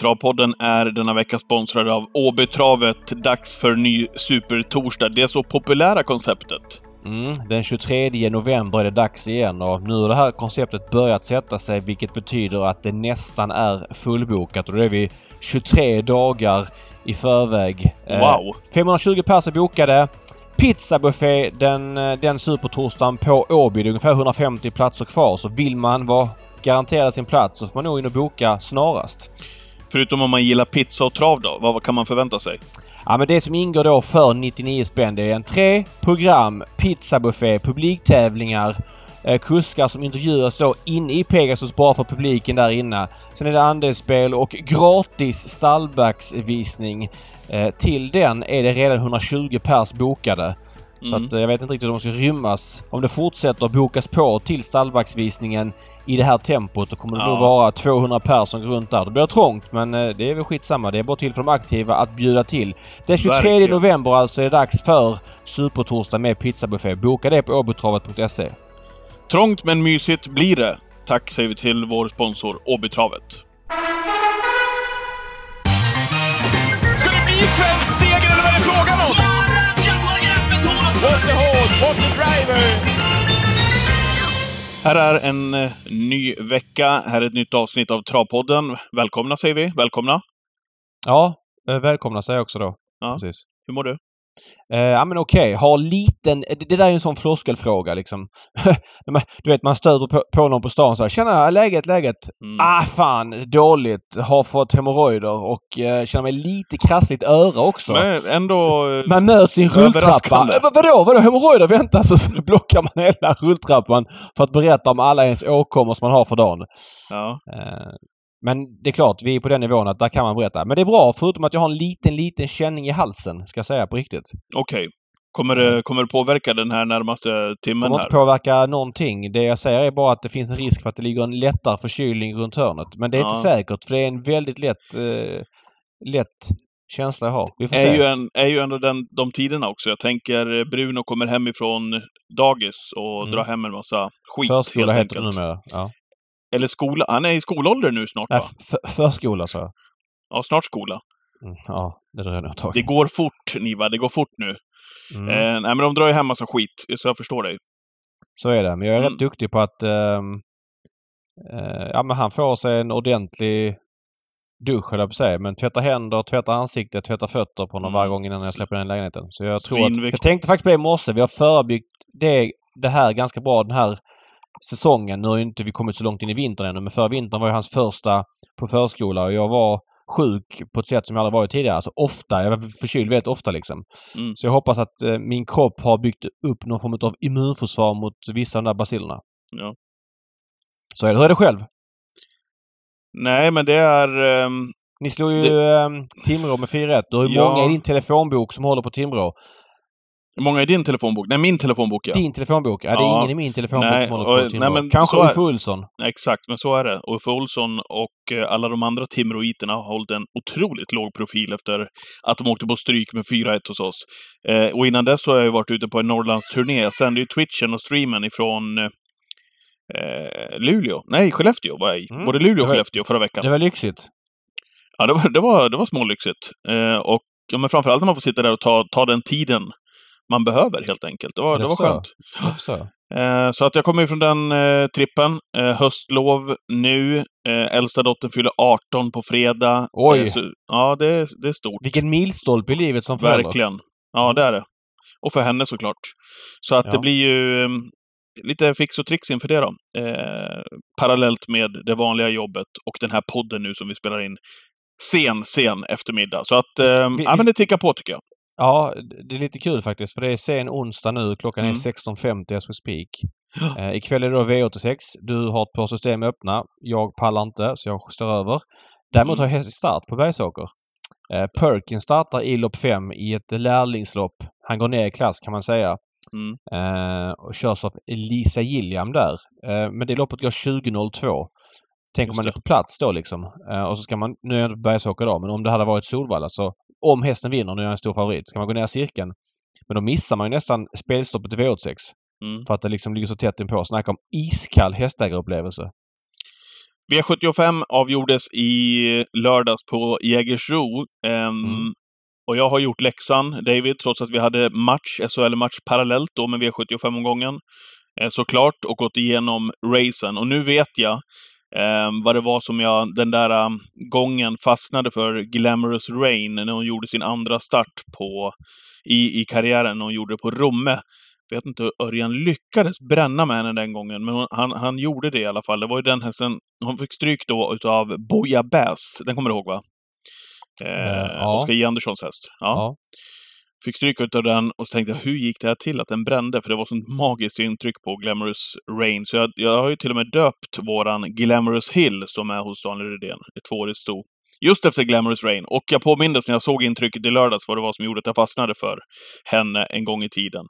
[0.00, 3.06] Travpodden är denna vecka sponsrad av Åbytravet.
[3.06, 5.08] Dags för ny supertorsdag.
[5.08, 6.80] Det så populära konceptet.
[7.04, 11.24] Mm, den 23 november är det dags igen och nu har det här konceptet börjat
[11.24, 15.10] sätta sig vilket betyder att det nästan är fullbokat och då är vi
[15.40, 16.68] 23 dagar
[17.04, 17.94] i förväg.
[18.06, 18.56] Eh, wow!
[18.74, 20.08] 520 personer bokade.
[20.56, 23.82] Pizzabuffé den, eh, den supertorsdagen på Åby.
[23.82, 26.28] Det är ungefär 150 platser kvar så vill man vara
[26.62, 29.30] garanterad sin plats så får man nog in och boka snarast.
[29.94, 32.58] Förutom om man gillar pizza och trav då, vad kan man förvänta sig?
[33.06, 38.76] Ja men det som ingår då för 99 spänn det är entré, program, pizzabuffé, publiktävlingar,
[39.22, 43.08] eh, kuskar som intervjuas då inne i Pegasus bara för publiken där inne.
[43.32, 47.08] Sen är det andelsspel och gratis stallbacksvisning.
[47.48, 50.56] Eh, till den är det redan 120 pers bokade.
[51.02, 51.26] Så mm.
[51.26, 52.84] att eh, jag vet inte riktigt om de ska rymmas.
[52.90, 55.72] Om det fortsätter bokas på till stallbacksvisningen
[56.06, 57.28] i det här tempot då kommer det ja.
[57.28, 59.04] nog vara 200 personer runt där.
[59.04, 60.90] Det blir trångt men eh, det är väl skitsamma.
[60.90, 62.74] Det är bara till för de aktiva att bjuda till.
[63.06, 63.70] Den 23 Verkligen.
[63.70, 66.94] november alltså är det dags för Supertorsdag med pizzabuffé.
[66.94, 68.50] Boka det på åbytravet.se.
[69.30, 70.78] Trångt men mysigt blir det.
[71.06, 73.32] Tack säger vi till vår sponsor Åbytravet.
[76.96, 79.14] Ska det bli svensk seger eller vad är det frågan om?
[81.04, 83.23] What the horse, what the driver!
[84.84, 87.02] Här är en eh, ny vecka.
[87.06, 88.76] Här är ett nytt avsnitt av Travpodden.
[88.92, 89.72] Välkomna säger vi.
[89.76, 90.20] Välkomna!
[91.06, 91.34] Ja,
[91.68, 92.76] eh, välkomna säger jag också då.
[93.00, 93.12] Ja.
[93.12, 93.44] Precis.
[93.66, 93.98] Hur mår du?
[94.74, 95.54] Eh, ja men okej, okay.
[95.54, 96.40] har liten...
[96.40, 98.28] Det, det, där är en sån floskelfråga liksom.
[99.44, 102.16] du vet man stöter på, på någon på stan så här, Tjena, läget, läget?
[102.44, 102.60] Mm.
[102.60, 104.16] Ah fan, dåligt.
[104.22, 107.92] Har fått hemorrojder och eh, känner mig lite krassligt öra också.
[107.92, 108.64] Men ändå...
[108.84, 110.36] Eh, man möts i en rulltrappa.
[110.36, 111.68] Eh, vadå, vadå hemorrojder?
[111.68, 114.04] Vänta så blockar man hela rulltrappan
[114.36, 116.58] för att berätta om alla ens åkommor som man har för dagen.
[117.10, 117.38] Ja.
[117.52, 117.92] Eh,
[118.46, 120.64] men det är klart, vi är på den nivån att där kan man berätta.
[120.64, 123.58] Men det är bra, förutom att jag har en liten, liten känning i halsen, ska
[123.58, 124.30] jag säga på riktigt.
[124.56, 124.78] Okej.
[124.78, 124.88] Okay.
[125.32, 127.28] Kommer det, kommer det påverka den här närmaste
[127.64, 127.80] timmen?
[127.80, 128.04] Det kommer här?
[128.04, 129.32] inte påverka någonting.
[129.32, 131.38] Det jag säger är bara att det finns en risk för att det ligger en
[131.38, 132.86] lättare förkylning runt hörnet.
[132.96, 133.26] Men det är ja.
[133.26, 135.42] inte säkert, för det är en väldigt lätt, eh,
[136.06, 136.38] lätt
[136.96, 137.48] känsla jag har.
[137.58, 137.96] Vi får är se.
[137.96, 139.88] Ju en, är ju ändå den, de tiderna också.
[139.88, 142.00] Jag tänker eh, Bruno kommer hem ifrån
[142.36, 143.32] dagis och mm.
[143.32, 144.48] drar hem en massa skit.
[144.48, 145.58] Förskola heter det numera.
[145.64, 145.90] Ja.
[146.54, 147.04] Eller skola.
[147.08, 148.42] Han är i skolålder nu snart va?
[148.88, 149.72] förskola sa jag.
[150.30, 151.00] Ja, snart skola.
[151.42, 152.72] Mm, ja, det dröjer ett tag.
[152.74, 153.88] Det går fort, Niva.
[153.88, 154.54] Det går fort nu.
[155.14, 155.28] Mm.
[155.28, 157.56] Eh, nej, men de drar ju hem massa skit, så jag förstår dig.
[158.34, 158.76] Så är det.
[158.76, 159.10] Men jag är mm.
[159.10, 159.82] rätt duktig på att...
[159.82, 160.20] Eh,
[161.52, 163.76] eh, ja, men han får sig en ordentlig
[164.66, 165.38] dusch, höll jag på att säga.
[165.38, 167.92] Men tvätta händer, tvätta ansiktet, tvätta fötter på honom mm.
[167.92, 169.26] varje gång innan jag släpper in lägenheten.
[169.30, 169.96] Så jag tror att...
[169.96, 171.12] Jag tänkte faktiskt på det i morse.
[171.12, 173.98] Vi har förebyggt det, det här ganska bra den här
[174.70, 175.20] säsongen.
[175.20, 177.48] Nu har inte vi kommit så långt in i vintern ännu men förra vintern var
[177.48, 178.24] ju hans första
[178.58, 179.80] på förskola och jag var
[180.16, 181.74] sjuk på ett sätt som jag aldrig varit tidigare.
[181.74, 182.42] Alltså ofta.
[182.42, 183.84] Jag var förkyld väldigt ofta liksom.
[184.18, 184.32] Mm.
[184.36, 188.14] Så jag hoppas att eh, min kropp har byggt upp någon form av immunförsvar mot
[188.34, 189.20] vissa av de där basilerna.
[189.56, 189.74] Ja.
[190.94, 191.18] Så är det.
[191.18, 191.58] Hur är det själv?
[193.12, 194.20] Nej, men det är...
[194.44, 194.68] Um,
[195.00, 195.84] Ni slog ju det...
[195.84, 197.02] um, Timrå med 4-1.
[197.10, 197.48] Du har ju ja.
[197.48, 199.32] många i din telefonbok som håller på Timrå.
[200.36, 201.26] Hur många är din telefonbok?
[201.28, 202.14] Nej, min telefonbok ja.
[202.14, 202.84] Din telefonbok?
[202.84, 203.18] Ja, det är ja.
[203.18, 205.84] ingen i min telefonbok nej, som håller på nej, men Kanske Uffe Olsson?
[206.02, 207.00] Exakt, men så är det.
[207.14, 211.80] Uffe Olsson och eh, alla de andra Timroiterna har hållit en otroligt låg profil efter
[212.22, 214.04] att de åkte på stryk med 4-1 hos oss.
[214.48, 216.82] Eh, och innan dess har jag ju varit ute på en Norrlandsturné.
[216.82, 218.88] Jag sände ju Twitchen och streamen ifrån eh,
[220.58, 221.02] Luleå.
[221.10, 222.06] Nej, Skellefteå var jag i.
[222.10, 222.24] Mm.
[222.24, 223.44] Både Luleå och Skellefteå förra veckan.
[223.44, 224.06] Det var lyxigt.
[224.98, 226.50] Ja, det var, det var, det var smålyxigt.
[226.68, 227.20] Eh, och
[227.52, 229.62] ja, men framförallt när man får sitta där och ta, ta den tiden
[230.32, 231.32] man behöver helt enkelt.
[231.36, 232.08] Det var, det var skönt.
[233.14, 235.38] Eh, så att jag kommer från den eh, trippen.
[235.56, 237.18] Eh, höstlov nu.
[237.48, 239.88] Eh, äldsta dottern fyller 18 på fredag.
[239.92, 240.26] Oj!
[240.26, 241.84] Så, ja, det, det är stort.
[241.84, 243.44] Vilken milstolpe i livet som förälder.
[243.44, 243.78] Verkligen.
[244.12, 244.64] Ja, det är det.
[245.26, 246.00] Och för henne såklart.
[246.60, 246.90] Så att ja.
[246.90, 247.82] det blir ju mm,
[248.42, 249.72] lite fix och tricks inför det då.
[249.98, 250.62] Eh,
[251.00, 254.36] parallellt med det vanliga jobbet och den här podden nu som vi spelar in
[255.02, 256.42] sen, sen eftermiddag.
[256.44, 258.20] Så att, eh, vi, ja men det tickar på tycker jag.
[258.56, 258.94] Ja,
[259.28, 261.36] det är lite kul faktiskt för det är sen onsdag nu.
[261.36, 261.72] Klockan mm.
[261.72, 263.08] är 16.50 as we speak.
[263.78, 264.96] Eh, ikväll är det då V86.
[265.22, 266.64] Du har ett par system öppna.
[266.80, 268.60] Jag pallar inte så jag står över.
[269.12, 269.50] Däremot mm.
[269.50, 270.68] har jag start på Bergsåker.
[271.32, 274.36] Eh, Perkin startar i lopp 5 i ett lärlingslopp.
[274.68, 275.96] Han går ner i klass kan man säga.
[276.32, 276.56] Mm.
[276.72, 279.32] Eh, och körs av Lisa Gilliam där.
[279.66, 281.46] Eh, men det loppet går 20.02.
[282.16, 283.44] Tänk om man är på plats då liksom.
[283.70, 285.70] Eh, och så ska man, nu är jag inte på Bergsåker då, men om det
[285.70, 286.74] hade varit Solvalla så
[287.12, 289.32] om hästen vinner, nu är jag en stor favorit, ska man gå ner cirkeln.
[289.88, 291.94] Men då missar man ju nästan spelstoppet i V86.
[292.44, 292.66] Mm.
[292.66, 293.84] För att det liksom ligger så tätt inpå.
[293.84, 295.90] Snacka om iskall hästägarupplevelse.
[297.12, 301.04] V75 avgjordes i lördags på Jägersro.
[301.26, 301.92] Um, mm.
[302.46, 306.62] Och jag har gjort läxan, David, trots att vi hade match, SHL-match parallellt då med
[306.62, 307.58] V75-omgången.
[308.20, 310.38] Eh, såklart, och gått igenom racen.
[310.38, 311.20] Och nu vet jag
[311.76, 313.80] eh, vad det var som jag den där um,
[314.10, 318.52] gången fastnade för Glamorous Rain när hon gjorde sin andra start på,
[319.04, 320.00] i, i karriären.
[320.00, 321.00] Hon gjorde det på Romme.
[321.50, 325.30] Jag vet inte hur Örjan lyckades bränna med henne den gången, men han, han gjorde
[325.30, 325.80] det i alla fall.
[325.80, 329.22] Det var ju den hästen, hon fick stryk då utav Boja Bass.
[329.26, 329.80] Den kommer du ihåg va?
[330.84, 331.56] Eh, ja.
[331.56, 331.84] Oskar J.
[331.84, 332.48] Anderssons häst.
[332.60, 332.66] Ja.
[332.66, 332.96] ja.
[333.84, 336.24] Fick stryk av den och så tänkte jag, hur gick det här till att den
[336.24, 336.62] brände?
[336.62, 339.24] För det var sånt magiskt intryck på Glamorous Rain.
[339.24, 342.82] Så jag, jag har ju till och med döpt våran Glamorous Hill som är hos
[342.82, 344.22] Daniel Rydén, ett tvåårigt sto.
[344.60, 345.64] Just efter Glamorous Rain.
[345.64, 348.26] Och jag påmindes när jag såg intrycket i lördags vad det var som gjorde att
[348.26, 348.98] jag fastnade för
[349.44, 350.64] henne en gång i tiden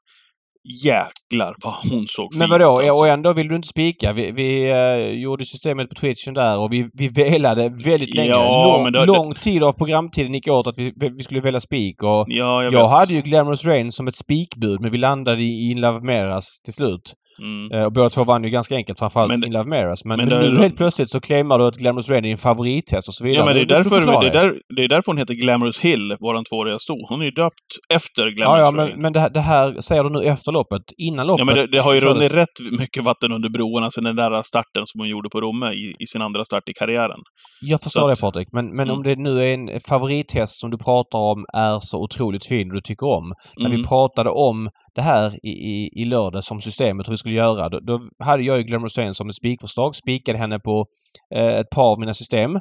[0.64, 2.70] jäklar vad hon såg fin Men vadå?
[2.70, 2.92] Alltså.
[2.92, 4.12] Och ändå vill du inte spika?
[4.12, 8.30] Vi, vi uh, gjorde systemet på Twitchen där och vi, vi velade väldigt länge.
[8.30, 12.02] Ja, lång, det, lång tid av programtiden gick åt att vi, vi skulle välja spik
[12.02, 15.70] och ja, jag, jag hade ju Glamorous Rain som ett spikbud men vi landade i
[15.70, 17.14] In Love Meras till slut.
[17.38, 17.72] Mm.
[17.72, 20.04] Eh, och båda två vann ju ganska enkelt, framförallt men, In Love Maras.
[20.04, 23.08] Men, men, men nu helt plötsligt så claimar du att Glamorous Rain är en favorithäst
[23.08, 23.38] och så vidare.
[23.38, 26.16] Ja, men det är, därför, det, är där, det är därför hon heter Glamorous Hill,
[26.20, 27.06] våran tvååriga sto.
[27.08, 29.02] Hon är ju döpt efter Glamorous ja, ja, men, Rain.
[29.02, 30.82] men det, det, här säger du nu efter loppet.
[30.96, 31.40] Innan loppet...
[31.40, 34.42] Ja, men det, det har ju runnit rätt mycket vatten under broarna sen den där
[34.42, 37.20] starten som hon gjorde på Romme i, i sin andra start i karriären.
[37.60, 38.96] Jag förstår att, det Patrik, men, men mm.
[38.96, 42.74] om det nu är en favorithäst som du pratar om är så otroligt fin och
[42.74, 43.32] du tycker om.
[43.56, 43.78] När mm.
[43.78, 47.68] vi pratade om det här i, i, i lördag som systemet hur vi skulle göra.
[47.68, 49.94] Då, då hade jag ju Glamorous Rain som ett spikförslag.
[49.94, 50.86] Spikade henne på
[51.34, 52.56] eh, ett par av mina system.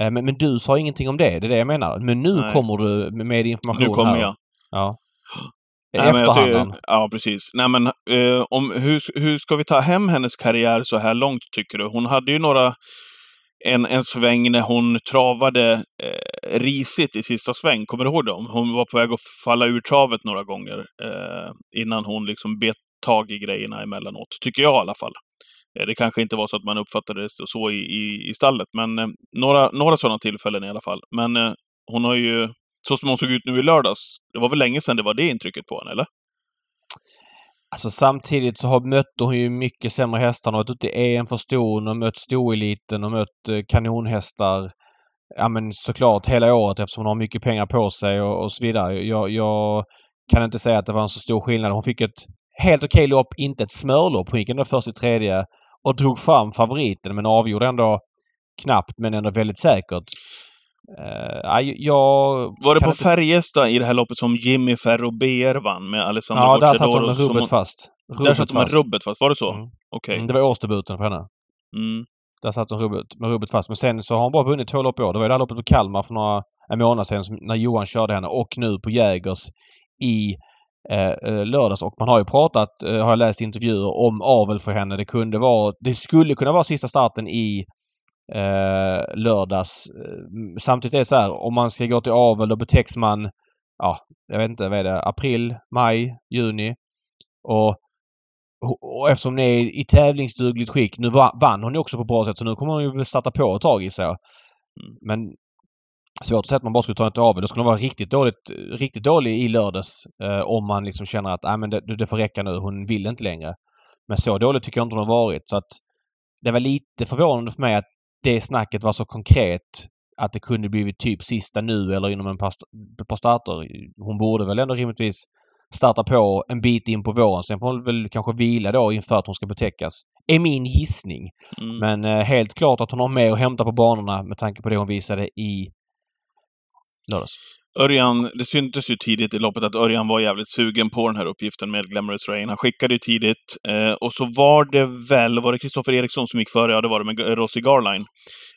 [0.00, 1.40] Eh, men, men du sa ingenting om det.
[1.40, 2.00] Det är det jag menar.
[2.00, 2.50] Men nu Nej.
[2.52, 4.20] kommer du med information Nu kommer här.
[4.20, 4.34] jag.
[4.70, 4.96] Ja.
[5.92, 6.72] Nej, efterhanden.
[6.86, 7.50] ja, precis.
[7.54, 11.42] Nej, men eh, om, hur, hur ska vi ta hem hennes karriär så här långt,
[11.56, 11.88] tycker du?
[11.88, 12.74] Hon hade ju några
[13.64, 15.72] en, en sväng när hon travade
[16.02, 17.86] eh, risigt i sista sväng.
[17.86, 18.46] Kommer du ihåg dem?
[18.50, 22.76] Hon var på väg att falla ur travet några gånger eh, innan hon liksom bet
[23.06, 24.28] tag i grejerna emellanåt.
[24.40, 25.12] Tycker jag i alla fall.
[25.78, 28.68] Eh, det kanske inte var så att man uppfattade det så i, i, i stallet,
[28.72, 29.06] men eh,
[29.36, 31.00] några, några sådana tillfällen i alla fall.
[31.16, 31.52] Men eh,
[31.92, 32.48] hon har ju,
[32.88, 35.14] så som hon såg ut nu i lördags, det var väl länge sedan det var
[35.14, 36.06] det intrycket på henne, eller?
[37.70, 40.50] Alltså samtidigt så har, mötte hon ju mycket sämre hästar.
[40.50, 44.70] Hon har varit ute i EM för ston och mött stoeliten och mött eh, kanonhästar.
[45.36, 48.64] Ja men såklart hela året eftersom hon har mycket pengar på sig och, och så
[48.64, 49.04] vidare.
[49.04, 49.84] Jag, jag,
[50.32, 51.72] kan inte säga att det var en så stor skillnad.
[51.72, 52.24] Hon fick ett
[52.58, 54.30] helt okej lopp, inte ett smörlopp.
[54.30, 55.44] Hon gick ändå först i tredje
[55.88, 57.98] och drog fram favoriten men avgjorde ändå
[58.62, 60.04] knappt men ändå väldigt säkert.
[60.88, 63.04] Uh, jag var det på inte...
[63.04, 66.94] Färjestad i det här loppet som Jimmy Ferro BR vann med Alessandro Ja, där satt
[66.94, 67.48] hon med rubbet hon...
[67.48, 67.90] fast.
[68.18, 69.20] Rubbet där satt hon med rubbet fast.
[69.20, 69.52] Var det så?
[69.52, 69.62] Mm.
[69.62, 69.72] Okej.
[69.96, 70.14] Okay.
[70.14, 71.26] Mm, det var årsdebuten för henne.
[71.76, 72.04] Mm.
[72.42, 73.68] Där satt hon rubbet, med rubbet fast.
[73.68, 75.12] Men sen så har hon bara vunnit två lopp i år.
[75.12, 76.42] Det var det här loppet på Kalmar för några
[76.72, 79.38] en månad sedan när Johan körde henne och nu på Jägers
[80.02, 80.34] i
[80.90, 81.82] eh, eh, lördags.
[81.82, 84.96] Och man har ju pratat, eh, har jag läst intervjuer, om avel för henne.
[84.96, 87.64] Det kunde vara, det skulle kunna vara sista starten i
[88.34, 89.86] eh, lördags.
[90.60, 93.30] Samtidigt är det så här, om man ska gå till avel då betäcks man,
[93.78, 96.74] ja, jag vet inte, vad är det, april, maj, juni.
[97.48, 97.76] Och,
[98.80, 101.10] och eftersom hon är i tävlingsdugligt skick, nu
[101.40, 103.62] vann hon ju också på bra sätt så nu kommer hon ju starta på ett
[103.62, 104.04] tag i sig.
[104.04, 104.16] Mm.
[105.00, 105.34] Men
[106.22, 107.40] svårt att säga att man bara skulle ta en avel.
[107.40, 111.30] Då skulle hon vara riktigt dåligt, riktigt dålig i lördags eh, om man liksom känner
[111.30, 113.54] att, men det, det får räcka nu, hon vill inte längre.
[114.08, 115.68] Men så dåligt tycker jag inte hon har varit så att
[116.42, 117.84] det var lite förvånande för mig att
[118.22, 122.38] det snacket var så konkret att det kunde blivit typ sista nu eller inom en
[122.38, 122.52] par,
[123.08, 123.52] par starter.
[123.96, 125.24] Hon borde väl ändå rimligtvis
[125.74, 127.42] starta på en bit in på våren.
[127.42, 130.02] Sen får hon väl kanske vila då inför att hon ska betäckas.
[130.32, 131.30] Är min gissning.
[131.60, 131.78] Mm.
[131.78, 134.68] Men eh, helt klart att hon har mer att hämta på banorna med tanke på
[134.68, 135.72] det hon visade i
[137.12, 137.34] lördags.
[137.80, 141.26] Örjan, det syntes ju tidigt i loppet att Örjan var jävligt sugen på den här
[141.26, 142.48] uppgiften med Glamorous Rain.
[142.48, 146.38] Han skickade ju tidigt eh, och så var det väl, var det Kristoffer Eriksson som
[146.38, 146.72] gick före?
[146.72, 148.06] Ja, det var det med Rossi Garline.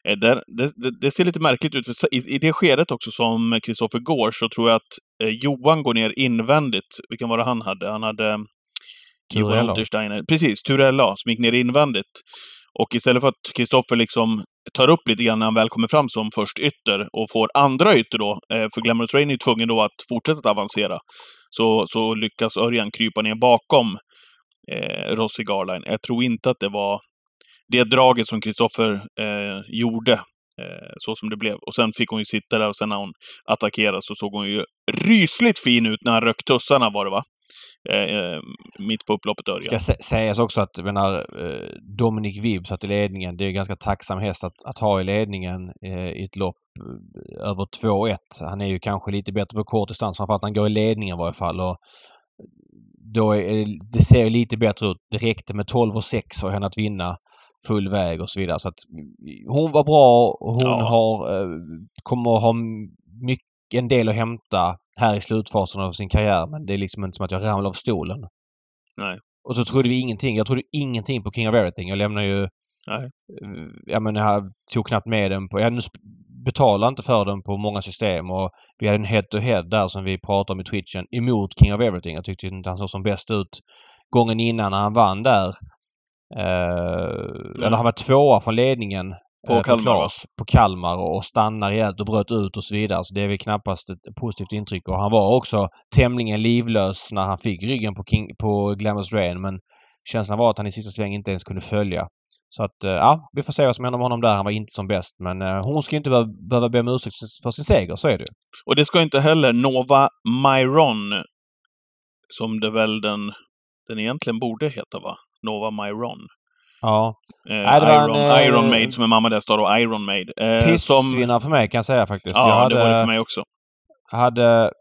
[0.07, 3.11] Eh, där, det, det, det, ser lite märkligt ut, för i, i det skedet också
[3.11, 6.99] som Kristoffer går så tror jag att eh, Johan går ner invändigt.
[7.09, 7.91] Vilken var det han hade?
[7.91, 8.37] Han hade
[9.35, 10.23] Johan Untersteiner.
[10.23, 12.21] Precis, Turella som gick ner invändigt.
[12.79, 16.09] Och istället för att Kristoffer liksom tar upp lite grann när han väl kommer fram
[16.09, 19.81] som först ytter och får andra ytter då, eh, för Glamorous Rain är tvungen då
[19.81, 20.97] att fortsätta att avancera,
[21.49, 23.97] så, så lyckas Örjan krypa ner bakom
[24.71, 25.83] eh, Rossi Garline.
[25.85, 26.99] Jag tror inte att det var
[27.71, 30.13] det draget som Kristoffer eh, gjorde,
[30.61, 31.55] eh, så som det blev.
[31.55, 33.13] Och sen fick hon ju sitta där och sen när hon
[33.45, 37.23] attackerade så såg hon ju rysligt fin ut när han röck tussarna var det va?
[37.89, 38.39] Eh,
[38.79, 39.61] mitt på upploppet Örjan.
[39.61, 41.11] ska sä- sägas också att menar,
[41.45, 43.37] eh, Dominic Vibb satt i ledningen.
[43.37, 46.55] Det är en ganska tacksam häst att, att ha i ledningen eh, i ett lopp
[46.79, 48.15] eh, över 2-1.
[48.49, 51.15] Han är ju kanske lite bättre på kort distans, framför att han går i ledningen
[51.15, 51.59] i varje fall.
[51.59, 51.77] Och
[53.13, 54.97] då är, det- ser ju lite bättre ut.
[55.11, 57.17] Det räckte med 12 och 6 för henne att vinna
[57.67, 58.59] full väg och så vidare.
[58.59, 58.75] Så att
[59.47, 60.37] hon var bra.
[60.39, 60.83] Hon Ja.
[60.83, 61.49] har, eh,
[62.03, 62.53] kommer att ha
[63.21, 63.45] mycket,
[63.75, 66.47] en del att hämta här i slutfasen av sin karriär.
[66.47, 68.19] Men det är liksom inte som att jag ramlar av stolen.
[68.97, 69.19] Nej.
[69.43, 70.35] Och så trodde vi ingenting.
[70.35, 71.89] Jag trodde ingenting på King of Everything.
[71.89, 72.47] Jag lämnar ju...
[72.87, 73.03] Nej.
[73.03, 75.59] eh, Jag menar, jag tog knappt med den på...
[75.59, 75.79] Jag
[76.45, 80.19] betalar inte för den på många system och vi hade en head-to-head där som vi
[80.19, 82.15] pratade om i twitchen emot King of Everything.
[82.15, 83.59] Jag tyckte inte han såg som bäst ut
[84.09, 85.47] gången innan när han vann där.
[86.35, 89.13] Eh, eller han var tvåa från ledningen
[89.47, 90.07] På eh, för Kalmar,
[90.37, 93.03] på Kalmar och, stannade rejält och bröt ut och så vidare.
[93.03, 94.87] Så det är väl knappast ett positivt intryck.
[94.87, 99.41] Och han var också tämligen livlös när han fick ryggen på, King, på Glamorous Rain
[99.41, 99.59] men
[100.09, 102.07] känslan var att han i sista sväng inte ens kunde följa.
[102.49, 104.35] Så att, eh, ja, vi får se vad som händer med honom där.
[104.35, 105.15] Han var inte som bäst.
[105.19, 108.17] Men eh, hon ska inte behöva, behöva be om ursäkt för sin seger, så är
[108.17, 108.25] det.
[108.65, 110.09] Och det ska inte heller Nova
[110.43, 111.23] Myron,
[112.27, 113.31] som det väl den,
[113.87, 115.15] den egentligen borde heta, va?
[115.41, 116.27] Nova Myron.
[116.81, 117.15] Ja.
[117.49, 120.31] Eh, Iron, en, eh, Iron Maid som är mamma där står då Iron Maid.
[120.37, 122.35] Eh, som, Pissvinnare för mig kan jag säga faktiskt.
[122.35, 123.43] ja, hade, det var det för mig också.
[124.11, 124.71] hade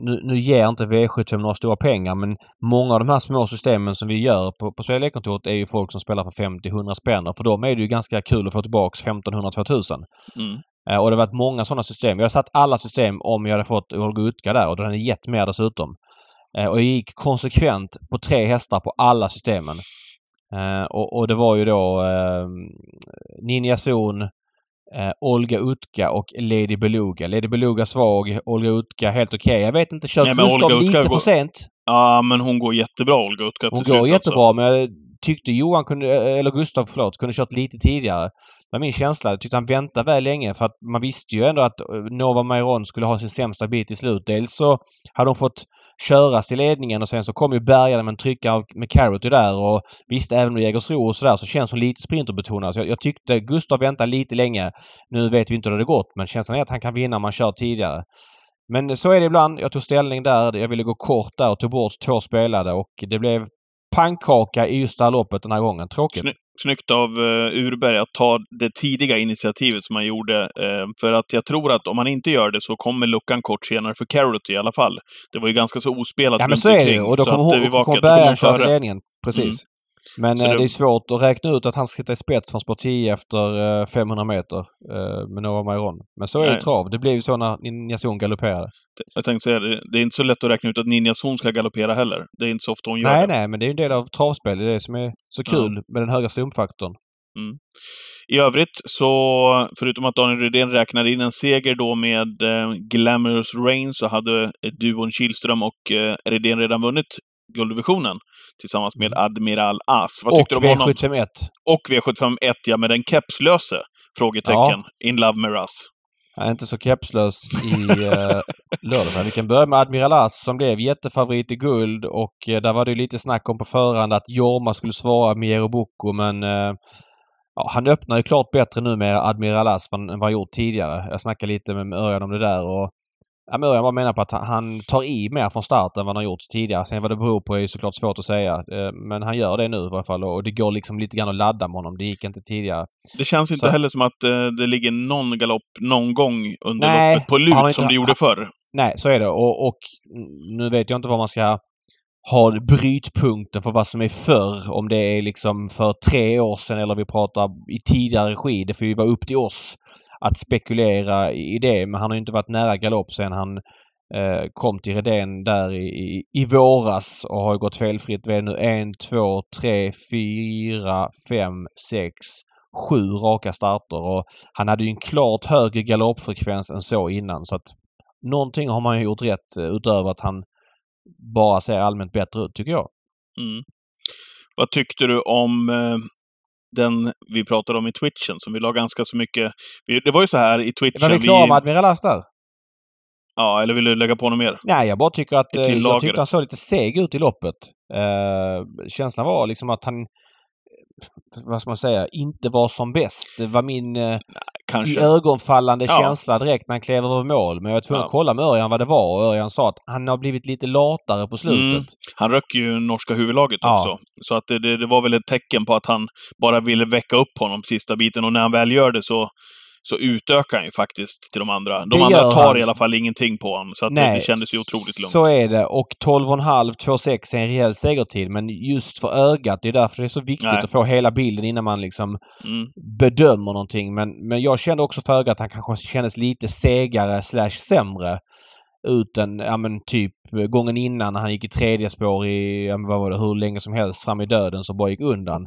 [0.00, 2.36] nu, nu ger inte V75 några stora pengar men
[2.70, 5.66] många av de här små systemen som vi gör på, på Spel kontoret är ju
[5.66, 8.52] folk som spelar för 50-100 spänn och för dem är det ju ganska kul att
[8.52, 10.04] få tillbaks 1500-2000.
[10.36, 10.58] Mm.
[10.90, 12.18] Eh, och det har varit många sådana system.
[12.18, 14.98] Jag har satt alla system om jag hade fått Olga Utka där och den hade
[14.98, 15.96] gett mer dessutom.
[16.58, 19.76] Eh, och jag gick konsekvent på tre hästar på alla systemen.
[20.54, 22.48] Eh, och, och det var ju då eh,
[23.42, 24.28] Ninja Zon, eh,
[25.20, 27.26] Olga Utka och Lady Beluga.
[27.28, 29.60] Lady Beluga svag, Olga Utka helt okej.
[29.60, 31.66] Jag vet inte, men Gustav Olga lite går- för sent.
[31.84, 34.30] Ja, men hon går jättebra, Olga Utka, Hon till går slut, alltså.
[34.30, 34.88] jättebra men jag
[35.26, 38.24] tyckte Johan kunde, eller Gustav förlåt, kunde kört lite tidigare.
[38.24, 38.30] Det
[38.70, 39.30] var min känsla.
[39.30, 42.42] Jag tyckte han väntade väl länge för att man visste ju ändå att eh, Nova
[42.42, 44.22] Mairon skulle ha sin sämsta bit i slut.
[44.26, 44.78] Dels så
[45.12, 45.62] hade hon fått
[46.00, 49.54] köras till ledningen och sen så kom ju bärgaren med en tryckare med Carrot där
[49.54, 52.74] och visst även med Jägersro och sådär så känns hon lite sprinterbetonad.
[52.74, 54.70] Så jag, jag tyckte Gustav väntade lite länge.
[55.10, 57.22] Nu vet vi inte hur det gått men känslan är att han kan vinna om
[57.22, 58.02] man kör tidigare.
[58.72, 59.60] Men så är det ibland.
[59.60, 60.56] Jag tog ställning där.
[60.56, 63.46] Jag ville gå kort där och tog bort två spelade och det blev
[63.96, 65.88] pannkaka i just det här loppet den här gången.
[65.88, 66.20] Tråkigt.
[66.20, 66.38] Snyggt.
[66.62, 70.42] Snyggt av uh, Urberg att ta det tidiga initiativet som han gjorde.
[70.42, 73.66] eh, för att jag tror att om han inte gör det så kommer luckan kort
[73.66, 74.98] senare för Carrot i alla fall.
[75.32, 77.00] Det var ju ganska så ospelat Ja men så är det ju.
[77.00, 78.66] Och då kommer eh, till före.
[78.66, 79.00] ledningen.
[79.24, 79.62] Precis.
[80.16, 82.60] Men eh, det- är svårt att räkna ut att han ska sitta i spets från
[82.60, 84.58] sport 10 efter eh, 500 meter
[84.92, 85.94] eh, med Nova Mairon.
[86.18, 86.54] Men så är Nej.
[86.54, 86.90] det trav.
[86.90, 88.68] Det blev ju så när Ninjason galopperade.
[89.14, 91.38] Jag tänkte säga det, det är inte så lätt att räkna ut att Ninja Zon
[91.38, 92.24] ska galoppera heller.
[92.38, 93.32] Det är inte så ofta hon gör Nej, det.
[93.38, 94.58] nej, men det är en del av travspel.
[94.58, 95.50] Det är det som är så Ja.
[95.50, 96.92] kul med den höga slumpfaktorn.
[98.32, 99.08] I övrigt så,
[99.78, 104.42] förutom att Daniel Rydén räknade in en seger då med eh, Glamorous Rain, så hade
[104.44, 107.06] eh, duon Kihlström och eh, Rydén redan vunnit
[107.54, 108.16] gulddivisionen
[108.60, 110.20] tillsammans med Admiral As.
[110.24, 110.40] Vad Mm.
[110.40, 110.94] Och tyckte du om honom?
[110.94, 111.26] V751.
[111.70, 113.76] Och V751, ja, med den kepslöse?
[114.18, 114.82] Frågetecken.
[115.04, 115.88] In Love med Russ.
[116.36, 118.40] Han är inte så kepslös i uh,
[118.82, 119.26] lördags.
[119.26, 122.84] Vi kan börja med Admiral As som blev jättefavorit i guld och eh, där var
[122.84, 126.70] det ju lite snack om på förhand att Jorma skulle svara med Bocco men eh,
[127.54, 131.08] ja, han öppnar ju klart bättre nu med Admiral As än vad han gjort tidigare.
[131.10, 132.90] Jag snackade lite med Örjan om det där och
[133.50, 136.16] ja, men Örjan bara menar på att han, tar i mer från start än vad
[136.16, 136.84] han har gjort tidigare.
[136.84, 138.54] Sen vad det beror på är ju såklart svårt att säga.
[138.54, 141.28] Eh, Men han gör det nu i varje fall och det går liksom lite grann
[141.28, 141.96] att ladda med honom.
[141.98, 142.86] Det gick inte tidigare.
[143.18, 146.86] Det känns inte Så- heller som att eh, det ligger någon galopp någon gång under
[146.88, 148.48] Nej, loppet på lut har som inte- det gjorde förr.
[148.72, 149.28] Nej, så är det.
[149.28, 149.78] Och, och
[150.58, 151.58] nu vet jag inte vad man ska
[152.30, 154.72] ha brytpunkten för vad som är förr.
[154.72, 158.64] Om det är liksom för tre år sedan eller vi pratar i tidigare regi.
[158.64, 159.74] Det får ju vara upp till oss
[160.20, 161.86] att spekulera i det.
[161.86, 163.56] Men han har ju inte varit nära galopp sedan han
[164.14, 168.26] eh, kom till Redén där i, i, i våras och har ju gått felfritt.
[168.26, 172.14] Vi är nu en, två, tre, fyra, fem, sex,
[172.88, 174.00] sju raka starter.
[174.00, 177.44] Och han hade ju en klart högre galoppfrekvens än så innan.
[177.44, 177.66] Så att
[178.22, 180.42] någonting har man ju gjort rätt eh, utöver att han
[181.34, 182.88] bara ser allmänt bättre ut, tycker jag.
[183.40, 183.62] Mm.
[184.56, 185.96] Vad tyckte du om eh,
[186.76, 189.52] den vi pratade om i Twitchen, som vi la ganska så mycket...
[190.04, 191.00] Det var ju så här i Twitchen...
[191.00, 192.22] Var vi klara med Admiral As där?
[193.36, 194.58] Ja, eller vill du lägga på något mer?
[194.62, 195.56] Nej, jag bara tycker att...
[195.56, 197.54] Eh, jag tyckte han såg lite seg ut i loppet.
[197.94, 199.94] Eh, känslan var liksom att han...
[201.46, 203.32] vad ska man säga, inte var som bäst.
[203.38, 204.18] Det var min eh,
[204.72, 205.00] Kanske.
[205.00, 205.98] i ögonfallande Ja.
[206.02, 207.60] känsla direkt när han klev över mål.
[207.60, 208.04] Men jag var tvungen Ja.
[208.06, 210.66] att kolla med Örjan vad det var och Örjan sa att han har blivit lite
[210.66, 211.72] latare på slutet.
[211.72, 211.84] Mm.
[212.14, 213.74] Han röck ju norska huvudlaget Ja.
[213.78, 214.04] också.
[214.22, 216.08] Så att det, det, det var väl ett tecken på att han
[216.42, 218.24] bara ville väcka upp honom sista biten.
[218.24, 219.28] Och när han väl gör det så,
[219.82, 221.78] så utökar han ju faktiskt till de andra.
[221.86, 222.56] De Det andra tar han.
[222.56, 223.72] i alla fall ingenting på honom.
[223.74, 225.12] Så att det, det kändes ju otroligt lugnt.
[225.12, 225.64] så är det.
[225.66, 228.30] Och 12,5, 2,6 är en rejäl segertid.
[228.30, 230.58] Men just för ögat, det är därför det är så viktigt Nej.
[230.64, 232.66] att få hela bilden innan man liksom Mm.
[232.98, 233.94] bedömer någonting.
[233.94, 238.18] Men, men jag kände också för ögat att han kanske kändes lite segare slash sämre
[238.88, 240.12] ut än, ja men typ
[240.48, 243.34] gången innan när han gick i tredje spår i, ja, men vad var det, hur
[243.34, 245.46] länge som helst fram i döden så bara gick undan.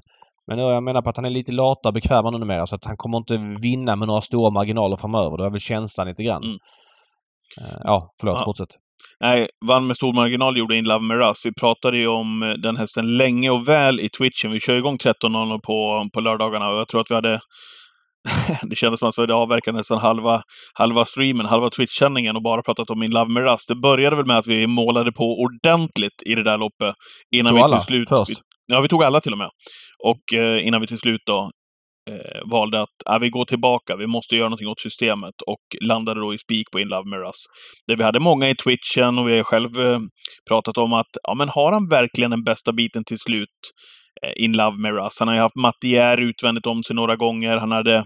[0.56, 3.18] Men jag menar på att han är lite latare, bekvämare numera så att han kommer
[3.18, 5.38] inte vinna med några stora marginaler framöver.
[5.38, 6.44] Det var väl känslan lite grann.
[6.44, 6.58] Mm.
[7.62, 8.38] Eh, Ja, förlåt.
[8.40, 8.46] Ja.
[8.46, 8.68] Fortsätt.
[9.20, 11.46] Nej, vann med stor marginal gjorde In Love Rust.
[11.46, 14.52] Vi pratade ju om eh, den hästen länge och väl i Twitchen.
[14.52, 17.40] Vi kör igång 13.00 på, på lördagarna och jag tror att vi hade...
[18.64, 20.42] det kändes som att vi hade avverkat nästan halva,
[20.74, 23.68] halva streamen, halva Twitch-sändningen och bara pratat om In Love Rust.
[23.68, 26.96] Det började väl med att vi målade på ordentligt i det där loppet.
[27.36, 28.10] Innan Tog vi alla till slut...
[28.10, 28.42] först?
[28.72, 29.50] Ja, vi tog alla till och med.
[30.04, 31.50] Och eh, innan vi till slut då
[32.10, 36.20] eh, valde att äh, vi går tillbaka, vi måste göra någonting åt systemet och landade
[36.20, 37.42] då i spik på In Love med Us.
[37.88, 40.00] Där vi hade många i Twitchen och vi har själv eh,
[40.50, 43.60] pratat om att, ja men har han verkligen den bästa biten till slut?
[44.24, 45.20] eh, In Love med Russ?
[45.20, 47.58] Han har ju haft Mattier utvändigt om sig några gånger.
[47.58, 48.06] Han hade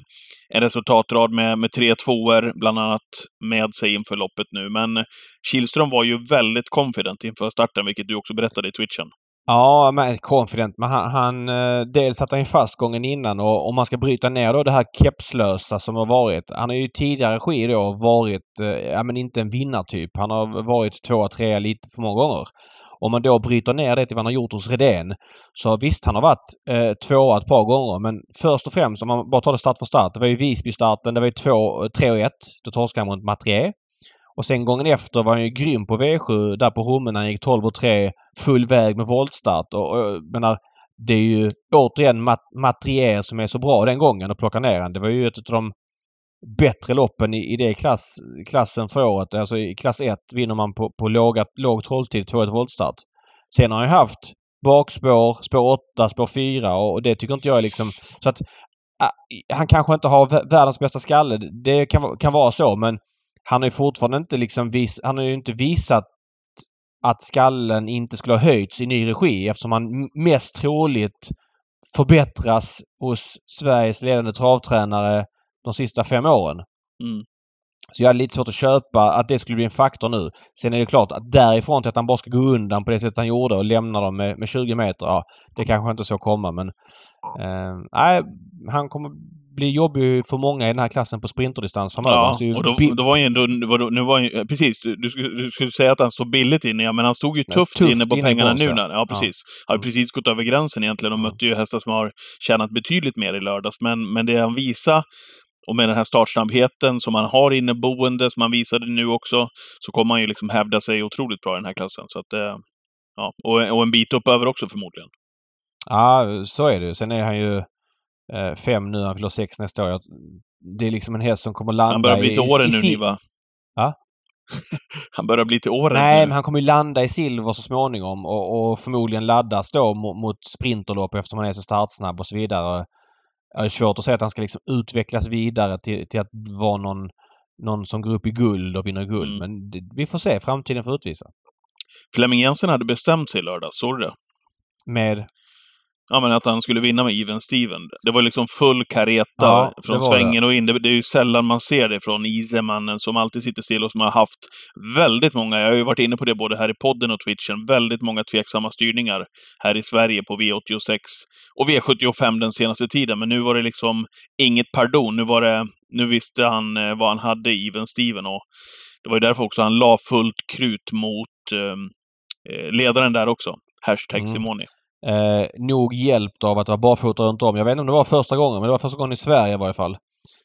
[0.54, 3.10] en resultatrad med, med tre tvåor, bland annat,
[3.46, 4.70] med sig inför loppet nu.
[4.70, 5.06] Men
[5.52, 9.08] Kihlström var ju väldigt confident inför starten, vilket du också berättade i Twitchen.
[9.48, 10.75] Ja, men confident.
[10.78, 13.98] Men han, han eh, dels satt han ju fast gången innan och om man ska
[13.98, 16.44] bryta ner då det här kepslösa som har varit.
[16.56, 20.12] Han har ju tidigare regi då varit, eh, ja men inte en vinnartyp.
[20.18, 22.44] Han har varit tvåa, trea lite för många gånger.
[23.00, 25.14] Om man då bryter ner det till vad han har gjort hos Redén.
[25.54, 29.08] Så visst, han har varit eh, tvåa ett par gånger men först och främst om
[29.08, 30.14] man bara tar det start för start.
[30.14, 31.14] Det var ju Visby-starten.
[31.14, 32.42] Det var ju 2, 3 eh, och ett.
[32.64, 33.72] Då torskade han mot Matrier.
[34.38, 37.32] Och sen gången efter var han ju grym på V7 där på Rommen när han
[37.32, 39.74] gick 12 och 3 full väg med voltstart.
[39.74, 40.58] Och, och menar,
[40.98, 44.82] det är ju återigen mat Matrier som är så bra den gången och plockar ner
[44.82, 44.94] han.
[44.94, 45.72] Det var ju ett av de
[46.58, 48.15] bättre loppen i, i det klass,
[48.48, 49.34] klassen för året.
[49.34, 52.96] Alltså i klass 1 vinner man på, på låga, låg trolltid 2-1 voltstart.
[53.55, 54.20] Sen har han ju haft
[54.66, 57.90] bakspår, spår 8, spår 4 och, och det tycker inte jag är liksom...
[58.20, 58.42] Så att
[59.53, 61.40] han kanske inte har världens bästa skalle.
[61.64, 62.98] Det kan, kan vara så men
[63.48, 66.03] han har ju fortfarande inte liksom vis, han har ju inte visat
[67.03, 71.29] att skallen inte skulle ha höjts i ny regi eftersom han mest troligt
[71.96, 75.25] förbättras hos Sveriges ledande travtränare
[75.64, 76.58] de sista fem åren.
[77.03, 77.24] Mm.
[77.92, 80.29] Så jag har lite svårt att köpa att det skulle bli en faktor nu.
[80.60, 83.00] Sen är det klart att därifrån till att han bara ska gå undan på det
[83.00, 85.05] sättet han gjorde och lämna dem med, med 20 meter.
[85.05, 85.24] Ja,
[85.55, 86.68] det kanske inte så komma men...
[87.40, 88.24] Eh, nej,
[88.72, 89.12] han kommer
[89.55, 92.18] bli jobbig för många i den här klassen på sprinterdistans framöver.
[92.18, 93.68] Ja, ju och då, då var ju ändå...
[93.68, 95.09] Vadå, nu var ju, precis, du, du,
[95.51, 98.05] skulle, säga att han står billigt inne, ja, men han stod ju tufft, tufft inne
[98.05, 98.63] på inne pengarna nu.
[98.63, 98.75] ja.
[98.75, 99.35] När, ja, precis.
[99.68, 99.83] Har ju Mm.
[99.83, 101.31] precis gått över gränsen egentligen och Mm.
[101.31, 102.11] mötte ju hästar som har
[102.48, 103.75] tjänat betydligt mer i lördags.
[103.81, 105.03] Men, men det han visade,
[105.68, 109.48] och med den här startsnabbheten som han har inneboende, som han visade nu också,
[109.79, 112.05] så kommer han ju liksom hävda sig otroligt bra i den här klassen.
[112.07, 112.55] Så att, eh,
[113.15, 115.09] ja, och, och en bit upp över också förmodligen.
[115.89, 116.96] Ja, så är det.
[116.96, 117.63] Sen är han ju eh,
[118.55, 119.03] fem nu.
[119.03, 120.00] Han fyller sex nästa år.
[120.79, 122.72] Det är liksom en häst som kommer landa Han börjar bli i- till åren i
[122.72, 123.18] nu, Niva.
[123.75, 123.94] Va?
[125.18, 126.25] han börjar bli till åren Nej, nu.
[126.27, 130.18] men han kommer ju landa i silver så småningom och, och förmodligen laddas då mot,
[130.22, 132.85] mot sprinterlopp eftersom han är så startsnabb och så vidare.
[133.55, 136.77] Jag har svårt att säga att han ska liksom utvecklas vidare till, till att vara
[136.77, 137.09] någon,
[137.64, 139.35] någon som går upp i guld och vinner guld.
[139.35, 139.38] Mm.
[139.40, 140.40] Men det, vi får se.
[140.40, 141.25] Framtiden får utvisa.
[142.16, 144.14] Flemming Jensen hade bestämt sig i lördags, såg du det?
[144.92, 145.27] Med...
[146.11, 147.81] Ja, men att han skulle vinna med Even Steven.
[148.03, 150.65] Det var liksom full kareta Ja, det från svängen och in.
[150.65, 153.91] Det, det är ju sällan man ser det från Isemannen som alltid sitter still och
[153.91, 154.39] som har haft
[154.96, 157.65] väldigt många, jag har ju varit inne på det både här i podden och Twitchen,
[157.68, 159.25] väldigt många tveksamma styrningar
[159.63, 160.98] här i Sverige på V86
[161.59, 163.20] och V75 den senaste tiden.
[163.20, 164.05] Men nu var det liksom
[164.41, 165.15] inget pardon.
[165.15, 168.41] Nu var det, nu visste han eh, vad han hade i Even Steven och
[169.03, 173.53] det var ju därför också han la fullt krut mot eh, ledaren där också.
[173.85, 174.27] Hashtag Mm.
[174.27, 174.65] Simoni.
[175.07, 177.55] Eh, nog hjälpt av att det var barfota runt om.
[177.55, 179.53] Jag vet inte om det var första gången men det var första gången i Sverige
[179.53, 179.98] i varje fall.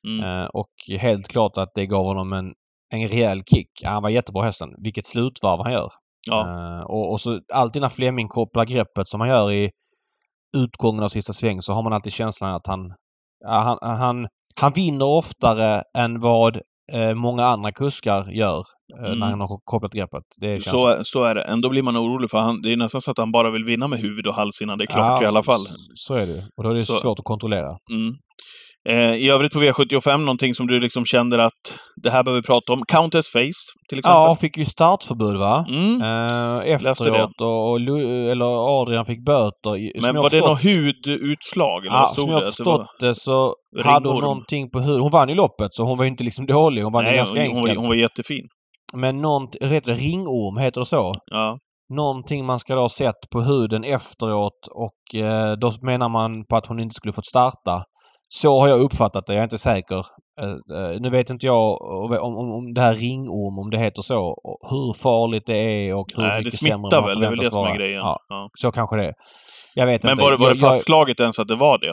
[0.08, 0.24] Mm.
[0.24, 0.70] Eh, och
[1.00, 2.52] helt klart att det gav honom en,
[2.92, 3.70] en rejäl kick.
[3.84, 4.68] Han var jättebra hästen.
[4.78, 5.92] Vilket slutvarv han gör.
[6.30, 6.40] Ja.
[6.40, 9.70] Eh, och, och så alltid när Fleming kopplar greppet som han gör i
[10.56, 12.94] utgången av sista sväng så har man alltid känslan att han,
[13.44, 14.28] han, han,
[14.60, 16.60] han vinner oftare än vad
[16.92, 18.58] eh, många andra kuskar gör
[18.98, 19.18] eh, Mm.
[19.18, 20.22] när han har kopplat greppet.
[20.40, 21.42] Det känns Så, så är det.
[21.42, 23.88] Ändå blir man orolig för han, det är nästan så att han bara vill vinna
[23.88, 25.58] med huvud och hals innan det är klart Ja, i alla fall.
[25.60, 27.68] Så, så är det Och då är det Så- svårt att kontrollera.
[27.92, 28.14] Mm.
[28.88, 31.52] Eh, I övrigt på V75, någonting som du liksom kände att
[32.02, 32.82] det här behöver vi prata om.
[32.88, 34.20] Countess Face, till exempel.
[34.20, 35.64] Ja, fick ju startförbud va?
[35.68, 36.02] Mm.
[36.02, 37.76] Eh, efteråt och, och
[38.30, 40.02] eller Adrian fick böter.
[40.06, 41.86] Men var det något hudutslag?
[41.86, 44.20] Eller Ja, som jag har det förstått det så hade hon ringorm?
[44.24, 45.02] någonting på huvudet.
[45.02, 46.82] Hon vann ju loppet så hon var ju inte liksom dålig.
[46.82, 47.76] Hon vann ju Nej, ganska hon, hon, enkelt.
[47.76, 48.48] var, hon var jättefin.
[48.96, 51.14] Men någonting, heter det ringorm, heter det så?
[51.26, 51.58] Ja.
[51.94, 56.56] Någonting man ska då ha sett på huden efteråt och eh, då menar man på
[56.56, 57.82] att hon inte skulle fått starta.
[58.32, 60.06] Så har jag uppfattat det, jag är inte säker.
[60.40, 64.02] Eh, eh, nu vet inte jag om, om, om det här ringorm, om det heter
[64.02, 64.36] så,
[64.70, 67.20] hur farligt det är och hur Nej, det mycket sämre smittar man väl?
[67.20, 67.98] Det är väl det som är grejen.
[67.98, 68.48] Ja, Ja.
[68.54, 69.14] så kanske det är.
[69.74, 70.22] Jag vet Men inte.
[70.22, 71.92] var, det- var det jag, jag, fastslaget ens att det var det?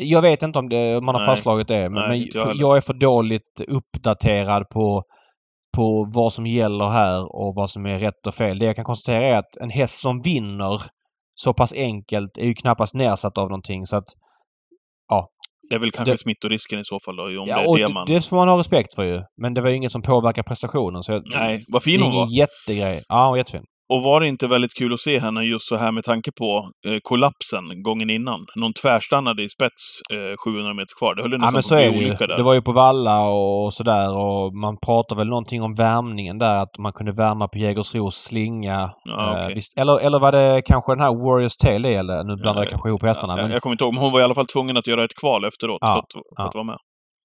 [0.00, 1.26] jag vet inte om, det, om man har Nej.
[1.26, 1.90] fastslagit det.
[1.90, 5.02] Men, Nej, jag jag är för dåligt uppdaterad på,
[5.76, 8.58] på vad som gäller här och vad som är rätt och fel.
[8.58, 10.80] Det jag kan konstatera är att en häst som vinner
[11.34, 13.86] så pass enkelt är ju knappast nedsatt av någonting.
[13.86, 14.04] Så att,
[15.70, 17.92] Det är väl kanske Det- smittorisken i så fall då, om ja, det är det
[17.92, 18.06] man...
[18.06, 19.22] det får man ha respekt för ju.
[19.42, 21.02] Men det var ju inget som påverkar prestationen.
[21.02, 22.28] Så jag, Nej, vad fin hon var.
[22.38, 23.02] jättegrej.
[23.08, 23.64] Ja, hon var jättefin.
[23.92, 26.70] Och var det inte väldigt kul att se henne just så här med tanke på
[26.86, 28.40] eh, kollapsen gången innan?
[28.56, 31.14] Någon tvärstannade i spets eh, 700 meter kvar.
[31.14, 32.36] Det höll Ja nästan på att bli olycka där.
[32.36, 36.54] Det var ju på Valla och sådär och man pratar väl någonting om värmningen där.
[36.54, 38.90] Att man kunde värma på Jägersros slinga.
[39.04, 39.54] Ja, Eh, okej.
[39.54, 42.24] visst, eller, eller var det kanske den här Warriors Tail det eller?
[42.24, 43.36] Nu blandar jag Ja, kanske ihop hästarna.
[43.36, 45.14] Men, Jag kommer inte ihåg, men hon var i alla fall tvungen att göra ett
[45.20, 46.78] kval efteråt för, att, för att vara med.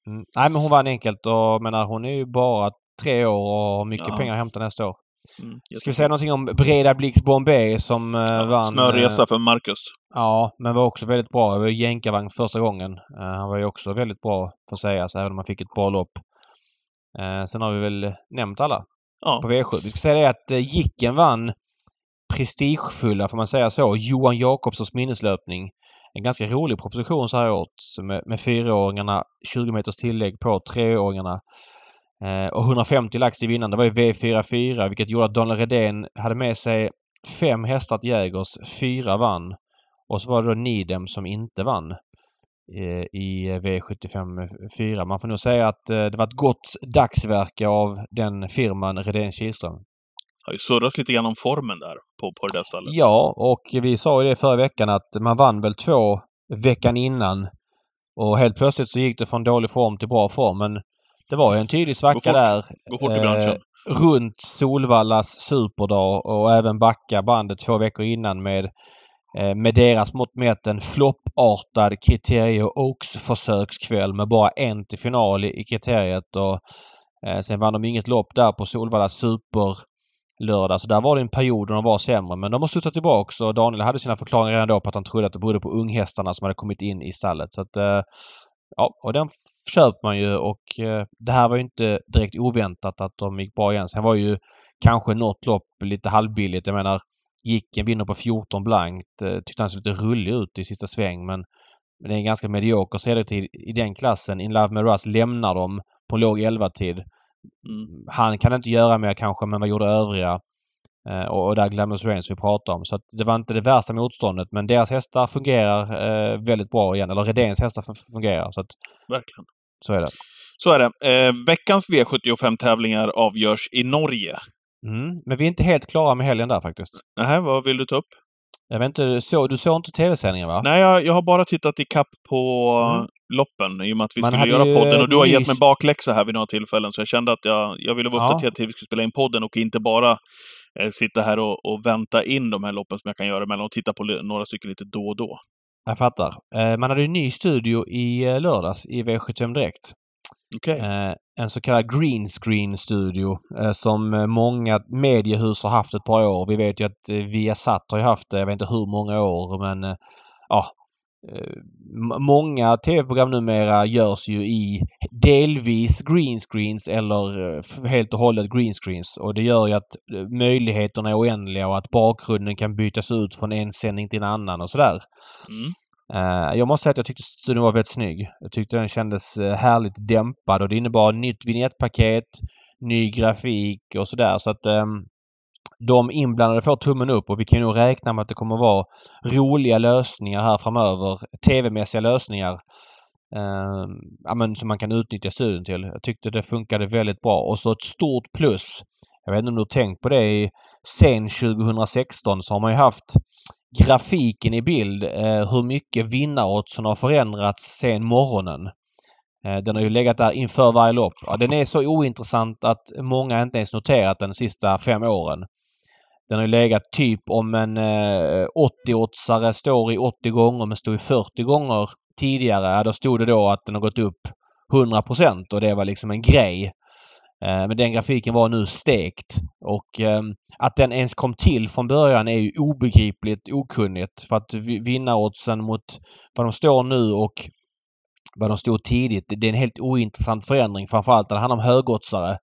[0.07, 2.71] mm, nej men hon vann enkelt och jag menar hon är ju bara
[3.03, 4.95] tre år och har mycket pengar att hämta nästa år.
[5.39, 8.63] Mm, Ska vi säga någonting om Breda Blix Bombay som eh, vann?
[8.63, 9.79] Smörresa eh, för Marcus.
[10.13, 11.53] Ja, men var också väldigt bra.
[11.53, 12.91] Det var jänkarvagn första gången.
[12.93, 15.89] Eh, han var ju också väldigt bra får sägas, även om han fick ett bra
[15.89, 16.11] lopp.
[17.47, 18.83] Sen har vi väl nämnt alla
[19.25, 19.39] Ja.
[19.41, 19.79] på V7.
[19.83, 21.51] Vi ska säga det att uh, Jicken vann
[22.35, 25.69] prestigefulla, får man säga så, Johan Jakobssons minneslöpning.
[26.13, 31.39] En ganska rolig proposition så här åt med, med fyraåringarna, 20 meters tillägg på treåringarna.
[32.23, 33.71] Eh, och 150 lax till vinnaren.
[33.71, 36.89] Det var ju V44 vilket gjorde att Daniel Redén hade med sig
[37.39, 38.47] fem hästar till Jägers.
[38.79, 39.55] Fyra vann.
[40.07, 41.91] Och så var det då Nidem som inte vann
[42.71, 45.05] eh, i V75 4.
[45.05, 49.31] Man får nog säga att eh, det var ett gott dagsverke av den firman Redén
[49.31, 49.83] Kihlström.
[50.45, 52.95] har ju surrats lite grann om formen där på, på det där stallet.
[52.95, 56.21] Ja, och vi sa ju det förra veckan att man vann väl två
[56.63, 57.47] veckan innan.
[58.15, 60.57] Och helt plötsligt så gick det från dålig form till bra form.
[60.57, 60.81] Men
[61.33, 62.33] det var ju en tydlig svacka fort.
[62.33, 62.63] där.
[62.89, 63.57] Går fort i eh, branschen.
[63.85, 68.65] runt Solvallas superdag och även backa bandet två veckor innan med
[69.39, 75.45] eh, med deras mått mätt en floppartad kriterie och Oaks-försökskväll med bara en till final
[75.45, 76.35] i, i kriteriet.
[76.35, 76.59] Och,
[77.27, 80.81] eh, sen vann de inget lopp där på Solvalla superlördag.
[80.81, 82.37] Så där var det en period då de var sämre.
[82.37, 85.03] Men de har studsat tillbaks och Daniel hade sina förklaringar redan då på att han
[85.03, 87.53] trodde att det berodde på unghästarna som hade kommit in i stallet.
[87.53, 88.01] Så att, eh,
[88.75, 89.27] ja, och den
[89.73, 93.55] köper man ju och eh, det här var ju inte direkt oväntat att de gick
[93.55, 93.87] bra igen.
[93.87, 94.37] Sen var ju
[94.81, 96.67] kanske något lopp lite halvbilligt.
[96.67, 97.01] Jag menar
[97.43, 99.21] Jicken vinner på 14 blankt.
[99.21, 101.43] Eh, tyckte han såg lite rullig ut i sista sväng men,
[101.99, 104.41] men det är en ganska medioker sedeltid i den klassen.
[104.41, 106.97] In Love med Russ lämnar dem på låg 11-tid.
[107.69, 108.05] Mm.
[108.07, 110.39] Han kan inte göra mer kanske men vad gjorde övriga?
[111.09, 112.85] Eh, och, och där Glamorous Rain som vi pratade om.
[112.85, 117.09] Så det var inte det värsta motståndet men deras hästar fungerar eh, väldigt bra igen.
[117.11, 118.51] Eller Redéns hästar fungerar.
[118.51, 118.67] Så att
[119.09, 119.45] Verkligen.
[119.85, 120.07] så är det.
[120.57, 121.25] Så är det.
[121.27, 124.35] Eh, veckans V75-tävlingar avgörs i Norge.
[124.87, 125.21] Mm.
[125.25, 126.93] Men vi är inte helt klara med helgen där faktiskt.
[127.19, 128.05] Nähä, vad vill du ta upp?
[128.67, 130.61] Jag vet inte, så, du såg inte tv-sändningen va?
[130.63, 133.07] Nej, jag, jag har bara tittat i kapp på Mm.
[133.33, 135.01] loppen i och med att vi Man skulle göra podden.
[135.01, 137.39] Och du har ny- gett mig bakläxa här vid några tillfällen, så jag kände att
[137.45, 138.25] jag, jag ville vara Ja.
[138.25, 140.17] uppdaterad till att vi skulle spela in podden och inte bara eh,
[140.91, 143.71] sitta här och, och vänta in de här loppen som jag kan göra emellan och
[143.71, 145.39] titta på några stycken lite då och då.
[145.85, 146.33] Jag fattar.
[146.55, 149.93] Eh, man hade ju en ny studio i eh, lördags i V75 Direkt.
[150.67, 156.03] Eh, en så kallad green screen studio eh, som eh, många mediehus har haft ett
[156.03, 156.47] par år.
[156.47, 159.59] Vi vet ju att eh, Viasat har haft det, jag vet inte hur många år
[159.65, 159.97] men eh,
[160.49, 160.65] ja.
[161.31, 161.57] Eh,
[162.19, 164.81] Många tv-program numera görs ju i
[165.11, 169.17] delvis green screens eller eh, helt och hållet green screens.
[169.17, 173.35] Och det gör ju att eh, möjligheterna är oändliga och att bakgrunden kan bytas ut
[173.35, 174.99] från en sändning till en annan och sådär.
[175.49, 175.73] Mm.
[176.57, 178.27] Jag måste säga att jag tyckte studion var väldigt snygg.
[178.39, 182.29] Jag tyckte den kändes härligt dämpad och det innebar nytt vignettpaket,
[182.81, 184.37] ny grafik och sådär.
[184.37, 185.05] Så att ehm,
[185.87, 188.85] de inblandade får tummen upp och vi kan nog räkna med att det kommer vara
[189.25, 191.19] roliga lösningar här framöver.
[191.47, 192.53] TV-mässiga lösningar.
[193.35, 193.85] eh,
[194.23, 195.81] ja, men, som man kan utnyttja studion till.
[195.81, 197.39] Jag tyckte det funkade väldigt bra.
[197.39, 198.81] Och så ett stort plus.
[199.25, 200.23] Jag vet inte om du har tänkt på det.
[200.23, 200.49] I,
[200.87, 203.13] sen 2016 så har man ju haft
[203.85, 205.03] grafiken i bild.
[205.03, 208.67] Eh, hur mycket vinnaroddsen har förändrats sen morgonen.
[209.45, 211.13] Eh, den har ju legat där inför varje lopp.
[211.25, 215.45] Ja, den är så ointressant att många inte ens noterat den de sista fem åren.
[216.29, 218.45] Den har ju legat typ om en eh,
[218.87, 222.77] 80-oddsare står i 80 gånger men stod i 40 gånger tidigare.
[222.77, 224.21] Ja, då stod det då att den har gått upp
[224.73, 226.71] 100% och det var liksom en grej.
[227.45, 230.21] Eh, men den grafiken var nu stekt och eh,
[230.59, 234.23] att den ens kom till från början är ju obegripligt okunnigt.
[234.29, 234.53] För att
[234.85, 235.99] vinnaroddsen mot
[236.37, 237.33] vad de står nu och
[238.35, 239.25] vad de stod tidigt.
[239.27, 242.37] Det är en helt ointressant förändring framförallt när det handlar om högoddsare.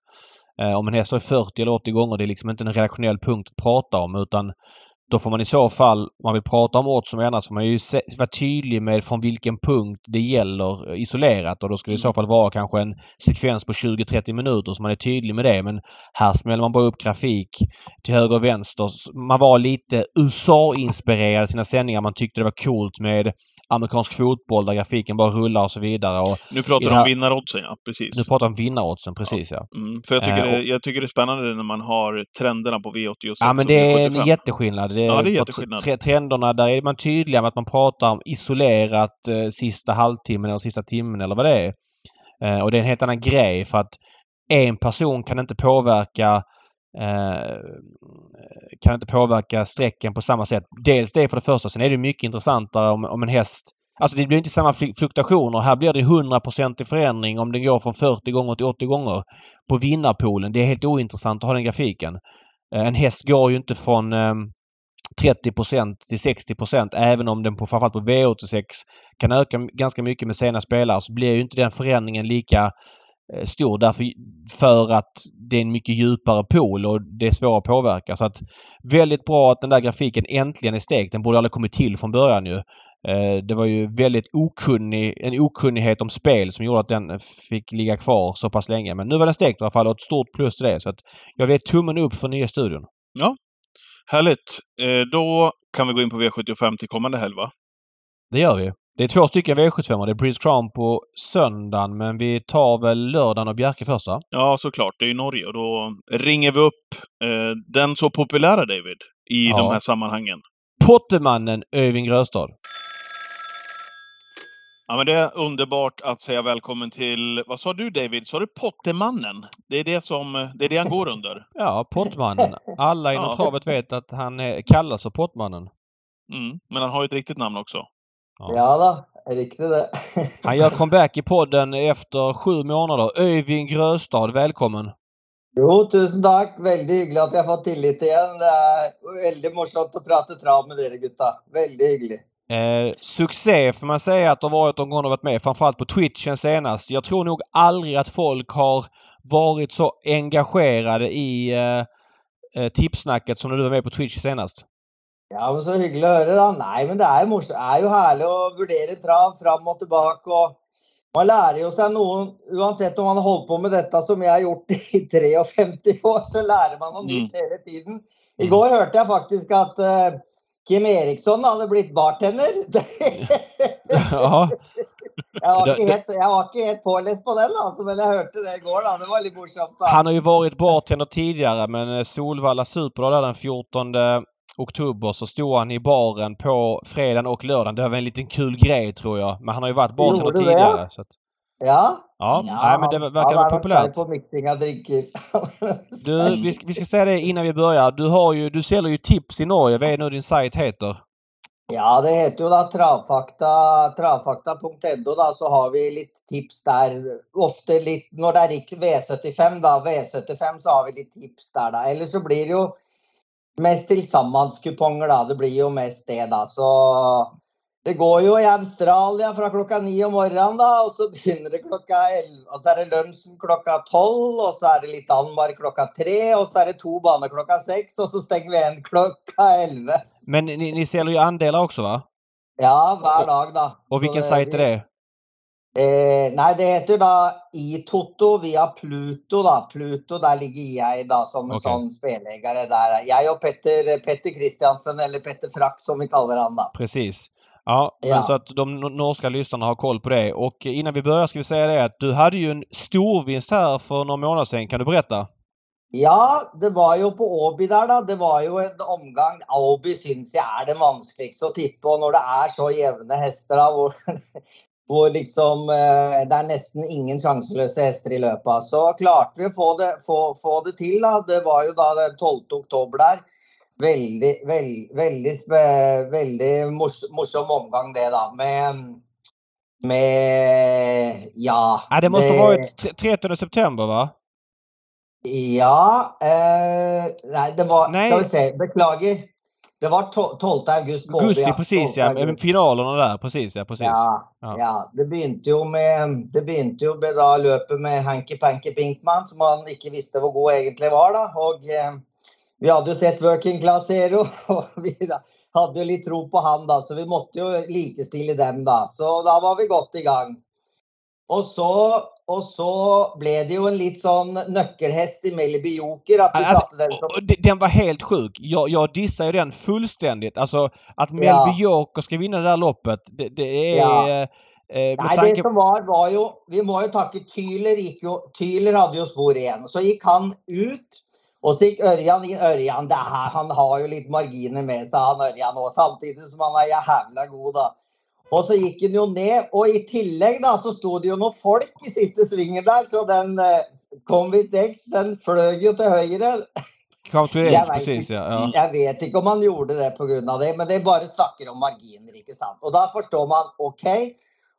[0.61, 3.19] Eh, om en häst har 40 eller 80 gånger det är liksom inte en redaktionell
[3.19, 4.53] punkt att prata om utan
[5.11, 7.55] då får man i så fall, om man vill prata om odds som ändras, får
[7.55, 7.77] man ju
[8.17, 12.07] vara tydlig med från vilken punkt det gäller isolerat och då skulle det i så
[12.07, 12.13] mm.
[12.13, 12.93] fall vara kanske en
[13.25, 15.63] sekvens på 20-30 minuter så man är tydlig med det.
[15.63, 15.79] Men
[16.13, 17.49] här smäller man bara upp grafik
[18.03, 18.87] till höger och vänster.
[19.27, 22.01] Man var lite USA-inspirerad i sina sändningar.
[22.01, 23.31] Man tyckte det var coolt med
[23.73, 26.19] amerikansk fotboll där grafiken bara rullar och så vidare.
[26.19, 27.75] Och nu pratar du om vinnaroddsen, ja.
[27.85, 28.17] Precis.
[28.17, 29.67] Nu pratar om vinnaroddsen, precis ja.
[29.71, 29.77] ja.
[29.79, 32.79] Mm, för jag tycker, äh, det, jag tycker det är spännande när man har trenderna
[32.79, 35.99] på V86 Ja, men det är en jätteskillnad ja, det är jätteskillnad.
[35.99, 40.57] Trenderna, där är man tydliga med att man pratar om isolerat eh, sista halvtimmen eller
[40.57, 41.73] sista timmen eller vad det är.
[42.43, 43.93] Eh, och det är en helt annan grej för att
[44.49, 46.43] en person kan inte påverka
[46.99, 47.57] eh,
[48.81, 50.63] kan inte påverka strecken på samma sätt.
[50.83, 51.69] Dels det för det första.
[51.69, 55.59] Sen är det mycket intressantare om, om en häst Alltså det blir inte samma fluktuationer.
[55.59, 59.23] Här blir det 100% i förändring om den går från 40 gånger till 80 gånger
[59.69, 60.51] på vinnarpoolen.
[60.51, 62.19] Det är helt ointressant att ha den grafiken.
[62.75, 64.51] En häst går ju inte från ehm,
[65.21, 68.63] 30% till 60% även om den på framförallt på V86
[69.19, 72.71] kan öka ganska mycket med sena spelare så blir ju inte den förändringen lika
[73.33, 74.05] eh, stor därför
[74.59, 75.11] för att
[75.49, 78.15] det är en mycket djupare pool och det är svårare att påverka.
[78.15, 78.37] Så att
[78.91, 81.11] väldigt bra att den där grafiken äntligen är stekt.
[81.11, 82.55] Den borde aldrig kommit till från början ju.
[83.07, 87.19] Eh, det var ju väldigt okunnig, en okunnighet om spel som gjorde att den
[87.49, 88.95] fick ligga kvar så pass länge.
[88.95, 90.79] Men nu var den stekt i alla fall och ett stort plus till det.
[90.79, 90.99] Så att
[91.35, 92.85] jag vill tummen upp för nya studion.
[93.13, 93.35] Ja,
[94.11, 94.59] Härligt.
[94.81, 97.51] Eh, då kan vi gå in på V75 till kommande helg, va?
[98.31, 98.71] Det gör vi.
[98.97, 100.05] Det är två stycken V75.
[100.05, 104.21] Det är Breeze Crown på söndagen, men vi tar väl lördagen och Bjerke först, va?
[104.29, 104.95] Ja, såklart.
[104.99, 106.73] Det är ju Norge och då ringer vi upp
[107.23, 108.97] eh, den så populära David
[109.29, 109.57] i ja.
[109.57, 110.39] de här sammanhangen.
[110.85, 112.47] Pottemannen Öyvind Gröstad.
[114.91, 118.27] Ja, men det är underbart att säga välkommen till, vad sa du David?
[118.27, 119.45] Sa du Pottemannen?
[119.69, 121.47] Det är det som, det är det han går under?
[121.53, 122.55] ja, Pottmannen.
[122.77, 123.35] Alla inom ja.
[123.35, 125.69] travet vet att han är, kallas för Pottmannen.
[126.33, 127.77] Mm, men han har ju ett riktigt namn också.
[128.39, 129.89] Ja, ja då, riktigt det.
[130.43, 133.21] han gör comeback i podden efter sju månader.
[133.21, 134.91] Öyvind Gröstad, välkommen!
[135.55, 136.55] Jo, tusen tack.
[136.59, 138.37] Väldigt hyggligt att jag fått tillit igen.
[138.39, 141.25] Det är väldigt morsomt att prata trav med er gutta.
[141.53, 142.30] Väldigt hyggligt.
[142.51, 145.41] Eh, succé får man säga att det har varit de gånger varit med.
[145.41, 146.91] Framförallt på Twitchen senast.
[146.91, 148.85] Jag tror nog aldrig att folk har
[149.23, 151.85] varit så engagerade i eh,
[152.63, 154.65] eh tipsnacket som när du var med på Twitch senast.
[155.29, 156.35] Ja, men så hyggligt att höra.
[156.35, 156.51] Da.
[156.51, 160.29] Nej, men det är, det är ju härligt att värdera trav fram och tillbaka.
[160.29, 160.57] Och
[161.15, 164.31] man lär ju sig något, oavsett om man har hållit på med detta som jag
[164.31, 164.75] har gjort i
[165.55, 167.23] 53 år, så lär man något mm.
[167.23, 168.01] nytt hela tiden.
[168.37, 168.77] Igår mm.
[168.77, 170.09] hörde jag faktiskt att eh,
[170.67, 172.45] Kim Eriksson hade blivit bartender.
[174.11, 174.49] ja.
[175.41, 178.29] Jag var inte helt, jag var inte helt påläst på den alltså, men jag hörde
[178.33, 178.99] det igår.
[178.99, 179.05] Då.
[179.05, 179.77] Det var lite morsomt.
[179.79, 183.93] Han har ju varit bartender tidigare men eh, Solvalla Super där den 14
[184.57, 187.75] oktober så stod han i baren på fredagen och lördagen.
[187.75, 189.41] Det var en liten kul grej tror jag.
[189.41, 190.87] Men han har ju varit bartender tidigare.
[190.89, 191.07] Så att...
[191.63, 191.97] Ja.
[192.17, 193.93] Ja, ja nej, men det verkar vara populärt.
[193.93, 195.03] på mäktiga drycker.
[196.05, 197.91] du, vi ska, vi ska säga det innan vi börjar.
[197.91, 199.77] Du, har ju, du säljer ju tips i Norge.
[199.77, 200.97] Vad är nu din sajt heter?
[201.73, 203.47] Ja, det heter ju då travfakta,
[203.97, 207.03] travfakta.no då, så har vi lite tips där.
[207.33, 211.77] Ofta lite, när det är V75 då, V75 så har vi lite tips där då.
[211.77, 212.67] Eller så blir det ju
[213.57, 215.25] mest tillsammanskuponger då.
[215.29, 216.45] Det blir ju mest det då.
[216.47, 217.40] Så
[217.85, 221.57] det går ju i Australien från klockan nio om morgonen då, och så börjar det
[221.57, 222.51] klockan elva.
[222.51, 226.35] Och så är det lunchen klockan tolv och så är det lite Danmark klockan tre
[226.35, 229.93] och så är det två banor klockan sex och så stänger vi en klockan elva.
[230.27, 232.01] Men ni, ni säljer ju andelar också va?
[232.61, 233.95] Ja, varje dag då.
[233.95, 234.83] Och vilken sajt är det?
[235.77, 239.43] Eh, nej, det heter då i-Toto via Pluto.
[239.43, 239.67] Då.
[239.71, 241.59] Pluto, där ligger jag då som okay.
[241.59, 242.65] sån spelägare.
[242.65, 243.03] Där.
[243.05, 246.71] Jag och Petter, Petter Christiansen, eller Petter Frack som vi kallar honom.
[246.73, 247.27] Precis.
[247.65, 248.15] Ja, Ja.
[248.15, 250.33] men så att de nor- norska lyssnarna har koll på det.
[250.33, 253.77] Och innan vi börjar ska vi säga det att du hade ju en storvinst här
[253.77, 254.67] för några månader sedan.
[254.67, 255.27] Kan du berätta?
[255.93, 258.01] Ja, det var jo på Åby der, da.
[258.01, 261.87] Det var jo en omgang Åby syns jeg er det vanskeligste å tippe.
[261.87, 263.67] Og når det er så jevne hester, da,
[264.87, 269.55] hvor, liksom eh, det er nesten ingen sjanseløse hester i løpet, så klarte vi å
[269.55, 271.01] få det, få, få det til.
[271.03, 271.19] da.
[271.27, 272.39] Det var jo da den 12.
[272.63, 273.21] oktober der.
[273.81, 275.35] Veldig, veld, veldig,
[276.11, 278.23] veldig mors, morsom omgang, det, da.
[278.37, 278.75] Med,
[279.83, 281.81] med Ja.
[281.89, 284.09] Ja, det måste ha varit tre- 13 september va?
[285.23, 288.09] Ja eh, Nei, det var Nej.
[288.09, 288.53] Skal vi se.
[288.57, 289.17] Beklager.
[289.81, 290.63] Det var to- 12.
[290.67, 291.07] august.
[291.07, 291.53] på Åby, Augusti ja.
[291.57, 291.97] precis 12.
[291.97, 292.09] ja.
[292.09, 292.41] august.
[292.41, 293.17] Finalerna där.
[293.17, 293.65] Precis ja.
[293.65, 293.85] Precis.
[293.87, 294.55] Ja, Ja.
[294.59, 294.91] ja.
[294.93, 299.41] Det begynte jo med Det begynte jo med da løpet med Hanky Panky Pinkman, som
[299.41, 301.13] han ikke visste hvor god egentlig var.
[301.13, 301.23] da.
[301.35, 301.93] Og eh,
[302.61, 304.21] vi hadde jo sett Working Class Zero,
[304.53, 305.17] og vi da,
[305.57, 308.83] hadde jo litt tro på han, da, så vi måtte jo likestille dem, da.
[308.93, 310.35] Så da var vi godt i gang.
[311.31, 311.65] Og så,
[312.27, 312.69] og så
[313.19, 316.19] ble det jo en litt sånn nøkkelhest i Melby Joker.
[316.25, 318.37] At vi Alltså, den som och- och de- den var helt sjuk.
[318.39, 320.37] Jag, jag dissar ju den fullständigt.
[320.37, 321.55] Alltså att Melby Ja.
[321.57, 322.99] Joker ska vinna det där loppet.
[323.17, 323.77] Det, det är...
[323.77, 324.09] Ja.
[324.21, 324.27] eh,
[324.69, 327.75] med Nei, tanke det som var, var jo Vi må jo takke Tyler.
[327.79, 329.67] Gikk jo, Tyler hadde jo spor igjen.
[329.67, 330.99] Så gikk han ut.
[331.41, 332.41] Og så gikk Ørjan inn.
[332.51, 335.71] Ørjan det her, han har jo litt marginer med seg, han Ørjan òg.
[335.73, 337.67] Samtidig som han er jævla god, da.
[338.31, 339.49] Og så gikk han jo ned.
[339.57, 343.03] Og i tillegg da, så sto det jo noen folk i siste svingen der, så
[343.09, 343.63] den eh,
[344.07, 346.35] Convit X den fløy jo til høyre.
[347.11, 348.21] Come to Jeg age, vet precis ja.
[348.23, 348.43] ja.
[348.55, 350.21] Jeg vet ikke om han gjorde det pga.
[350.39, 352.13] det, men det bare snakker om marginer.
[352.15, 352.61] ikke sant?
[352.61, 353.87] Og da forstår man OK.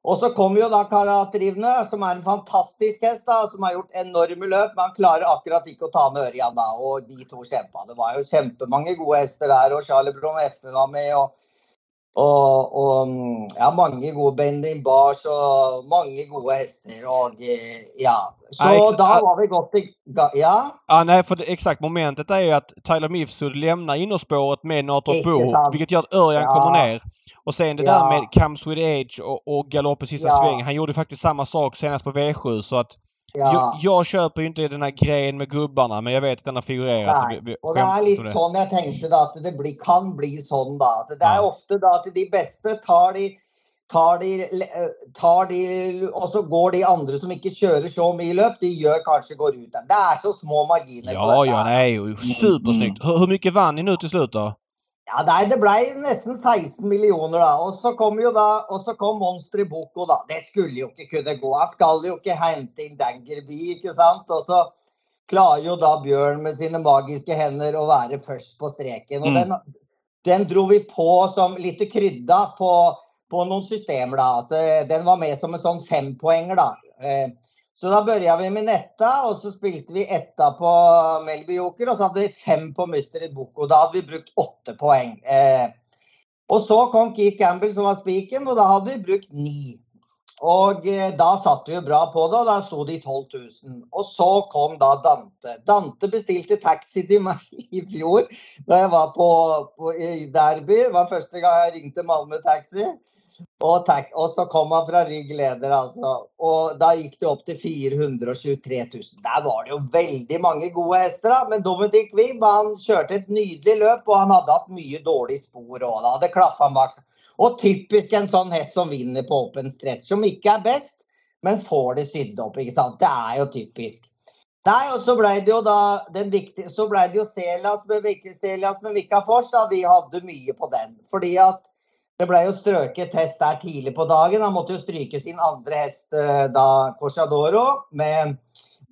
[0.02, 4.00] Og så kommer jo da Karatrivne, som er en fantastisk hest, da, som har gjort
[4.00, 4.72] enorme løp.
[4.74, 6.64] Men han klarer akkurat ikke å ta med Ørjan, da.
[6.74, 7.86] Og de to kjempa.
[7.86, 9.76] Det var jo kjempemange gode hester der.
[9.76, 11.12] Og Charlie Brom Effe var med.
[11.14, 11.30] og
[12.16, 17.07] og, og mm, ja, mange gode Bending Bars og mange gode hester.
[17.09, 18.16] Og eh, ja.
[18.53, 19.20] Så Ja, ja.
[19.29, 19.83] var vi godt i.
[20.35, 20.62] Ja.
[20.88, 25.25] Ja, nej, för det, exakt momentet är ju att Tyler Mifsud lämnar innerspåret med Nator
[25.25, 26.53] Bo, vilket gör att Örjan Ja.
[26.61, 27.03] kommer ner.
[27.44, 27.92] Och sen det Ja.
[27.92, 30.35] där med Comes with Age och, och galopp i sista Ja.
[30.37, 30.62] sväng.
[30.62, 32.92] Han gjorde faktiskt samma sak senast på V7 så att
[33.33, 33.53] ja.
[33.53, 36.55] jag, jag köper ju inte den här grejen med gubbarna men jag vet att den
[36.55, 37.23] har figurerat.
[37.29, 38.33] Nei, Vi- vi og det litt om det.
[38.33, 40.90] sånn jeg tenkte da, at det blir, kan bli sånn da.
[41.01, 41.49] At det er Ja.
[41.49, 43.38] ofte da at de beste tar de,
[43.92, 44.47] tar de,
[45.14, 49.03] tar de Og så går de andre som ikke kjører så mye løp, de gjør
[49.05, 49.73] kanskje går ut.
[49.73, 52.01] Det er så små marginer Ja, ja, nej.
[52.01, 53.05] och Supersnyggt.
[53.05, 54.55] Hur, hur mycket vann ni nu till slut då?
[55.10, 57.56] Ja, nei, det ble nesten 16 millioner, da.
[57.64, 60.20] Og så kom jo da og så kom Monster i Boko, da.
[60.28, 61.50] Det skulle jo ikke kunne gå.
[61.58, 64.30] Han skal jo ikke hente inn Dangerby, ikke sant.
[64.30, 64.62] Og så
[65.32, 69.24] klarer jo da Bjørn med sine magiske hender å være først på streken.
[69.24, 69.38] Og Mm.
[69.40, 69.56] den,
[70.28, 72.72] den dro vi på som litt krydda på,
[73.32, 74.30] på noen systemer, da.
[74.44, 76.70] At eh, den var med som en sånn fempoenger, da.
[77.02, 77.28] Eh,
[77.83, 80.66] så da började vi med Netta, och så spilte vi etta på
[81.27, 81.88] Melby Joker.
[81.88, 83.66] och så hade vi fem på Mystery Boko.
[83.66, 85.11] Da hadde vi brukt åtte poäng.
[85.11, 85.71] Eh,
[86.49, 89.81] och så kom Keith Campbell, som var spiken, och då hade vi brukt ni.
[90.40, 93.27] Och eh, då satt vi jo bra på det, och da stod det i 12
[93.35, 93.49] 000.
[93.90, 95.62] Og så kom då Dante.
[95.66, 97.37] Dante bestilte taxi till mig
[97.71, 98.23] i fjor
[98.66, 100.83] da jag var på, på i Derby.
[100.83, 102.87] Det var första gången jag ringte Malmö Taxi.
[103.62, 106.12] Og, tak, og så kom han fra Rygg leder, altså.
[106.42, 109.22] Og da gikk det opp til 423 000.
[109.26, 111.44] Der var det jo veldig mange gode hester, da.
[111.50, 115.78] Men Dominic Wibb han kjørte et nydelig løp, og han hadde hatt mye dårlig spor
[115.78, 115.98] òg.
[116.02, 116.98] Det hadde klaffa bak.
[117.42, 121.07] Og typisk en sånn hest som vinner på open stretch, som ikke er best,
[121.46, 122.59] men får det sydd opp.
[122.59, 122.98] ikke sant?
[123.02, 124.09] Det er jo typisk.
[124.66, 128.05] Nei, og så ble det jo da den viktige, så ble det jo Selas med,
[128.05, 128.28] Vik-
[128.83, 129.50] med Vika Fors.
[129.50, 130.94] da, Vi hadde mye på den.
[131.11, 131.66] Fordi at
[132.22, 134.44] det ble jo strøket hest der tidlig på dagen.
[134.44, 137.64] Han måtte jo stryke sin andre hest eh, da, Corsadoro.
[137.98, 138.37] Med,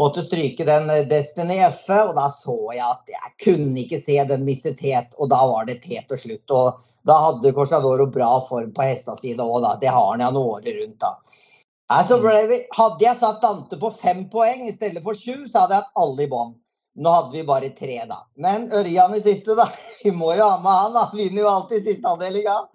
[0.02, 4.00] måtte stryke den eh, Destiny F och og da så jeg at jeg kunne ikke
[4.02, 6.50] se den misse tet, og da var det tet och slutt.
[6.50, 9.76] Og da hadde Corsadoro bra form på hesta sine òg, da.
[9.78, 11.14] Det har han ja noen året rundt, da.
[11.90, 12.02] Nei,
[12.74, 16.02] hadde jeg satt Dante på fem poeng i stedet for sju, så hadde jeg hatt
[16.02, 16.54] alle i bånn.
[16.98, 18.24] Nå hadde vi bare tre, da.
[18.42, 19.70] Men Ørjan i siste, da.
[20.02, 21.10] Vi må jo ha med han, da.
[21.14, 22.66] Vinner jo alltid siste avdeling, han.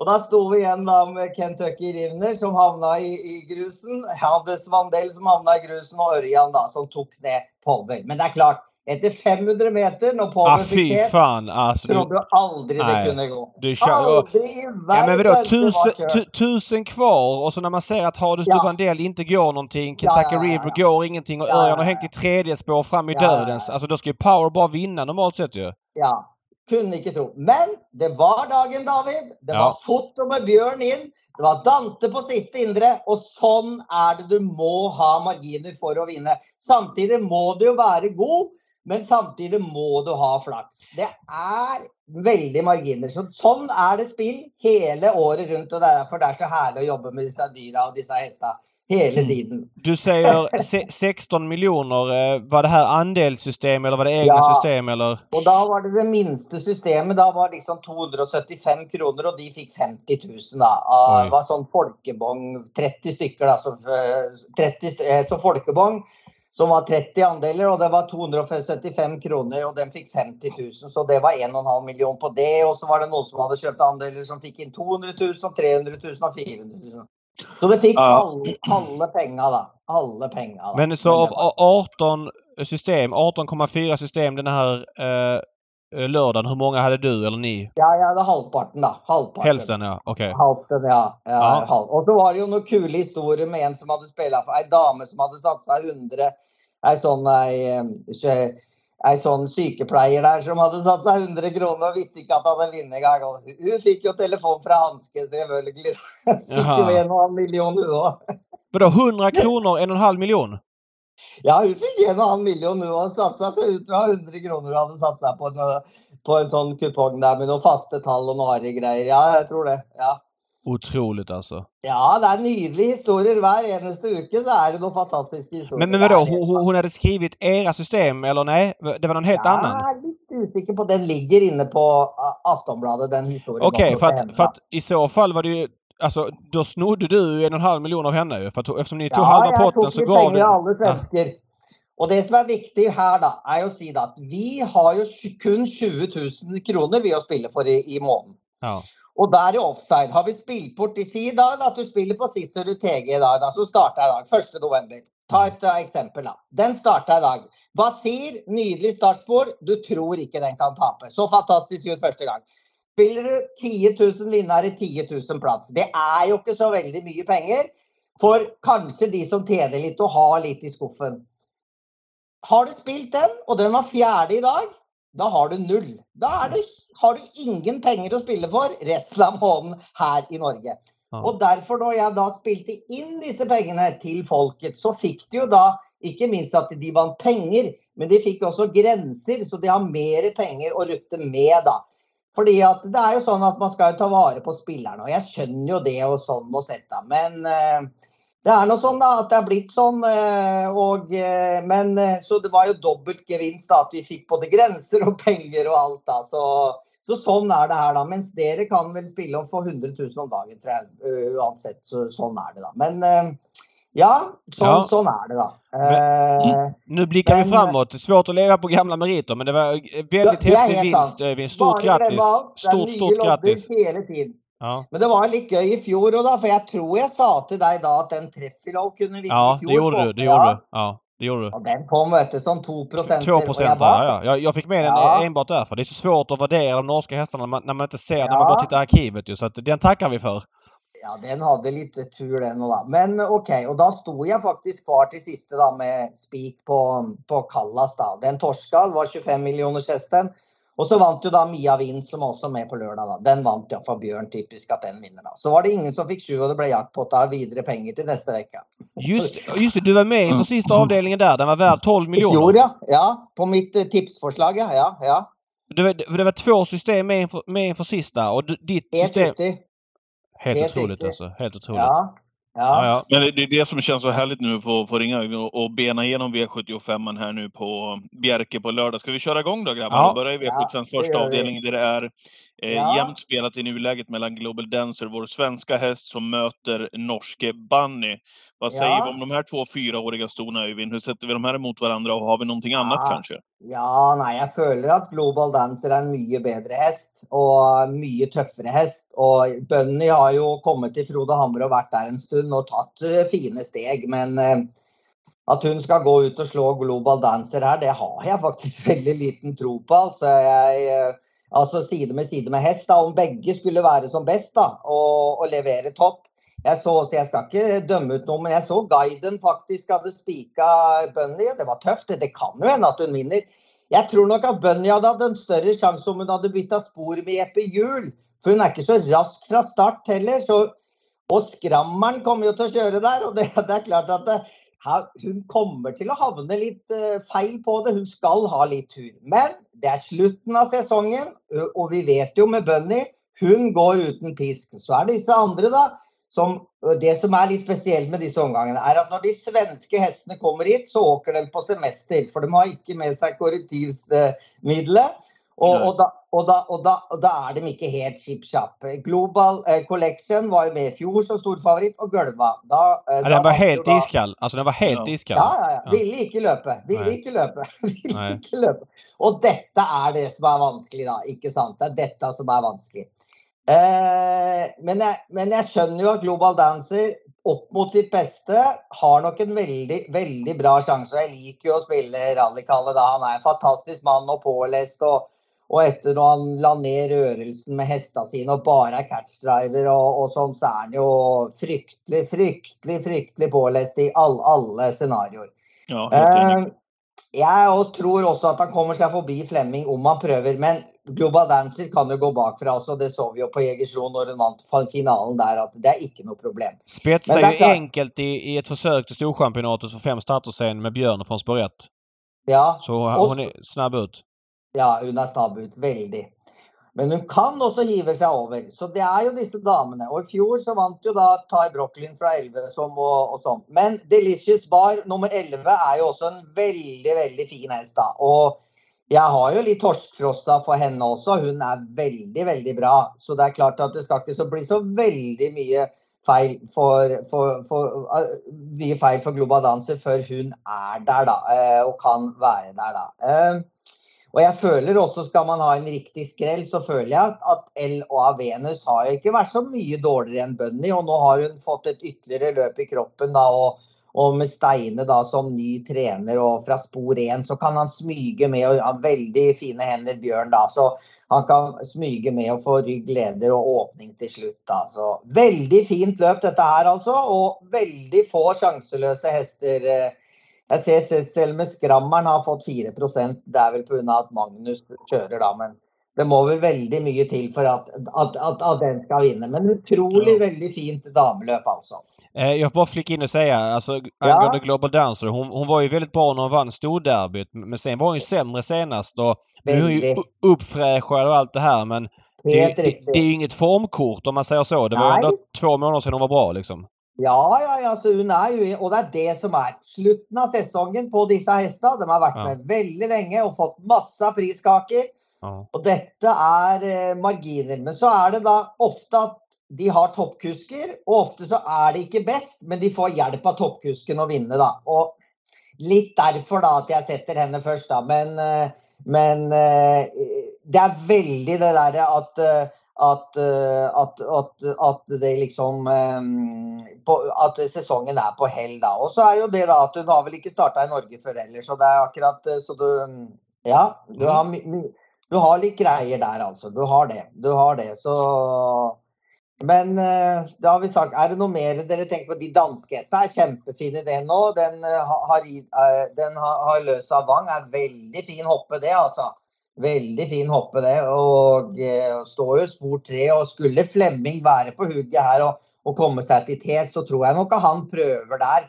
[0.00, 4.04] Og da sto vi igjen da med Kentucky Rivner, som havna i, i grusen.
[4.18, 8.00] Hadde Svandel som havna i grusen, og Ørjan da, som tok ned Power.
[8.04, 11.88] Men det er klart, etter 500 meter, når Ah, Power fy fikk het, fan alltså.
[11.88, 13.54] Du, trodde jo aldri det Nej, kunne gå.
[13.62, 17.70] du kör, och, Aldri i ja men vadå, det tusen, tusen kvar och så när
[17.70, 18.54] man ser att Hades Ja.
[18.58, 20.84] Duvandel inte går någonting, Kentucky Ja, ja, ja, ja.
[20.84, 23.70] går ingenting och Ja, Örjan ja, har hängt i tredje spår fram i dödens.
[23.70, 25.72] Alltså då ska ju Power bara vinna normalt sett ju.
[25.94, 26.33] Ja.
[26.70, 27.26] Kunne ikke tro.
[27.36, 29.34] Men det var dagen, David.
[29.42, 29.64] Det Ja.
[29.66, 31.10] var foto med Bjørn inn.
[31.36, 33.00] Det var Dante på siste indre.
[33.06, 36.38] Og sånn er det du må ha marginer for å vinne.
[36.58, 38.48] Samtidig må du jo være god,
[38.86, 40.88] men samtidig må du ha flaks.
[40.96, 43.08] Det er veldig marginer.
[43.08, 45.72] Så, sånn er det spill hele året rundt.
[45.72, 48.12] Og det er derfor det er så herlig å jobbe med disse dyra og disse
[48.12, 48.56] hestene
[48.90, 49.28] hele Mm.
[49.28, 49.68] tiden.
[49.74, 52.34] Du säger se- 16 miljoner.
[52.34, 54.42] eh, Var det här andelssystem eller var det egna Ja.
[54.54, 55.12] system eller?
[55.36, 57.16] Og da var det det minste systemet.
[57.16, 60.38] Da var liksom 275 kroner, og de fikk 50 000.
[60.58, 60.82] Da.
[60.86, 61.24] Av- Oi.
[61.24, 66.02] Det var sånn folkebong, 30 stykker da, som, eh, 30, st- eh, som folkebong.
[66.54, 70.72] Som var 30 andeler, og det var 275 kroner, og den fikk 50 000.
[70.90, 72.64] Så det var 1,5 million på det.
[72.64, 75.98] Og så var det noen som hadde kjøpt andeler som fikk inn 200 000, 300
[76.02, 77.06] 000 og 400 000.
[77.60, 78.02] Så det fikk Ja.
[78.22, 79.70] alle, alle penga, da.
[79.88, 80.62] Alle penga.
[80.62, 80.74] da.
[80.76, 82.30] Men så av det var- av 18
[82.64, 85.40] system, 18,4 system den här eh,
[86.00, 86.46] eh, lördagen.
[86.46, 87.70] Hur många hade du eller ni?
[87.74, 88.96] Ja, jag hade halvparten, da.
[89.04, 89.42] Halvparten.
[89.48, 90.32] Hälften ja, okej.
[90.32, 91.20] Halvten, ja.
[91.24, 91.64] ja, Ja.
[91.68, 91.88] halv.
[91.90, 94.64] Og så var det jo noen kule historier med en som hadde spilt for ei
[94.70, 96.30] dame som hadde satsa 100
[96.86, 97.84] Ei sånn ei, eh,
[99.04, 102.78] ei sånn sykepleier der som hadde satsa 100 kroner og visste ikke at han hadde
[102.78, 103.56] vunnet engang.
[103.60, 105.92] Hun fikk jo telefon fra Hanske, selvfølgelig.
[106.24, 108.38] Fikk jo en og en halv million, hun òg.
[108.74, 110.56] Vadå 100 kronor, en och en halv miljon?
[111.44, 113.12] Ja, hun fikk en og en halv million, hun òg.
[113.14, 115.82] Satsa ut fra 100 kroner hun hadde satsa på, en-
[116.24, 119.04] på en sånn kupong der med noen faste tall og noe harry-greier.
[119.12, 119.78] Ja, jeg tror det.
[120.00, 120.14] ja.
[120.66, 121.64] Otroligt alltså.
[121.82, 123.36] Ja, det er nydelige historier.
[123.76, 125.78] Eneste uke så er det noen fantastiske historier.
[125.78, 128.72] Men, men vadå, hon, hon hade skrivit era system eller nej?
[129.00, 129.76] Det var någon helt annan?
[129.76, 131.84] Jeg er litt usikker på Den ligger inne på
[132.16, 133.66] ah, Aftonbladet, den historien.
[133.66, 135.68] Okej, også för att, för att i så fall var det ju...
[136.02, 138.50] Alltså, då snodde du en och en halv miljon av henne ju.
[138.50, 140.40] För att, eftersom ni tog Ja, halva potten så gav du...
[140.40, 141.32] alle svensker.
[141.96, 144.96] Og det som er viktig her, da, er jo å si da, at vi har
[144.98, 146.08] tj- kun 20
[146.50, 148.34] 000 kroner vi å spille for i, i måneden.
[148.64, 148.80] Ja.
[149.16, 150.12] Og där i offside.
[150.12, 153.40] Har vi spilt i si dag da, at du spiller på Sisserud TG i dag,
[153.40, 154.60] da, som i dag, 1.
[154.60, 155.00] november.
[155.30, 156.34] Ta et uh, eh, eksempel, da.
[156.50, 157.46] Den starta i dag.
[157.78, 159.54] Basir, nydelig startspor.
[159.60, 161.08] Du tror ikke den kan tape.
[161.10, 162.42] Så fantastisk ut første gang.
[162.94, 165.70] Spiller du 10 000 vinnere, 10 000 plass.
[165.74, 167.70] Det er jo ikke så veldig mye penger
[168.20, 171.22] for kanskje de som tjener litt og har litt i skuffen.
[172.44, 174.68] Har du spilt den, og den var fjerde i dag,
[175.18, 175.94] da har du null.
[176.20, 176.62] Da det,
[177.00, 180.76] har du ingen penger å spille for resten av måneden her i Norge.
[181.14, 185.48] Og derfor, når jeg da spilte inn disse pengene til folket, så fikk de jo
[185.50, 189.84] da ikke minst at de vant penger, men de fikk også grenser, så de har
[189.86, 191.78] mer penger å rutte med, da.
[192.34, 195.12] Fordi at det er jo sånn at man skal jo ta vare på spillerne, og
[195.12, 197.04] jeg skjønner jo det og sånn og sett, da.
[197.06, 198.10] Men eh,
[198.44, 200.02] det er nå sånn da, at det er blitt sånn.
[200.04, 204.26] eh, Og, eh, men eh, så det var jo dobbelt gevinst da, at vi fikk
[204.28, 206.02] både grenser og penger og alt.
[206.06, 206.42] da, så,
[207.06, 208.04] så sånn er det her, da.
[208.04, 211.34] Mens dere kan vel spille om for 100 000 om dagen, tror jeg.
[211.38, 211.80] Uansett.
[211.82, 212.70] Så, sånn er det, da.
[212.76, 213.38] Men
[213.96, 214.12] ja,
[214.52, 214.78] sånn, Ja.
[214.90, 215.50] sånn er det, da.
[215.78, 217.92] Eh, Nu blickar vi Men- framåt.
[217.92, 219.72] Svårt att leva på gamla meriter men det var
[220.10, 221.54] väldigt är häftig vinst.
[221.54, 222.20] Stort grattis!
[222.56, 223.68] Stort, stort grattis!
[223.68, 224.34] Hele tiden.
[224.64, 224.74] Ja.
[224.90, 226.34] Men det var litt gøy i fjor òg, da.
[226.40, 229.58] For jeg tror jeg sa til deg da at den Treffilov kunne vinne ja, i
[229.60, 229.68] fjor.
[229.68, 230.12] det gjorde du.
[230.20, 230.62] Det gjorde du.
[230.78, 230.86] Ja,
[231.20, 231.56] det gjorde du.
[231.58, 234.16] Og den kom, vet du, sånn 2 2 procent där, ja.
[234.24, 235.22] Jag, jag fick med den Ja.
[235.24, 235.76] enbart därför.
[235.76, 238.18] Det är så svårt att värdera de norska hästarna när man, när man inte ser,
[238.24, 238.44] när man Ja.
[238.48, 239.36] bara tittar i arkivet ju.
[239.36, 240.42] Så att den tackar vi för.
[241.02, 242.80] Ja, den hadde litt tur, den òg, da.
[242.88, 243.50] Men OK.
[243.68, 246.78] Og da sto jeg faktisk kvar til siste da med spik på,
[247.28, 248.14] på Kallas, da.
[248.22, 248.86] Den torska.
[248.86, 250.30] Det var 25 millioners hesten.
[250.76, 253.06] Og så vant jo da Mia Vind, som er også med på lørdag.
[253.06, 253.18] da.
[253.30, 255.34] Den vant ja for Bjørn, typisk at den vinner, da.
[255.38, 258.08] Så var det ingen som fikk sju, og det ble jackpot av videre penger til
[258.08, 258.64] neste uke.
[258.98, 261.36] Just, just det, du var med inför sista avdelningen där.
[261.38, 262.38] Den var värd 12 I miljoner.
[262.38, 262.78] fjor, ja.
[262.86, 263.30] ja.
[263.36, 264.74] På mitt eh, tipsforslag, ja.
[264.74, 265.30] ja, ja.
[265.76, 269.34] Det var, det var två system med inför, med inför sista och ditt system...
[270.38, 271.32] Helt, helt otroligt alltså.
[271.38, 271.82] Helt otroligt.
[271.82, 272.16] Ja.
[272.54, 273.04] Ja.
[273.10, 276.34] Men det är det som känns så härligt nu att få, ringa och, bena igenom
[276.34, 279.00] V75 här nu på Bjerke på lördag.
[279.00, 279.96] Ska vi köra igång då grabbar?
[279.96, 280.08] Ja.
[280.08, 281.24] Och börja i V75 Ja, första gör vi.
[281.24, 282.10] avdelning där det är
[282.62, 282.96] eh, Ja.
[282.96, 288.18] jämnt spelat i nuläget mellan Global Dancer, vår svenska häst, som möter norske Bunny.
[288.58, 288.78] Vad Ja.
[288.78, 290.92] säger vi om de här två fyraåriga stona Öyvind?
[290.92, 293.08] Hur sätter vi de här emot varandra och har vi någonting annat Ja.
[293.08, 293.34] kanske?
[293.64, 298.72] Ja, nei, jeg føler at Global Dancer er en mye bedre hest og mye tøffere
[298.72, 299.04] hest.
[299.16, 303.02] Og Bunny har jo kommet til Frode Hamre og vært der en stund og tatt
[303.08, 304.08] eh, fine steg.
[304.08, 304.64] Men eh,
[305.48, 309.14] at hun skal gå ut og slå Global Dancer her, det har jeg faktisk veldig
[309.18, 309.94] liten tro på.
[310.08, 311.14] Altså, jeg, eh,
[311.54, 315.40] altså side med side med hest, da, om begge skulle være som best da, og,
[315.40, 316.24] og levere topp.
[316.64, 320.12] Jeg så, så jeg skal ikke dømme ut noe, men jeg så guiden faktisk hadde
[320.14, 320.68] spika
[321.12, 321.50] Bunny.
[321.58, 322.08] Det var tøft.
[322.08, 323.44] Det, kan jo hende at hun vinner.
[323.92, 327.20] Jeg tror nok at Bunny hadde hatt en større sjanse om hun hadde bytta spor
[327.20, 328.08] med Jeppe Hjul
[328.40, 330.40] For hun er ikke så rask fra start heller.
[330.40, 330.56] Så,
[331.28, 333.28] og Skrammeren kommer jo til å kjøre der.
[333.28, 334.40] Og det, det er klart at det,
[334.84, 337.96] hun kommer til å havne litt eh, feil på det.
[337.96, 339.12] Hun skal ha litt tur.
[339.22, 341.30] Men det er slutten av sesongen,
[341.74, 343.02] og vi vet jo med Bunny
[343.40, 344.76] hun går uten pisk.
[344.78, 345.86] Så er det disse andre, da.
[346.34, 346.56] Som,
[346.98, 350.66] det som er litt spesielt med disse omgangene, er at når de svenske hestene kommer
[350.66, 352.26] hit, så åker de på semester.
[352.32, 355.28] For de har ikke med seg korrektivmiddelet.
[355.30, 355.86] Eh, Og, Nei.
[355.86, 358.82] og, da, og, da, og, da, og da er de ikke helt chip chap.
[359.04, 362.48] Global eh, Collection var jo med i fjor som storfavoritt og gølva.
[362.70, 362.80] Da,
[363.12, 364.34] eh, Ja, den var helt iskall.
[364.40, 365.14] Alltså den var helt Ja.
[365.14, 365.38] iskall.
[365.38, 365.90] ja, ja, ja.
[365.92, 366.74] Ville ikke løpe.
[366.88, 367.18] Ville Nei.
[367.20, 367.68] ikke løpe.
[367.86, 368.88] Ville ikke løpe.
[369.20, 371.20] Og dette er det som er vanskelig, da.
[371.36, 371.78] Ikke sant?
[371.78, 373.06] Det er dette som er vanskelig.
[373.70, 377.14] Eh, men, jeg, men jeg skjønner jo at Global Dancer
[377.48, 378.56] opp mot sitt beste
[379.00, 381.12] har nok en veldig, veldig bra sjanse.
[381.14, 383.06] Og jeg liker jo å spille rallykalle da.
[383.14, 385.02] Han er en fantastisk mann og pålest.
[385.04, 385.28] Og,
[385.72, 390.22] og etter når han la ned rørelsen med hestene sine og bare er catchdriver og,
[390.22, 391.08] og sånn, så er han jo
[391.56, 395.48] fryktelig, fryktelig, fryktelig pålest i all, alle scenarioer.
[395.88, 396.08] Ja.
[396.12, 396.66] Eh,
[397.34, 400.76] jeg tror også at han kommer seg forbi Flemming om han prøver, men
[401.16, 402.94] Global Dancer kan jo gå bakfra også.
[402.96, 406.24] Det så vi jo på Jegersro når hun vant finalen der, at det er ikke
[406.24, 406.78] noe problem.
[406.84, 410.82] Spetsar är ju klart- enkelt i, i ett försök till Storchampionatet för fem starter sen
[410.82, 411.70] med Björn från spår 1.
[412.46, 414.22] Ja, Så Och hon så- är snabb ut
[414.78, 415.78] ja hun er snabb ut.
[415.80, 416.24] Veldig.
[416.94, 418.60] Men hun kan også hive seg over.
[418.70, 420.06] Så det er jo disse damene.
[420.10, 423.64] Og i fjor så vant jo da Ty Brocklin fra 11 som og, og sånn.
[423.74, 428.12] Men Delicious Bar nummer 11 er jo også en veldig, veldig fin hest, da.
[428.22, 428.60] Og
[429.12, 431.40] jeg har jo litt torskfrossa for henne også.
[431.42, 432.94] Hun er veldig, veldig bra.
[433.18, 435.90] Så det er klart at det skal ikke så bli så veldig mye
[436.24, 441.26] feil for, for, for, uh, eh, mye feil for Global Dancer før hun er der,
[441.28, 441.36] da.
[441.52, 443.64] eh, Og kan være der, da.
[444.34, 447.36] Och og jeg føler også, skal man ha en riktig skrell, så føler jeg at,
[447.52, 450.90] at L og A Venus har jo ikke vært så mye dårligere enn Bunny.
[450.90, 453.44] Og nå har hun fått et ytterligere løp i kroppen, da.
[453.54, 453.78] Og,
[454.18, 458.50] og med Steine da som ny trener og fra spor 1, så kan han smyge
[458.50, 460.64] med og ha veldig fine hender, Bjørn, da.
[460.66, 460.90] Så
[461.30, 464.82] han kan smyge med og få rygg leder og åpning til slutt, da.
[464.90, 467.14] Så veldig fint løp dette her, altså.
[467.14, 469.86] Og veldig få sjanseløse hester.
[469.94, 470.23] eh,
[470.70, 474.18] jeg ser selv- med Skrammeren har fått 4 Det er vel pga.
[474.18, 475.54] at Magnus kjører, da.
[475.58, 475.76] Men
[476.16, 479.48] det må vel veldig mye til for at, at, at, at den skal vinne.
[479.50, 480.46] Men utrolig Ja.
[480.46, 481.94] veldig fint dameløp, altså.
[482.34, 485.80] Eh, jag får bara flika in och säga, alltså angående Global Dancer, hon, hon var
[485.80, 487.48] ju väldigt bra när hon vann storderbyt.
[487.52, 490.24] Men sen var hon ju sämre senast och nu är hon ju Väldigt.
[490.46, 492.08] uppfräschad och allt det här men
[492.44, 494.88] det, det, det är ju inget formkort om man säger så.
[494.88, 496.86] Det var ju ändå två månader sedan hon var bra liksom.
[497.22, 500.50] Ja, ja, ja, så hun er jo Og det er det som er slutten av
[500.50, 502.00] sesongen på disse hestene.
[502.00, 502.44] De har vært Ja.
[502.48, 505.04] med veldig lenge og fått masse priskaker.
[505.42, 505.52] Ja.
[505.72, 507.78] Og dette er eh, marginer.
[507.78, 509.36] Men så er det da ofte at
[509.74, 513.56] de har toppkusker, og ofte så er de ikke best, men de får hjelp av
[513.58, 514.74] toppkusken å vinne, da.
[514.86, 515.14] Og
[515.80, 518.00] litt derfor da at jeg setter henne først, da.
[518.00, 518.70] Men, eh,
[519.06, 520.06] men eh,
[520.64, 522.68] det er veldig det derre at eh,
[523.02, 526.26] at, eh, at, at, at det liksom eh,
[527.06, 528.92] på, At sesongen er på hell, da.
[529.02, 531.40] Og så er jo det da at hun har vel ikke starta i Norge før
[531.42, 532.86] heller, så det er akkurat eh, Så du
[533.66, 534.82] Ja, du har, my, my,
[535.32, 536.70] du har litt greier der, altså.
[536.70, 537.24] Du har det.
[537.34, 537.96] Du har det.
[537.98, 538.14] Så
[539.64, 542.38] Men eh, da har vi sagt Er det noe mer dere tenker på?
[542.38, 544.40] De danske hestene er kjempefine, det nå.
[544.54, 545.46] Den, ha- har,
[546.14, 547.48] den har, har løs av vang.
[547.50, 549.32] Er veldig fin hoppe, det, altså.
[549.82, 550.96] Veldig fin hoppe, det.
[551.10, 553.24] Og eh, står jo spor tre.
[553.34, 557.26] Og skulle Flemming være på hugget her og, og komme seg til tet, så tror
[557.26, 558.68] jeg nok at han prøver der.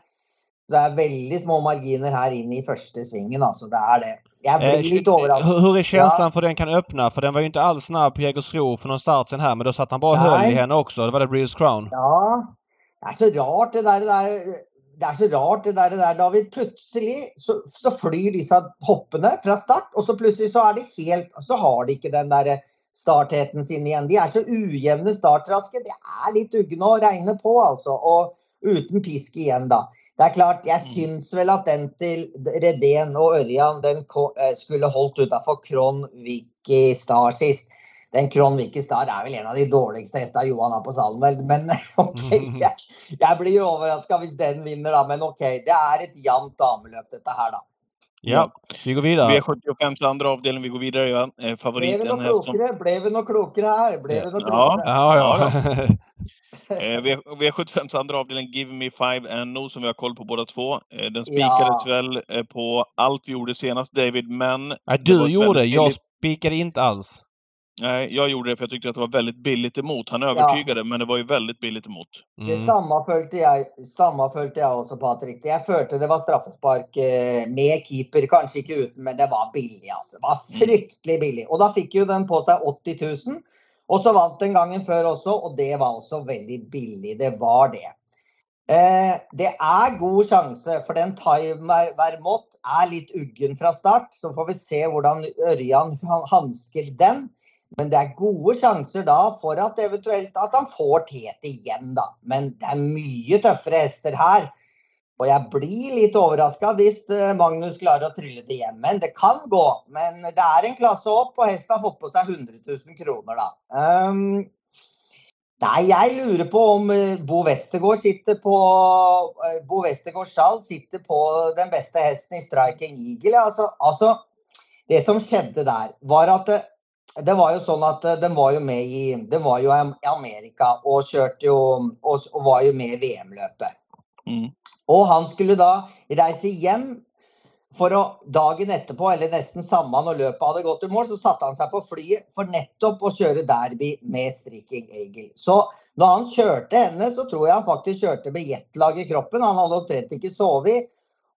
[0.66, 3.70] Så det er veldig små marginer her inn i første svingen, altså.
[3.70, 4.16] Det er det.
[4.46, 5.48] Eh, blir litt overrasket.
[5.48, 7.10] hur, hur är känslan för den kan öppna?
[7.10, 9.66] För den var ju inte alls snabb på Jägersro för någon start sen här men
[9.66, 11.06] då satt han bara och höll i henne också.
[11.06, 11.90] Det var det Breeders Crown.
[11.92, 12.48] Ja,
[13.02, 14.56] det er så rart det der, det der
[15.00, 16.48] det er så rart det der, det der David.
[16.54, 21.44] Plutselig så, så flyr disse hoppene fra start, og så plutselig så er de helt
[21.44, 22.58] Så har de ikke den der
[22.96, 24.08] startheten sin igjen.
[24.08, 25.84] De er så ujevne startraske.
[25.84, 27.96] De er litt ugne å regne på, altså.
[27.96, 28.36] Og
[28.66, 29.86] uten pisk igjen, da.
[30.16, 32.30] Det er klart, Jeg syns vel at den til
[32.64, 34.06] Redén og Ørjan den
[34.40, 37.68] eh, skulle holdt utafor Kron-Vicky Star sist.
[38.16, 41.42] Den Kron-Vicky Star er vel en av de dårligste hestene Johan har på stallen, vel.
[41.50, 41.68] Men
[42.06, 42.72] OK, jeg,
[43.20, 45.02] jeg blir jo overraska hvis den vinner, da.
[45.10, 47.62] Men OK, det er et jevnt dameløp, dette her, da.
[48.26, 48.48] Ja,
[48.86, 49.36] vi går vidare.
[49.38, 51.10] V75 andra avdelningen, vi går vidare.
[51.12, 51.26] Ja.
[51.38, 52.56] Eh, Ble Favorit vi noe häst som...
[52.56, 52.78] klokere?
[52.80, 54.00] Ble vi noe klokere her?
[54.02, 54.48] Ble vi noe Ja.
[54.48, 54.88] klokere?
[54.88, 55.88] Ja, ja.
[56.82, 60.46] Eh, V- V75s andra avdelning, Give Me Five NO, som vi har koll på båda
[60.46, 60.74] två.
[60.74, 61.92] Eh, Den spikades Ja.
[61.96, 64.68] väl eh, på allt vi gjorde senast, David, men...
[64.68, 65.60] Nej, du ett gjorde.
[65.60, 67.22] väldigt Jag spikade inte alls.
[67.82, 70.10] Nej, jag gjorde det för jag tyckte att det var väldigt billigt emot.
[70.10, 72.08] Han övertygade, men det var ju väldigt billigt emot.
[72.38, 72.66] Det Mm.
[72.66, 75.46] samme følte jeg, samme følte jeg også, Patrick.
[75.46, 78.28] Jeg følte det var straffespark eh, med keeper.
[78.28, 79.90] Kanskje ikke uten, men det var billig.
[79.92, 80.16] altså.
[80.18, 81.46] Det var fryktelig billig.
[81.50, 83.42] Og da fikk jo den på seg 80 000.
[83.90, 87.20] Og så vant den gangen før også, og det var også veldig billig.
[87.20, 87.92] Det var det.
[88.70, 91.68] Eh, det er god sjanse, for den Time
[92.00, 94.08] Vermont er litt uggen fra start.
[94.16, 97.30] Så får vi se hvordan Ørjan han- hansker den.
[97.80, 102.08] Men det er gode sjanser da for at eventuelt at han får Tete igjen, da.
[102.30, 104.48] Men det er mye tøffere hester her.
[105.16, 108.82] Og jeg blir litt overraska hvis eh, Magnus klarer å trylle det hjem.
[108.84, 109.64] Men det kan gå.
[109.96, 113.40] Men det er en klasse opp, og hesten har fått på seg 100 000 kroner,
[113.40, 113.48] da.
[113.72, 114.44] Um,
[115.64, 118.56] nei, jeg lurer på om eh, Bo Westergård sitter på
[119.48, 121.20] eh, Bo Westergårds stall sitter på
[121.60, 123.38] den beste hesten i Striking Eagle.
[123.46, 124.18] Altså, altså,
[124.92, 126.52] det som skjedde der, var at
[127.24, 130.10] det, var jo sånn at eh, den var jo med i Den var jo i
[130.12, 131.58] Amerika og kjørte jo
[132.02, 133.78] Og, og var jo med i VM-løpet.
[134.28, 134.50] Mm.
[134.92, 135.86] Og han skulle da
[136.18, 136.90] reise hjem
[137.76, 138.02] for å
[138.32, 141.72] dagen etterpå, eller nesten samme når løpet hadde gått i mål, så satte han seg
[141.74, 145.28] på flyet for nettopp å kjøre derby med Striking Eagle.
[145.36, 145.58] Så
[146.00, 149.44] når han kjørte henne, så tror jeg han faktisk kjørte med jetlag i kroppen.
[149.44, 150.92] Han hadde omtrent ikke sovet.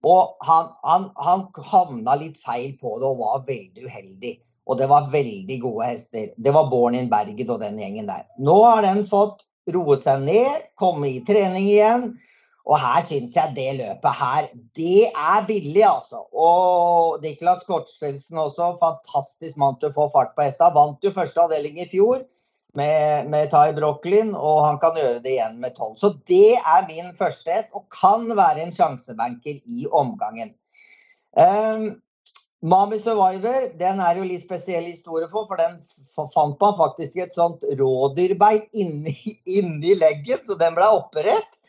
[0.06, 4.36] Og han, han, han havna litt feil på det og var veldig uheldig.
[4.68, 6.32] Og det var veldig gode hester.
[6.38, 8.26] Det var Born in Bergen og den gjengen der.
[8.44, 12.10] Nå har den fått roet seg ned, kommet i trening igjen.
[12.68, 16.26] Og her syns jeg det løpet her, det er billig, altså.
[16.36, 20.68] Og Niklas Kortsfeldsen også, fantastisk mann til å få fart på hesta.
[20.76, 22.26] Vant jo første avdeling i fjor
[22.76, 25.96] med, med Ty Brocklin, og han kan gjøre det igjen med tolv.
[26.00, 30.52] Så det er min første hest, og kan være en sjansebanker i omgangen.
[31.40, 31.94] Um,
[32.66, 35.78] Mami Survivor den er jo litt spesiell historie for, for den
[36.34, 39.14] fant man faktisk et sånt rådyrbein inni,
[39.46, 41.60] inni leggen, så den ble operert.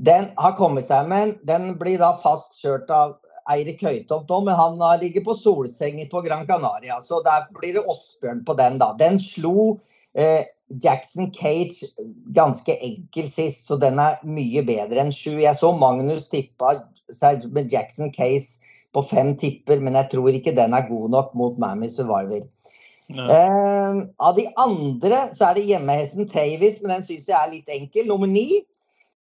[0.00, 3.18] Den har kommet seg, men den blir da fast kjørt av
[3.52, 7.84] Eirik Høytomt òg, men han ligger på solsenger på Gran Canaria, så der blir det
[7.84, 8.94] Åsbjørn på den da.
[9.00, 9.76] Den slo
[10.14, 10.48] eh,
[10.80, 11.90] Jackson Cage
[12.32, 15.34] ganske enkel sist, så den er mye bedre enn sju.
[15.42, 16.78] Jeg så Magnus tippa
[17.12, 18.62] seg med Jackson Case
[18.94, 22.46] på fem tipper, men jeg tror ikke den er god nok mot Mammy Survivor.
[23.10, 27.72] Eh, av de andre så er det hjemmehesten Travis, men den syns jeg er litt
[27.74, 28.06] enkel.
[28.10, 28.62] Nummer ni.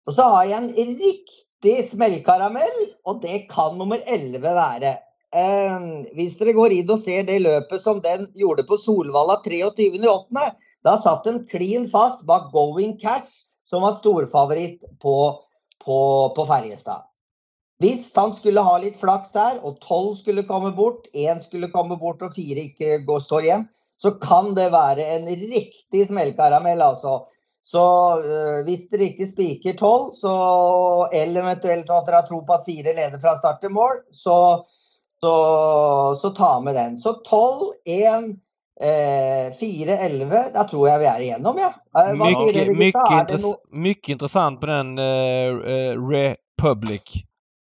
[0.08, 4.96] Og så har jeg en riktig smellkaramell, og det kan nummer elleve være.
[5.30, 5.86] Eh,
[6.16, 10.48] hvis dere går inn og ser det løpet som den gjorde på Solvalla 23.8.,
[10.84, 15.16] da satt den klin fast bak Going Cash, som var storfavoritt på,
[15.84, 15.98] på,
[16.36, 17.09] på Ferjestad.
[17.80, 21.96] Hvis han skulle ha litt flaks her, og tolv skulle komme bort, én skulle komme
[22.00, 23.68] bort og fire ikke går, står igjen,
[24.00, 27.22] så kan det være en riktig smellkaramell, altså.
[27.64, 27.82] Så
[28.24, 30.34] øh, hvis dere ikke spiker tolv, så
[31.12, 34.36] eller eventuelt at dere har tro på at fire leder fra start til mål, så,
[35.20, 35.34] så,
[36.20, 36.98] så ta med den.
[36.98, 38.32] Så tolv, én,
[38.80, 40.44] eh, fire, elleve.
[40.56, 41.72] Da tror jeg vi er igjennom, ja.
[42.12, 47.24] Mycket, mycket, det intress mycket intressant på den eh, Republic.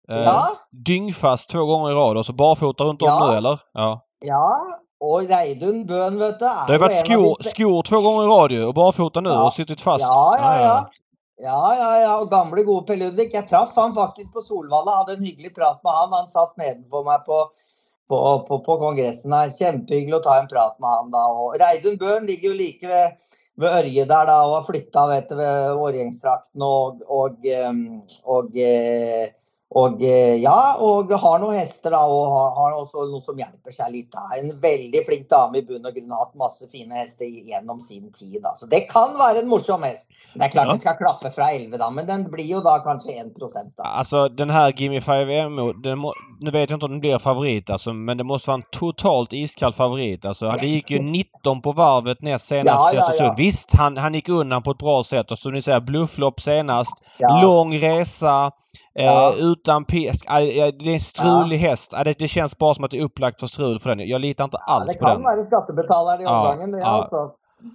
[0.10, 0.48] Eh, Ja.
[0.72, 3.28] Dyngfast två gånger i rad och så barfota runt om Ja.
[3.32, 3.60] nu eller?
[3.74, 4.06] Ja.
[4.26, 4.60] Ja,
[5.02, 8.52] og Reidun Bøhn, vet du, Det har varit skor, de skor två gånger i rad
[8.52, 9.44] ju och barfota nu Ja.
[9.46, 10.02] och suttit fast.
[10.06, 10.86] Ja, ja, ja.
[11.44, 12.20] Ja, ja, ja.
[12.22, 13.34] Og gamle, gode Per Ludvig.
[13.34, 14.92] Jeg traff han faktisk på Solvalla.
[15.00, 16.14] Hadde en hyggelig prat med han.
[16.14, 17.40] Han satt nedenfor meg på,
[18.10, 19.50] på, på, på kongressen her.
[19.50, 21.24] Kjempehyggelig å ta en prat med han da.
[21.34, 23.18] Og Reidun Bøhn ligger jo like ved,
[23.58, 27.82] ved Ørje der da, og har flytta vet du, ved Årgjengstrakten og, og, em,
[28.26, 29.28] og, eh,
[29.76, 33.74] og eh, ja, og har noen hester da, og har, har også noe som hjelper
[33.74, 34.12] seg litt.
[34.14, 34.28] da.
[34.38, 36.12] En veldig flink dame i bunn og grunn.
[36.14, 38.42] Har hatt masse fine hester gjennom sin tid.
[38.44, 38.54] da.
[38.56, 40.10] Så det kan være en morsom hest.
[40.34, 40.74] Det er klart Ja.
[40.74, 43.34] det skal klaffe fra 11, da, men den blir jo da kanskje 1
[43.78, 43.84] da.
[43.84, 47.70] Alltså den här Gimme 5M, den må, nu vet jag inte om den blir favorit
[47.70, 50.26] alltså, men det måste vara en totalt iskall favorit.
[50.26, 53.34] Alltså, det gick ju 19 på varvet näst senast Ja, ja, ja.
[53.38, 57.04] Visst, han, han gick undan på ett bra sätt och som ni säger, blufflopp senast.
[57.42, 58.52] Lång resa.
[59.00, 59.34] Eh, Ja.
[59.40, 60.26] utan pisk.
[60.28, 61.94] Ah, ja, Det är en strulig häst.
[61.94, 64.08] Ah, det, det känns bara som att det är upplagt för strul för den.
[64.08, 65.24] Jag litar inte Ja, alls det på kan den.
[65.24, 66.86] være skattebetaleren i Ja, omgangen, det ja.
[66.86, 67.32] altså.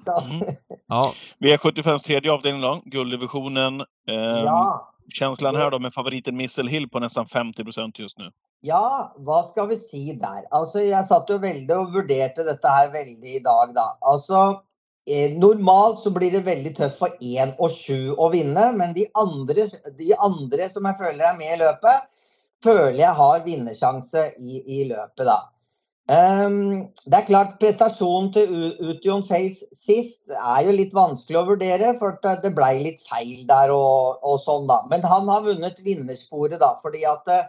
[0.07, 0.15] Da,
[0.89, 1.13] Ja.
[1.45, 3.81] V75s tredje avdelning då, gulddivisionen.
[4.09, 4.95] Eh, ja.
[5.15, 8.31] Känslan här då med favoriten Missile Hill på nästan 50% just nu.
[8.61, 10.43] Ja, hva skal vi si der?
[10.51, 13.87] Altså, jeg satt jo veldig og vurderte dette her veldig i dag, da.
[15.09, 19.07] Eh, normalt så blir det veldig tøft for 1 og 7 å vinne, men de
[19.17, 19.65] andre,
[19.97, 22.11] de andre som jeg føler er med i løpet,
[22.65, 25.39] føler jeg har vinnersjanse i, i løpet, da.
[26.09, 26.61] Um, ehm,
[27.05, 32.21] det er klart Prestasjonen til Ution Face sist er jo litt vanskelig å vurdere, for
[32.45, 34.83] det blei litt feil der og, og sånn, da.
[34.93, 37.49] Men han har vunnet vinnersporet, da, fordi at eh,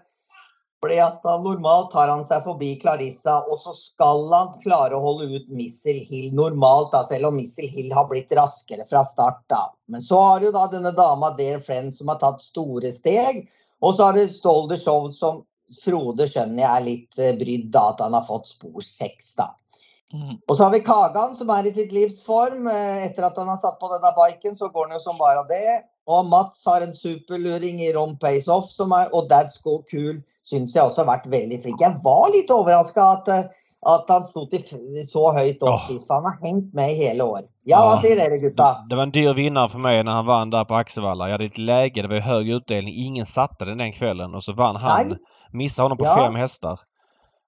[0.80, 5.28] fordi at Normalt tar han seg forbi Clarissa, og så skal han klare å holde
[5.36, 9.42] ut Missile Hill normalt, da, selv om Missile Hill har blitt raskere fra start.
[9.52, 9.66] da.
[9.92, 13.48] Men så har du da denne dama Dare Friend som har tatt store steg.
[13.84, 15.44] Og så har du Stolder Show som
[15.84, 19.36] Frode skjønner jeg er litt eh, brydd da at han har fått spor seks.
[19.38, 19.52] da.
[20.14, 20.40] Mm.
[20.48, 22.66] Og så har vi Kagan som er i sitt livs form.
[22.72, 25.46] Eh, Etter at han har satt på denne biken, så går han jo som bare
[25.52, 25.84] det.
[26.10, 30.24] Og Mats har en superluring i Rom Pace Off, som er, og Dad's Go Cool
[30.50, 31.82] syns jeg også har vært veldig flink.
[31.84, 33.44] Jeg var litt overraska at, eh,
[33.94, 34.64] at han sto til
[35.06, 37.44] så høyt opp sist, for han har hengt med i hele år.
[37.70, 38.02] Ja, hva Ja.
[38.02, 38.70] sier dere gutta?
[38.90, 41.28] Det var en dyr vinnare för mig när han vann där på Axevalla.
[41.28, 42.94] Jag hade ett läge, det var ju hög utdelning.
[42.98, 45.06] Ingen satte den den kvällen och så vann han.
[45.08, 45.18] Nej.
[45.52, 46.16] Missade honom på Ja.
[46.16, 46.80] fem hästar.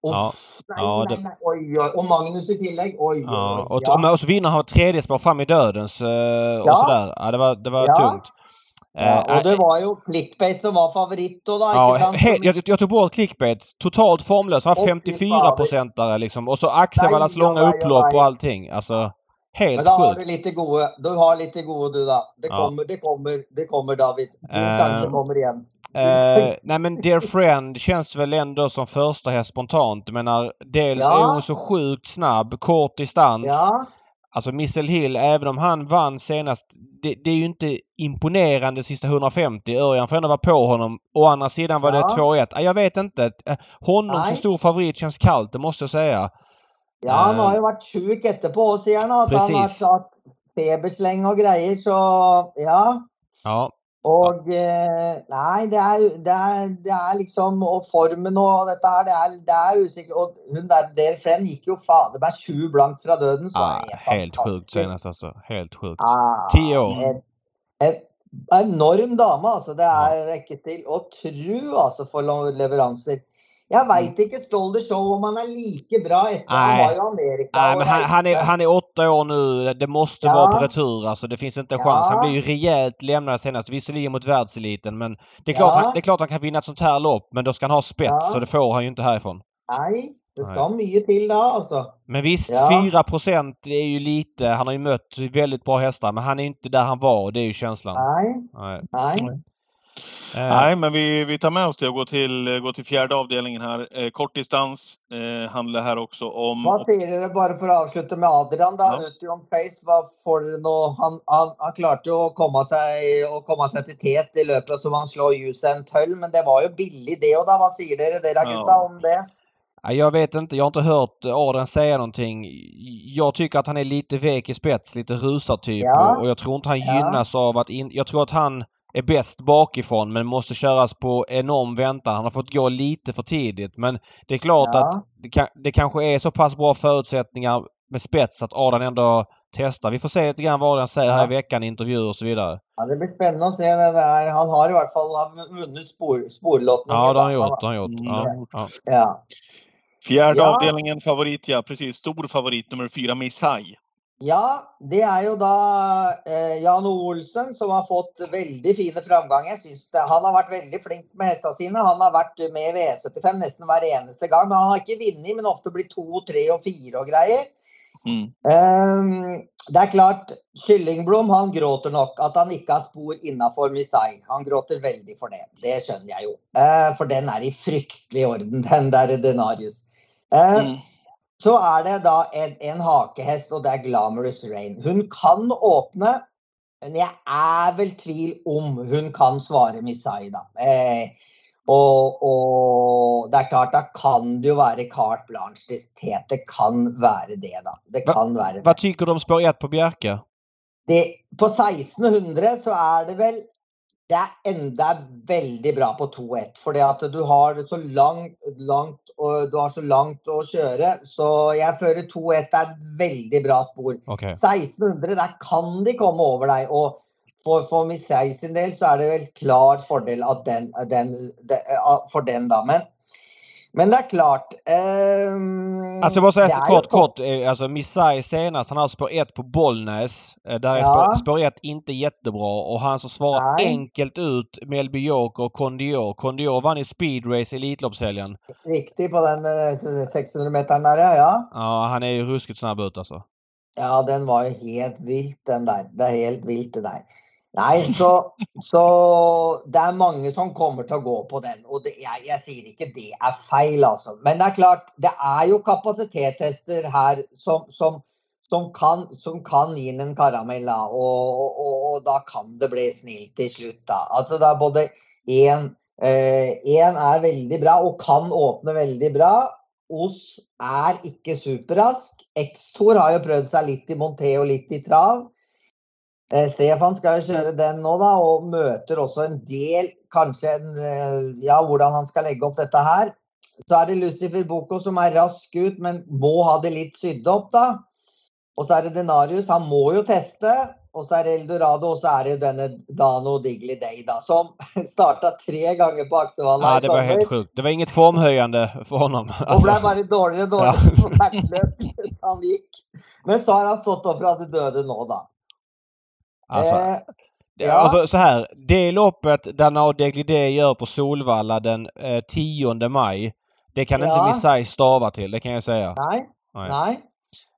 [0.04, 0.28] Ja.
[0.34, 1.32] Uff, nei, Ja, det- nei.
[1.42, 1.90] Oi, oi.
[1.96, 2.96] Og Magnus i tillegg.
[3.00, 6.62] Oj, Ja, oj, och, och, och så vinner han tredje spår fram i dödens eh,
[6.62, 6.76] och Ja.
[6.76, 7.14] sådär.
[7.16, 7.96] Ja, det var, det var Ja.
[7.96, 8.30] tungt.
[8.98, 11.52] Eh, Ja, og det eh, var jo clickbait som var favoritt då.
[11.60, 12.18] Ja, sant?
[12.44, 13.64] jag, jag tog bort clickbait.
[13.80, 14.66] Totalt formlös.
[14.66, 16.48] Han var Åh, fy 54 procentare liksom.
[16.48, 18.70] Och så Axevallas långa upplopp och allting.
[18.70, 19.12] Alltså,
[19.54, 20.28] helt Men da har du sjukt.
[20.28, 22.24] lite gode, du har lite gode du, da.
[22.42, 22.66] Det Ja.
[22.66, 24.28] kommer, det kommer, det kommer David.
[24.54, 25.56] Din Eh, sjanse kommer igjen.
[25.94, 30.04] Eh, nej men Dear Friend känns väl ändå som första häst spontant.
[30.06, 31.20] Jag menar, dels Ja.
[31.24, 33.46] är hon så sjukt snabb, kort distans.
[33.48, 33.86] Ja,
[34.34, 36.66] Alltså Missile Hill, även om han vann senast,
[37.02, 39.76] det, det är ju inte imponerande sista 150.
[39.76, 40.98] Örjan får ändå vara på honom.
[41.16, 42.08] Å andra sidan var Ja.
[42.08, 42.48] det 2-1.
[42.52, 43.32] Ja, Jag vet inte.
[43.46, 46.30] Eh, Honom som stor favorit känns kallt, det måste jag säga.
[47.06, 49.12] ja han Eh, har jo vært sjuk etterpå, sier han.
[49.12, 50.10] At han har klart
[50.60, 51.92] febersleng og greier, så
[52.56, 53.02] ja.
[53.44, 53.70] Ja,
[54.08, 59.04] Og eh, Nei, det er, det, er, det er liksom Og formen og dette her,
[59.06, 60.16] det er, det er usikkert.
[60.18, 64.06] Og hun der Dale Friend gikk jo fader meg sju blankt fra døden, så er
[64.08, 65.36] helt sjukt senast alltså.
[65.50, 66.02] Helt sjukt.
[66.02, 67.04] Ah, Tio år.
[67.06, 67.22] En,
[67.86, 68.00] en
[68.74, 69.78] enorm dame, altså.
[69.78, 72.26] Det er ikke til å tro, altså, for
[72.58, 73.22] leveranser.
[73.72, 76.86] Jeg veit ikke Stolder Show om han er like bra etter Han Nej.
[76.88, 79.74] var jo Amerika Nej, men han, han, är, han är åtta år nu.
[79.74, 80.34] Det måste Ja.
[80.34, 81.08] vara på retur.
[81.08, 82.10] Alltså, det finns inte en chans.
[82.10, 82.22] Han Ja.
[82.24, 83.70] blir ju rejält lämnad senast.
[83.70, 85.16] Visserligen mot världseliten men
[85.46, 85.82] det är, klart Ja.
[85.84, 87.72] han, det är klart han kan vinna ett sånt här lopp men då ska han
[87.72, 88.34] ha spets Ja.
[88.34, 89.42] och det får han ju inte härifrån.
[89.80, 91.86] Nei, det skal mye til da, altså.
[92.08, 92.70] Men visst, Ja.
[92.70, 93.04] 4
[93.68, 94.48] är ju lite.
[94.48, 97.34] Han har ju mött väldigt bra hästar men han är inte där han var och
[97.34, 97.96] det är ju känslan.
[97.96, 98.34] Nei.
[98.54, 98.82] Nej.
[98.92, 99.42] Nei.
[100.36, 103.16] Eh, Nej, men vi, vi tar med oss det och går till, går till fjärde
[103.16, 103.88] avdelningen här.
[103.92, 106.64] Eh, kortdistans eh, handlar här också om...
[106.64, 108.88] Hva sier dere, bare for å avslutte med Adrian, da?
[109.02, 109.10] Ja.
[109.10, 110.76] Ution Face, hva får dere nå?
[111.02, 114.80] Han, han, han klarte jo å komme seg, å komme seg til tet i løpet
[114.80, 117.60] som han slår Usain Tull, men det var jo billig det da.
[117.60, 118.50] Hva sier dere dere Ja.
[118.56, 119.18] gutta om det?
[119.84, 120.56] Ja, Jag vet inte.
[120.58, 122.46] Jag har inte hört Adrian säga någonting.
[123.16, 126.12] Jag tycker att han är lite vek i spets, lite rusartyp Ja.
[126.16, 126.94] och, och jag tror inte han Ja.
[126.96, 127.70] gynnas av att...
[127.70, 128.64] In, jag tror att han
[128.94, 132.16] är bäst bakifrån men måste köras på enorm väntan.
[132.16, 134.80] Han har fått gå lite för tidigt men det är klart Ja.
[134.88, 137.62] att det, kan, det kanske är så pass bra förutsättningar
[137.92, 139.26] med spets att Adrian ändå
[139.58, 139.92] testar.
[139.92, 141.32] Vi får se lite grann vad Adrian säger här Ja.
[141.32, 142.60] i veckan i intervjuer och så vidare.
[142.76, 143.64] Ja, det blir spennende å se.
[143.64, 144.30] Det der.
[144.30, 147.02] Han har i hvert fall han har vunnet spor, sporlottningen.
[147.02, 147.60] Ja, det har han gjort.
[147.62, 147.92] Det har han gjort.
[148.04, 148.46] Ja, Mm.
[148.52, 148.68] ja.
[148.84, 149.26] Ja.
[150.08, 150.56] Fjärde Ja.
[150.56, 151.62] avdelningen favorit, ja.
[151.62, 151.96] Precis.
[151.96, 153.76] Stor favorit nummer fyra, Missai.
[154.22, 155.54] Ja, det er jo da
[156.30, 156.86] eh, Jan.
[156.86, 159.56] Olsen som har fått veldig fine framganger.
[159.56, 161.86] Jeg synes det, han har vært veldig flink med hestene sine.
[161.86, 164.50] Han har vært med i V75 nesten hver eneste gang.
[164.50, 167.50] Men han har ikke vunnet, men ofte blitt to, tre og fire og greier.
[168.06, 168.34] Mm.
[168.50, 169.10] Ehm,
[169.70, 170.32] det er klart,
[170.64, 174.22] Kyllingblom han gråter nok at han ikke har spor innafor Misai.
[174.30, 175.44] Han gråter veldig for det.
[175.62, 176.38] Det skjønner jeg jo.
[176.58, 179.84] Eh, for den er i fryktelig orden, den der Denarius.
[180.34, 180.80] Eh, Mm.
[181.42, 184.78] Så er det da en, en hakehest, og det er Glamorous Rain.
[184.84, 186.16] Hun kan åpne,
[186.84, 190.46] men jeg er vel tvil om hun kan svare Misai, da.
[190.62, 191.30] Eh,
[191.72, 195.82] og, og det er klart, da kan det jo være carte blanche.
[196.02, 197.78] Det, det kan være det, da.
[197.94, 198.66] Det kan være det.
[198.66, 200.20] Vad tycker du om spår 1 på Bjerke?
[200.92, 201.04] det.
[201.40, 203.42] På 1600 så er det vel
[204.12, 204.88] det er enda
[205.28, 206.58] veldig bra på 2-1.
[206.60, 210.94] Fordi at du har så langt, langt, og du har så langt å kjøre.
[211.08, 213.98] Så jeg fører 2-1 er et veldig bra spor.
[214.08, 214.36] Okej.
[214.36, 216.72] 1600, der kan de komme over deg.
[216.72, 217.00] Og
[217.44, 221.16] for, for Missei sin del så er det vel klar fordel den, den,
[221.50, 221.62] de,
[222.12, 222.62] for den, da.
[222.70, 222.86] Men
[223.74, 224.48] Men det är klart.
[224.70, 227.20] ehm, Alltså jag bara säga kort, kort.
[227.20, 230.34] eh, Alltså Missai senast, han har spår 1 på Bollnäs.
[230.50, 230.86] Eh, Där är Ja.
[230.86, 233.68] spår, spår 1 inte jättebra och han som svarar Nej.
[233.68, 236.14] enkelt ut Melby Joker och Kondior.
[236.14, 238.36] Kondior vann i speedrace Elitloppshelgen.
[238.66, 241.16] Riktigt på den eh, 600 metern där, ja.
[241.16, 241.50] ja.
[241.54, 243.24] Ja, han är ju ruskigt snabb ut alltså.
[243.76, 245.86] Ja, den var ju helt vilt den där.
[245.98, 247.00] Det är helt vilt det där.
[247.54, 248.82] Nej, så, så
[249.66, 252.86] det är många som kommer att gå på den och det, jag, jag säger inte
[252.86, 254.18] det är fel alltså.
[254.24, 258.02] Men det är klart, det är ju kapacitetstester här som, som,
[258.50, 262.92] som, kan, som kan ge en karamell och, och, och, och då kan det bli
[262.92, 263.90] snilt till slut.
[264.10, 264.90] Alltså det är både
[265.28, 269.50] en, eh, en är väldigt bra och kan öppna väldigt bra.
[269.94, 272.14] Oss är inte superrask.
[272.40, 275.28] X-Tor har ju prövat sig lite i monté och lite i trav.
[276.34, 280.62] Eh, Stefan ska ju köra den nu då och möter också en del, kanske en,
[280.62, 283.14] eh, ja, hur han ska lägga upp detta här.
[283.68, 287.28] Så är det Lucifer Boko som är rask ut men må ha det lite sydd
[287.28, 287.84] upp då.
[288.56, 290.48] Och så är det Denarius, han må ju testa.
[290.94, 294.48] Och så är det Eldorado och så är det denne Dano Diggly Day då, som
[294.86, 297.52] startade tre gånger på Axevalla Ja, i det var helt sjukt.
[297.56, 299.30] Det var inget formhöjande för honom.
[299.42, 302.66] Och Alltså, blev bara dårligare och dårligare för hvert løp han gick.
[303.26, 305.30] Men så har han stått upp för att det döde nu då.
[306.52, 307.74] Alltså, Eh, ja.
[307.74, 308.48] alltså så här.
[308.68, 313.34] Det loppet Danao Deglidé gör på Solvalla den eh, 10 maj.
[313.76, 314.28] Det kan inte Ja.
[314.28, 315.96] Missai stava till, det kan jag säga.
[316.10, 316.70] nej, Nej.
[316.70, 317.00] nej,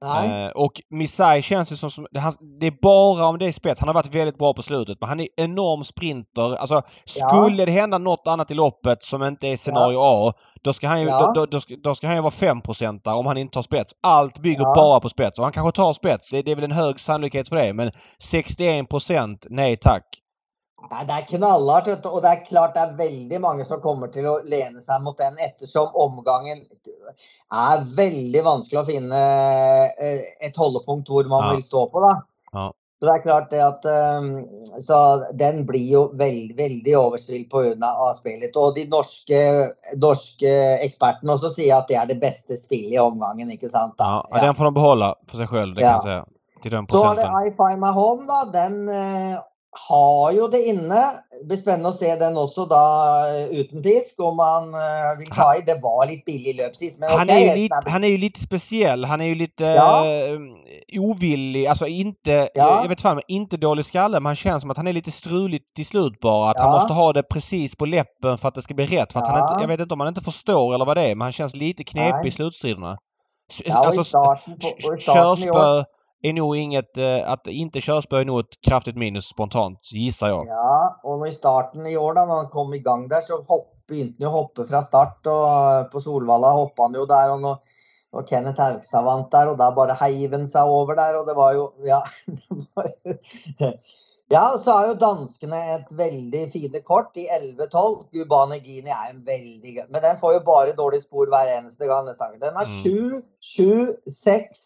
[0.03, 0.45] nej.
[0.45, 3.51] Eh, och Missai känns ju som, som det, han, det är bara om det är
[3.51, 3.79] spets.
[3.79, 6.55] Han har varit väldigt bra på slutet men han är enorm sprinter.
[6.55, 10.87] Alltså skulle det hända något annat i loppet som inte är scenario A då ska
[10.87, 11.31] han ju, Ja.
[11.35, 12.61] då, då, ska, då ska han ju vara 5
[13.03, 13.93] där om han inte tar spets.
[14.03, 14.73] Allt bygger Ja.
[14.75, 16.29] bara på spets och han kanske tar spets.
[16.29, 17.91] Det, det är väl en hög sannolikhet för det men
[18.33, 20.03] 61% nej tack.
[20.91, 21.13] Nej, det
[21.91, 22.09] vet du.
[22.09, 25.17] och det är klart det är väldigt många som kommer till att lena sig mot
[25.17, 26.57] den eftersom omgången
[27.53, 29.15] är väldigt vanskelig att finna
[29.85, 31.55] eh, ett hållpunkt hvor man Ja.
[31.55, 31.99] vill stå på.
[31.99, 32.23] Då.
[32.51, 32.73] Ja.
[32.99, 34.47] Så det är klart det att ehm,
[34.79, 38.55] så den blir väldigt överstilt på grund av spelet.
[38.55, 39.35] Och de norska,
[39.95, 43.95] norska experterna också säger att det är det bästa spelet i omgången, inte sant?
[43.97, 44.03] då?
[44.03, 44.41] Ja, ja.
[44.41, 46.25] Den får de behålla för sig själv, det kan.
[46.61, 49.39] Till den Så har det I Find My Home då, den eh,
[49.89, 51.11] har ju det inne.
[51.41, 55.29] Det blir spännande att se den också då eh, utan pisk om man eh, vill
[55.29, 55.61] ta i.
[55.61, 58.39] Det var lite billig löp sist men Han okej, är, lite, han är ju lite
[58.39, 59.05] speciell.
[59.05, 60.05] Han är ju lite Ja.
[60.07, 60.39] eh,
[60.99, 61.67] ovillig.
[61.67, 62.81] Alltså inte, Ja.
[62.81, 65.75] jag vet fan, inte dålig skalle men han känns som att han är lite struligt
[65.75, 66.51] till slut bara.
[66.51, 66.73] Att han Ja.
[66.73, 69.13] måste ha det precis på läppen för att det ska bli rätt.
[69.13, 71.15] För att han inte, jag vet inte om han inte förstår eller vad det är
[71.15, 72.27] men han känns lite knepig Nej.
[72.27, 72.97] i slutstriderna.
[73.65, 75.83] Ja, och i alltså, starten på- i starten körspö
[76.29, 76.97] är nog inget...
[76.97, 80.45] eh, Att inte körspö är nog ett kraftigt minus spontant gissar jag.
[80.47, 84.23] Ja, och i starten i år då, när han kom igång där så hopp, begynte
[84.23, 87.61] han ju hoppa från start och eh, på Solvalla hoppade han ju där och nå
[88.11, 91.33] och Kenneth Haugstad vant där och där bara heiv han sig över där och det
[91.33, 92.03] var ju, ja.
[94.29, 97.27] Ja, så har ju danskarna ett väldigt fint kort i
[97.73, 98.03] 11-12.
[98.11, 102.05] Gubane Gini är en väldigt, men den får ju bara dåligt spår varje eneste gång.
[102.39, 102.83] Den har Mm.
[102.83, 103.21] 7,
[103.57, 104.57] 7, 6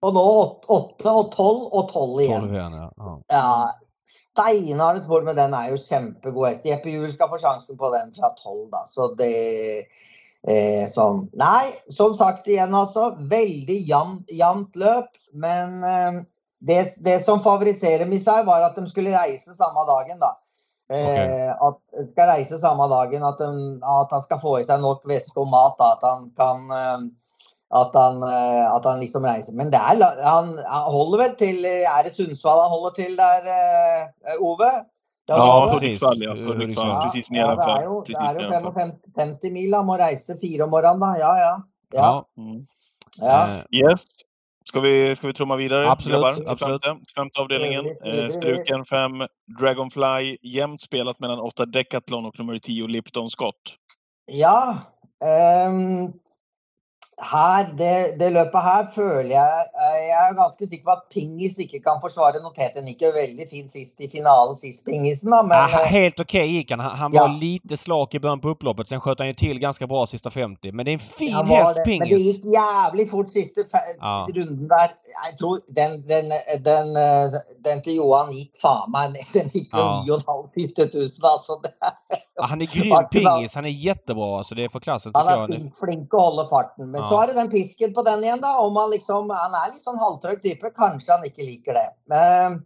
[0.00, 2.40] och nu 8 och 12 och 12 igen.
[2.40, 3.22] 12 igen, ja.
[3.28, 3.70] ja.
[4.08, 6.64] Steinharde spår, men den er jo kjempegod hest.
[6.64, 8.84] Jeppe Juel skal få sjansen på den fra 12, da.
[8.88, 9.34] Så det
[10.48, 11.26] eh, sånn.
[11.36, 13.10] Nei, som sagt igjen, altså.
[13.18, 15.10] Veldig jevnt løp.
[15.34, 16.20] Men eh,
[16.64, 20.36] det, det som favoriserer Missai, var at de skulle reise samme dagen, da.
[20.88, 24.80] Eh, At de skal reise samme dagen, at, de, at han skal få i seg
[24.80, 25.76] nok væske og mat.
[25.76, 27.10] Da, at han kan
[27.70, 29.52] eh, at han, eh, at han liksom reiser.
[29.52, 33.40] Men det er, han, han holder vel til Er det Sundsvall han holder til der,
[33.44, 34.70] eh, Ove?
[35.28, 35.74] Det Ja.
[35.74, 36.32] Hudiksvall, ja.
[36.32, 36.88] Hudiksvall.
[36.88, 38.72] Ja, precis ja, det er jo, det Precis er jo nedanför.
[38.72, 39.74] 55 50 mil.
[39.74, 41.10] Han må reise fire om morgenen, da.
[41.18, 41.54] Ja, ja.
[41.94, 42.24] Ja.
[42.38, 42.66] Mm.
[43.20, 43.56] ja.
[43.58, 44.04] Eh, Yes.
[44.68, 45.90] Ska vi, ska vi trumma vidare?
[45.90, 46.84] Absolut, grabbar, absolut.
[46.84, 47.86] Femte, femte avdelningen.
[48.04, 49.26] Eh, struken 5,
[49.60, 50.36] Dragonfly.
[50.42, 53.74] Jämnt spelat mellan 8 Decathlon och nummer 10 Lipton Scott.
[54.26, 54.76] ja
[55.24, 56.12] ehm,
[57.20, 61.56] her, det, det løpet her føler jeg eh, Jeg er ganske sikker på at Pingis
[61.58, 62.38] ikke kan forsvare.
[62.44, 65.40] Noterte han ikke veldig fint sist i finalen, sist Pingisen, da.
[65.42, 66.80] Men Ja, eh, helt okej gick han.
[66.80, 67.26] Han, han Ja.
[67.26, 68.88] var lite slak i början på upploppet.
[68.88, 70.72] Sen sköt han ju till ganska bra sista 50.
[70.72, 71.90] Men det är en fin Han var häst, det.
[71.90, 72.18] Men det Pingis.
[72.26, 73.60] gick jävligt fort sista
[74.00, 74.26] Ja.
[74.34, 74.90] runden där.
[75.28, 76.28] Jag tror den, den,
[76.64, 80.04] den, eh, den till Johan gick fan man, den gick med Ja.
[80.08, 81.52] 9,5 sista tusen alltså.
[82.36, 83.54] Ja, han är grym, Pingis.
[83.54, 84.38] Han är jättebra.
[84.38, 85.54] Alltså, det är för klassen han tycker är jag.
[85.54, 86.90] flink, flink att hålla farten.
[86.90, 88.54] Men Ja så er det den pisken på den igjen, da.
[88.62, 90.72] Om han liksom, han er litt sånn halvtrøkk type.
[90.76, 91.88] Kanskje han ikke liker det.
[92.12, 92.60] Men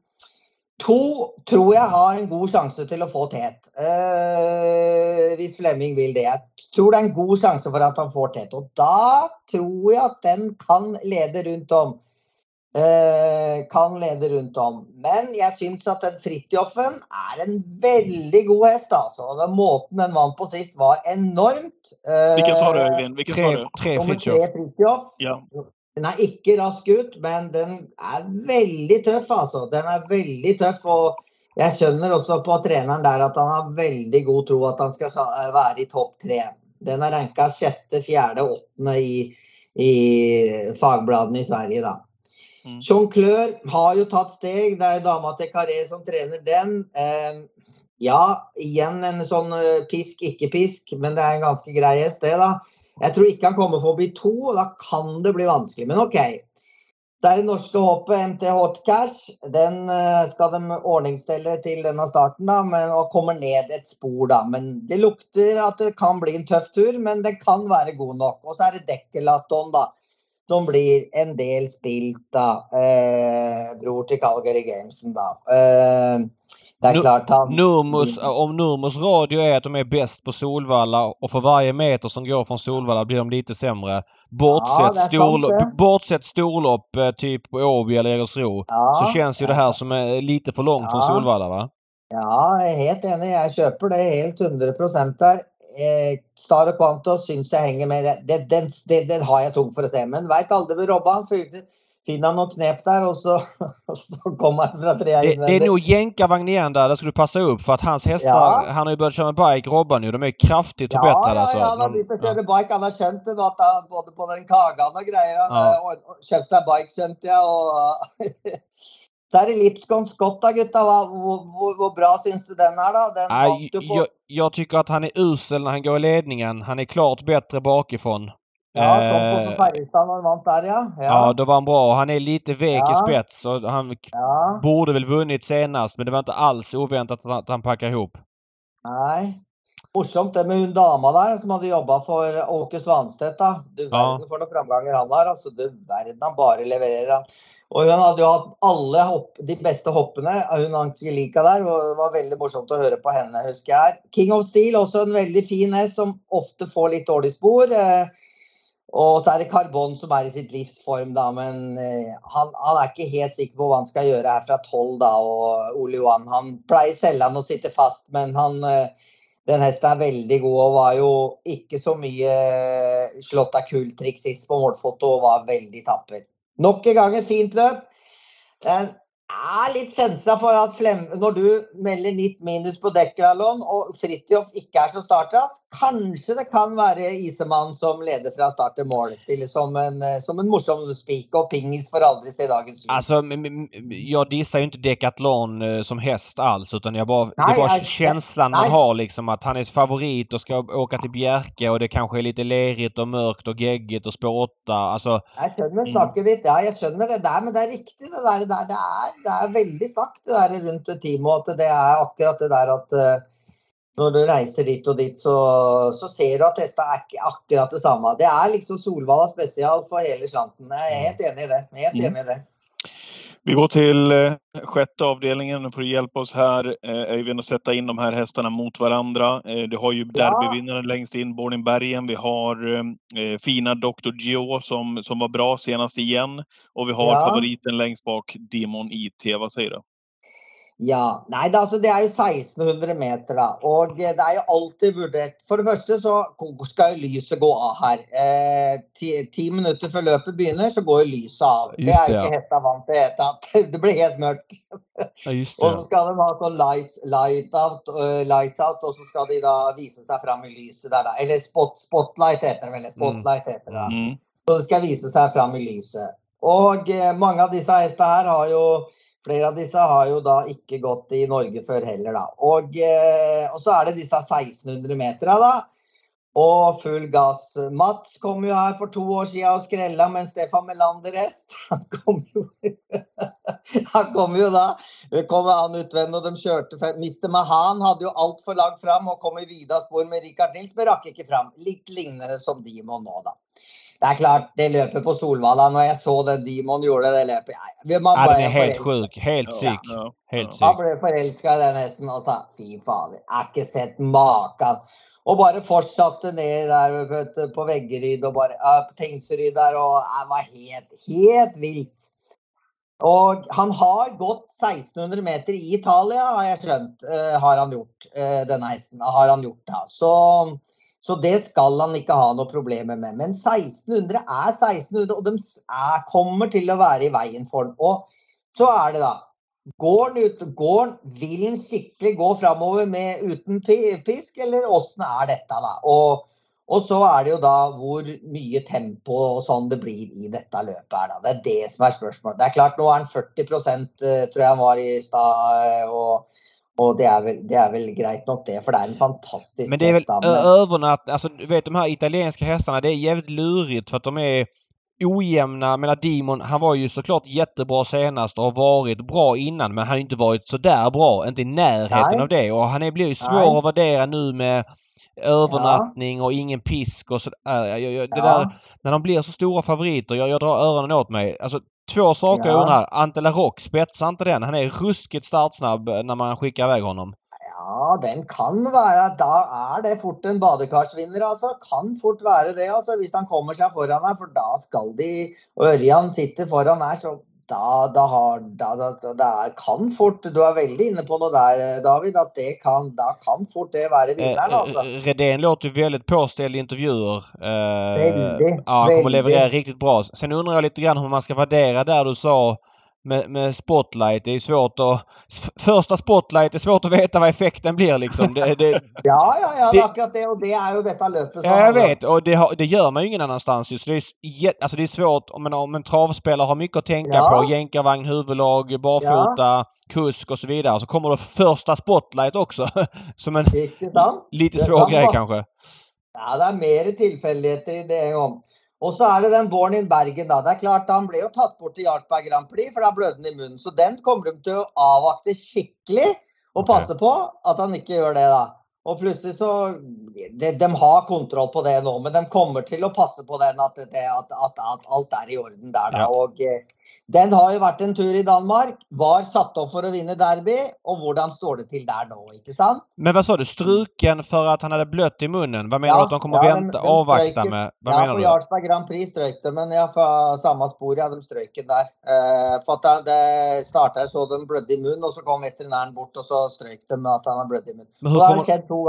[0.82, 0.99] To
[1.47, 3.68] tror jeg har en god sjanse til å få tet.
[3.78, 6.24] Eh, hvis Flemming vil det.
[6.26, 8.57] Jeg tror det er en god sjanse for at han får tet.
[8.57, 11.95] Og da tror jeg at den kan lede rundt om.
[12.74, 14.86] Eh, kan lede rundt om.
[15.04, 18.92] Men jeg syns at den Fridtjofen er en veldig god hest.
[18.96, 19.26] altså.
[19.42, 21.90] Den måten den vant på sist, var enormt.
[22.08, 23.18] Eh, Vilken sa du Øyvind?
[23.28, 23.66] Tre, du?
[23.76, 25.10] tre Fridtjof.
[25.20, 25.34] Ja.
[25.96, 29.66] Den er ikke rask ut, men den er veldig tøff, altså.
[29.72, 30.86] Den er veldig tøff.
[30.88, 31.20] Og
[31.60, 35.10] jeg skjønner også på treneren der at han har veldig god tro at han skal
[35.12, 36.40] sa- være i topp tre.
[36.80, 39.36] Den er ranka sjette, fjerde, åttende i,
[39.76, 39.92] i
[40.80, 41.92] fagbladene i Sverige, da.
[42.66, 42.78] Mm.
[42.84, 44.78] Jonglør har jo tatt steg.
[44.80, 46.82] Det er dama til Carré som trener den.
[46.98, 47.42] Eh,
[48.02, 48.22] ja,
[48.58, 52.34] igjen en sånn eh, pisk, ikke pisk, men det er en ganske grei hest, det,
[52.40, 52.56] da.
[53.02, 55.86] Jeg tror ikke han kommer forbi to, og da kan det bli vanskelig.
[55.90, 56.18] Men OK.
[57.22, 59.36] Det er det norske håpet, MT Hot Cash.
[59.54, 64.26] Den eh, skal de ordningstelle til denne starten, da, men, og kommer ned et spor,
[64.32, 64.40] da.
[64.50, 68.18] Men det lukter at det kan bli en tøff tur, men den kan være god
[68.18, 68.40] nok.
[68.42, 69.86] Og så er det Dekkelaton, da.
[70.49, 72.49] Som blir en del spilt, da.
[72.72, 75.28] Eh, bror til Calgary Gamesen, da.
[75.57, 76.18] Eh,
[76.82, 81.05] det Nu- klart han Nurmos, om Nurmos radio är att de är bäst på Solvalla
[81.05, 84.03] och för varje meter som går från Solvalla blir de lite sämre.
[84.30, 89.43] Bortsett, Ja, är storlopp, bortsett storlopp eh, typ på Åby eller Jägersro Ja, så känns
[89.43, 91.07] ju det här som är lite för långt från Ja.
[91.07, 91.68] Solvalla va?
[92.11, 93.28] Ja, jeg er helt enig.
[93.30, 95.38] Jeg kjøper det helt 100 der.
[95.76, 98.04] Eh, Star Quanto syns jeg henger med.
[98.04, 100.04] Det, det, den, det, den har jeg tungt for å se.
[100.06, 101.64] Men veit aldri hvor Robba han fylte.
[102.06, 103.36] Finner han noen knep der, og så,
[103.90, 106.88] og så kommer han fra trea Det, det är nog jänkarvagn igen där.
[106.88, 108.64] Det skulle passa upp för att hans hästar, Ja.
[108.68, 110.10] han har ju börjat köra med bike, Robban nu.
[110.10, 111.58] De är kraftigt Ja, förbättrade ja, alltså.
[111.58, 112.16] ja, han har ja.
[112.22, 112.72] kjøre bike.
[112.72, 115.38] Han har skjønt det nå, at han både på den Kagan og greier.
[115.48, 115.62] Han Ja.
[115.86, 116.16] har ja.
[116.30, 117.38] kjøpt seg bike, skjønte jeg.
[117.38, 117.62] Og
[119.33, 120.83] Der er Lipscomb Scott, da, gutta.
[120.85, 123.09] Hvor, hvor bra syns du den er, da?
[123.14, 126.62] Den Nej, jag, jag tycker att han är usel när han går i ledningen.
[126.62, 128.30] Han är klart bättre bakifrån.
[128.74, 130.93] Ja, stått på Eh, Ferjestad når han vant der, ja.
[130.99, 131.95] Ja, då var han bra.
[131.95, 132.95] Han är lite vek i Ja.
[133.07, 134.61] spets och han ja.
[134.62, 138.18] borde väl vunnit senast men det var inte alls oväntat att han packar ihop.
[138.85, 139.35] Nei.
[139.95, 143.39] Morsomt det med hun dama der som hadde jobba for Åke Svanstedt.
[143.39, 143.64] da.
[143.76, 143.89] Du Ja.
[143.91, 145.26] verden for noen framganger han har.
[145.26, 147.18] altså Du verden han bare leverer
[147.72, 147.78] han.
[147.78, 150.42] Og hun hadde jo hatt alle hopp, de beste hoppene.
[150.50, 151.64] Hun Angelica der.
[151.66, 154.00] og Det var veldig morsomt å høre på henne, husker jeg.
[154.12, 157.72] King of Steel, også en veldig fin hest som ofte får litt dårlig spor.
[157.72, 158.10] Och
[158.92, 161.30] Og så er det Carbon som er i sitt livsform, da.
[161.32, 164.58] Men eh, han, han er ikke helt sikker på hva han skal gjøre her fra
[164.66, 165.16] tolv, da.
[165.16, 169.08] Og Ole Johan han pleier sjelden å sitte fast, men han eh,
[169.48, 171.08] den hesten er veldig god og var jo
[171.50, 176.22] ikke så mye eh, slått av kulltriks sist på målfoto og var veldig tapper.
[176.62, 177.84] Nok en gang et fint løp.
[178.62, 178.92] Den er
[179.74, 181.47] litt kjensla for at Flem, når du
[181.85, 187.11] melder 90 minus på Dekkeralon og Fridtjof ikke er så startrask, kanskje det kan være
[187.26, 191.49] Isemann som leder fra start til mål til, som, en, som en morsom spik og
[191.53, 192.89] pingis får aldri se dagens lys.
[192.89, 193.22] Alltså,
[193.91, 197.57] jag dissar ju inte Decathlon eh, som häst alls utan jag bara, det Nej, är
[197.57, 201.68] bara jag- känslan man har liksom att han är favorit och ska åka till Bjerke
[201.68, 204.72] och det kanske är lite lerigt och mörkt och geggigt och spår 8.
[204.74, 205.93] Alltså, Jeg skjønner Mm.
[205.93, 208.39] snakket ditt, ja, jeg skjønner det der, men det er riktig det der.
[208.43, 212.02] Det, der, det, er, det er veldig sagt det der rundt teamet, at det er
[212.02, 213.28] akkurat det der at eh,
[214.00, 215.32] når du reiser dit og dit, så,
[215.98, 218.14] så ser du at hesta er ikke akkurat det samme.
[218.18, 220.70] Det er liksom Solvalla spesial for hele slanten.
[220.72, 221.60] Jeg er helt enig i det.
[221.76, 222.06] Helt Mm.
[222.08, 222.38] enig i det.
[223.45, 224.32] Vi går till eh,
[224.64, 225.62] sjätte avdelningen.
[225.62, 228.80] Nu får du hjälpa oss här, eh, Öyvind, att sätta in de här hästarna mot
[228.80, 229.43] varandra.
[229.45, 232.07] Eh, du har ju derbyvinnaren längst in, Born Bergen.
[232.07, 234.12] Vi har eh, fina Dr.
[234.20, 236.43] Gio som, som var bra senast igen.
[236.72, 237.20] Och vi har Ja.
[237.26, 239.24] favoriten längst bak, Demon IT.
[239.38, 239.80] Vad säger du?
[240.82, 241.24] Ja.
[241.30, 243.48] Nei, det, altså, det er jo 1600 meter, da.
[243.66, 246.14] Og eh, det er jo alltid vurdert For det første så
[246.68, 248.02] skal jo lyset gå av her.
[248.22, 251.76] Eh, ti, ti minutter før løpet begynner, så går jo lyset av.
[251.76, 253.30] Det Just er jo det, ikke hesta vant til i det.
[253.74, 254.58] Det blir helt mørkt.
[255.26, 258.98] ja just Og så skal de ha sånn light, light out, øh, lights out, og
[258.98, 261.14] så skal de da vise seg fram i lyset der, da.
[261.22, 262.90] Eller spot, spotlight heter det vel.
[262.96, 263.78] Spotlight heter det.
[263.78, 263.86] da.
[263.92, 264.18] Mm.
[264.48, 266.18] Så det skal vise seg fram i lyset.
[266.42, 268.62] Og eh, mange av disse hestene her har jo
[269.26, 272.24] Flere av disse har jo da ikke gått i Norge før heller, da.
[272.42, 275.52] Og, eh, og så er det disse 1600 meterne, da.
[276.38, 277.52] Og full gass.
[277.76, 281.52] Mats kom jo her for to år siden og skrella med en Stefan Melander hest.
[281.68, 282.46] Han kom jo
[283.92, 284.64] Han kom jo da.
[285.28, 286.98] Kom han utvendig, og de kjørte frem.
[287.02, 287.28] Mr.
[287.32, 290.88] Mahan hadde jo altfor langt fram og kom i vida spor med Richard Nils, men
[290.88, 291.52] rakk ikke fram.
[291.62, 293.36] Litt lignende som må nå, da
[294.03, 297.55] det är klart, det löpet på Solvalla, när jag såg det Dimon gjorde det löpet.
[297.84, 298.84] ja, Man Ja, den är helt förälskad.
[298.84, 299.18] sjuk.
[299.18, 299.80] Helt psyk.
[299.82, 300.12] Ja.
[300.26, 303.98] Helt Man blev förälskad i den hästen och sa fy fan, jag har inte sett
[303.98, 304.76] makan.
[305.24, 310.28] Och bara fortsatte ner där på Veggeryd och bara ja, på Tingsryd där och det
[310.28, 311.98] var helt, helt vilt.
[313.03, 318.07] Och han har gått 1600 meter i Italien har jag skönt, eh, har han gjort,
[318.14, 319.00] eh, denna hästen.
[319.00, 319.84] Har han gjort da.
[319.88, 320.44] Så,
[321.03, 323.18] så det skal han ikke ha noe problemer med.
[323.18, 327.74] Men 1600 er 1600 og de er, kommer til å være i veien for den.
[327.82, 328.07] Og
[328.57, 329.18] så er det da
[329.78, 335.05] Går han ut, går han, vil han skikkelig gå framover med utan pisk eller åssen
[335.07, 335.55] er dette?
[335.55, 335.76] da?
[335.86, 336.24] Og,
[336.66, 340.64] og, så er det jo da hvor mye tempo og sånn det blir i dette
[340.66, 341.20] løpet her, da.
[341.22, 342.40] Det er det som er spørsmålet.
[342.40, 345.94] Det er klart nå er han 40 eh, tror jeg han var i stad eh,
[345.94, 346.41] och,
[346.78, 349.70] och det är väl, det är väl grejt nog det för det är en fantastisk
[349.70, 350.04] Men det är väl
[350.44, 351.08] övernatt...
[351.08, 354.46] Alltså du vet de här italienska hästarna, det är jävligt lurigt för att de är
[355.04, 355.66] ojämna.
[355.66, 359.84] Jag menar Dimon, han var ju såklart jättebra senast och har varit bra innan men
[359.86, 361.28] han har inte varit sådär bra.
[361.28, 362.20] Inte i närheten Nej.
[362.20, 362.52] av det.
[362.52, 363.58] Och han är, blir ju svår Nej.
[363.58, 364.64] att värdera nu med
[365.22, 367.76] övernattning och ingen pisk och sådär.
[367.76, 368.38] Jag, det Ja.
[368.38, 368.50] där,
[368.82, 371.36] när de blir så stora favoriter, jag, jag drar öronen åt mig.
[371.40, 371.60] Alltså
[371.95, 372.61] två saker jag Ja.
[372.61, 372.89] undrar.
[372.91, 374.43] Antela Rock, spetsar inte den?
[374.43, 377.14] Han är ruskigt startsnabb när man skickar iväg honom.
[377.57, 379.45] Ja, den kan vara, då
[379.76, 381.47] är det fort en badekarsvinnare alltså.
[381.47, 385.35] Kan fort vara det alltså, om han kommer sig föran här, för då ska de,
[385.57, 387.18] och Örjan sitter föran här, så
[387.53, 391.82] då, då har, det är- kan fort, du är väldigt inne på något där eh,
[391.82, 394.78] David, att det kan, då kan fort det vara vinnaren Eh, alltså.
[394.78, 397.16] eh, Redén låter ju väldigt påställd i intervjuer.
[397.16, 400.03] Eh, Väldigt, ja, han kommer leverera riktigt bra.
[400.03, 402.57] Sen undrar jag lite grann hur man ska värdera där du sa
[403.05, 404.24] med, med spotlight.
[404.24, 405.07] Det är svårt att...
[405.61, 408.34] Första spotlight, det är svårt att veta vad effekten blir liksom.
[408.34, 408.70] Det, det,
[409.03, 412.05] Ja, ja, ja, det akkurat det, och det är ju detta löpet ja, jag vet.
[412.05, 413.86] Och det, har, det gör man ju ingen annanstans just.
[413.86, 417.18] Det är, alltså det är svårt om en, om en travspelare har mycket att tänka
[417.18, 417.42] Ja.
[417.42, 417.50] på.
[417.50, 420.80] Jänkarvagn, huvudlag, barfota, kusk och så vidare.
[420.80, 422.66] Så kommer då första spotlight också.
[423.16, 423.46] Som en
[424.30, 425.44] lite svår grej kanske.
[426.14, 428.42] Ja, det är mer tillfälligheter i det en gång.
[428.85, 430.41] Och så är det den Born in Bergen då.
[430.41, 433.16] Det är klart han blev ju tagit bort i Jarlsberg Grand Prix för där blödde
[433.16, 433.59] han i munnen.
[433.59, 436.18] Så den kommer de till att avvakta skickligt
[436.53, 436.74] och Okej.
[436.74, 438.57] passa på att han inte gör det då.
[438.85, 439.68] Och plötsligt så,
[440.30, 443.61] de, de har kontroll på det nu, men de kommer till att passa på den
[443.61, 446.33] att, det, att, att, att allt är i orden där då.
[446.37, 446.49] Ja.
[447.09, 450.57] Den har ju varit en tur i Danmark, var satt upp för att vinna derby,
[450.84, 452.82] och hur står det till där nu, inte sant?
[452.97, 453.45] Men vad sa du?
[453.45, 455.68] Struken för att han hade blött i munnen?
[455.68, 456.88] Vad menar Ja, du att de kommer ja, vänta, de-
[457.32, 457.51] ströjker.
[457.51, 457.70] med?
[457.80, 458.20] Vad ja, på?
[458.22, 461.86] Jarlsberg Grand Prix strøyk de, men jag får samma spår, ja, de strøyk den där.
[462.12, 466.16] Eh, för att det, startade så de blödde i munnen och så kom veterinären bort
[466.16, 467.93] och så strøyk de med att han har blött i munnen.
[468.03, 468.82] Men hur det har skett två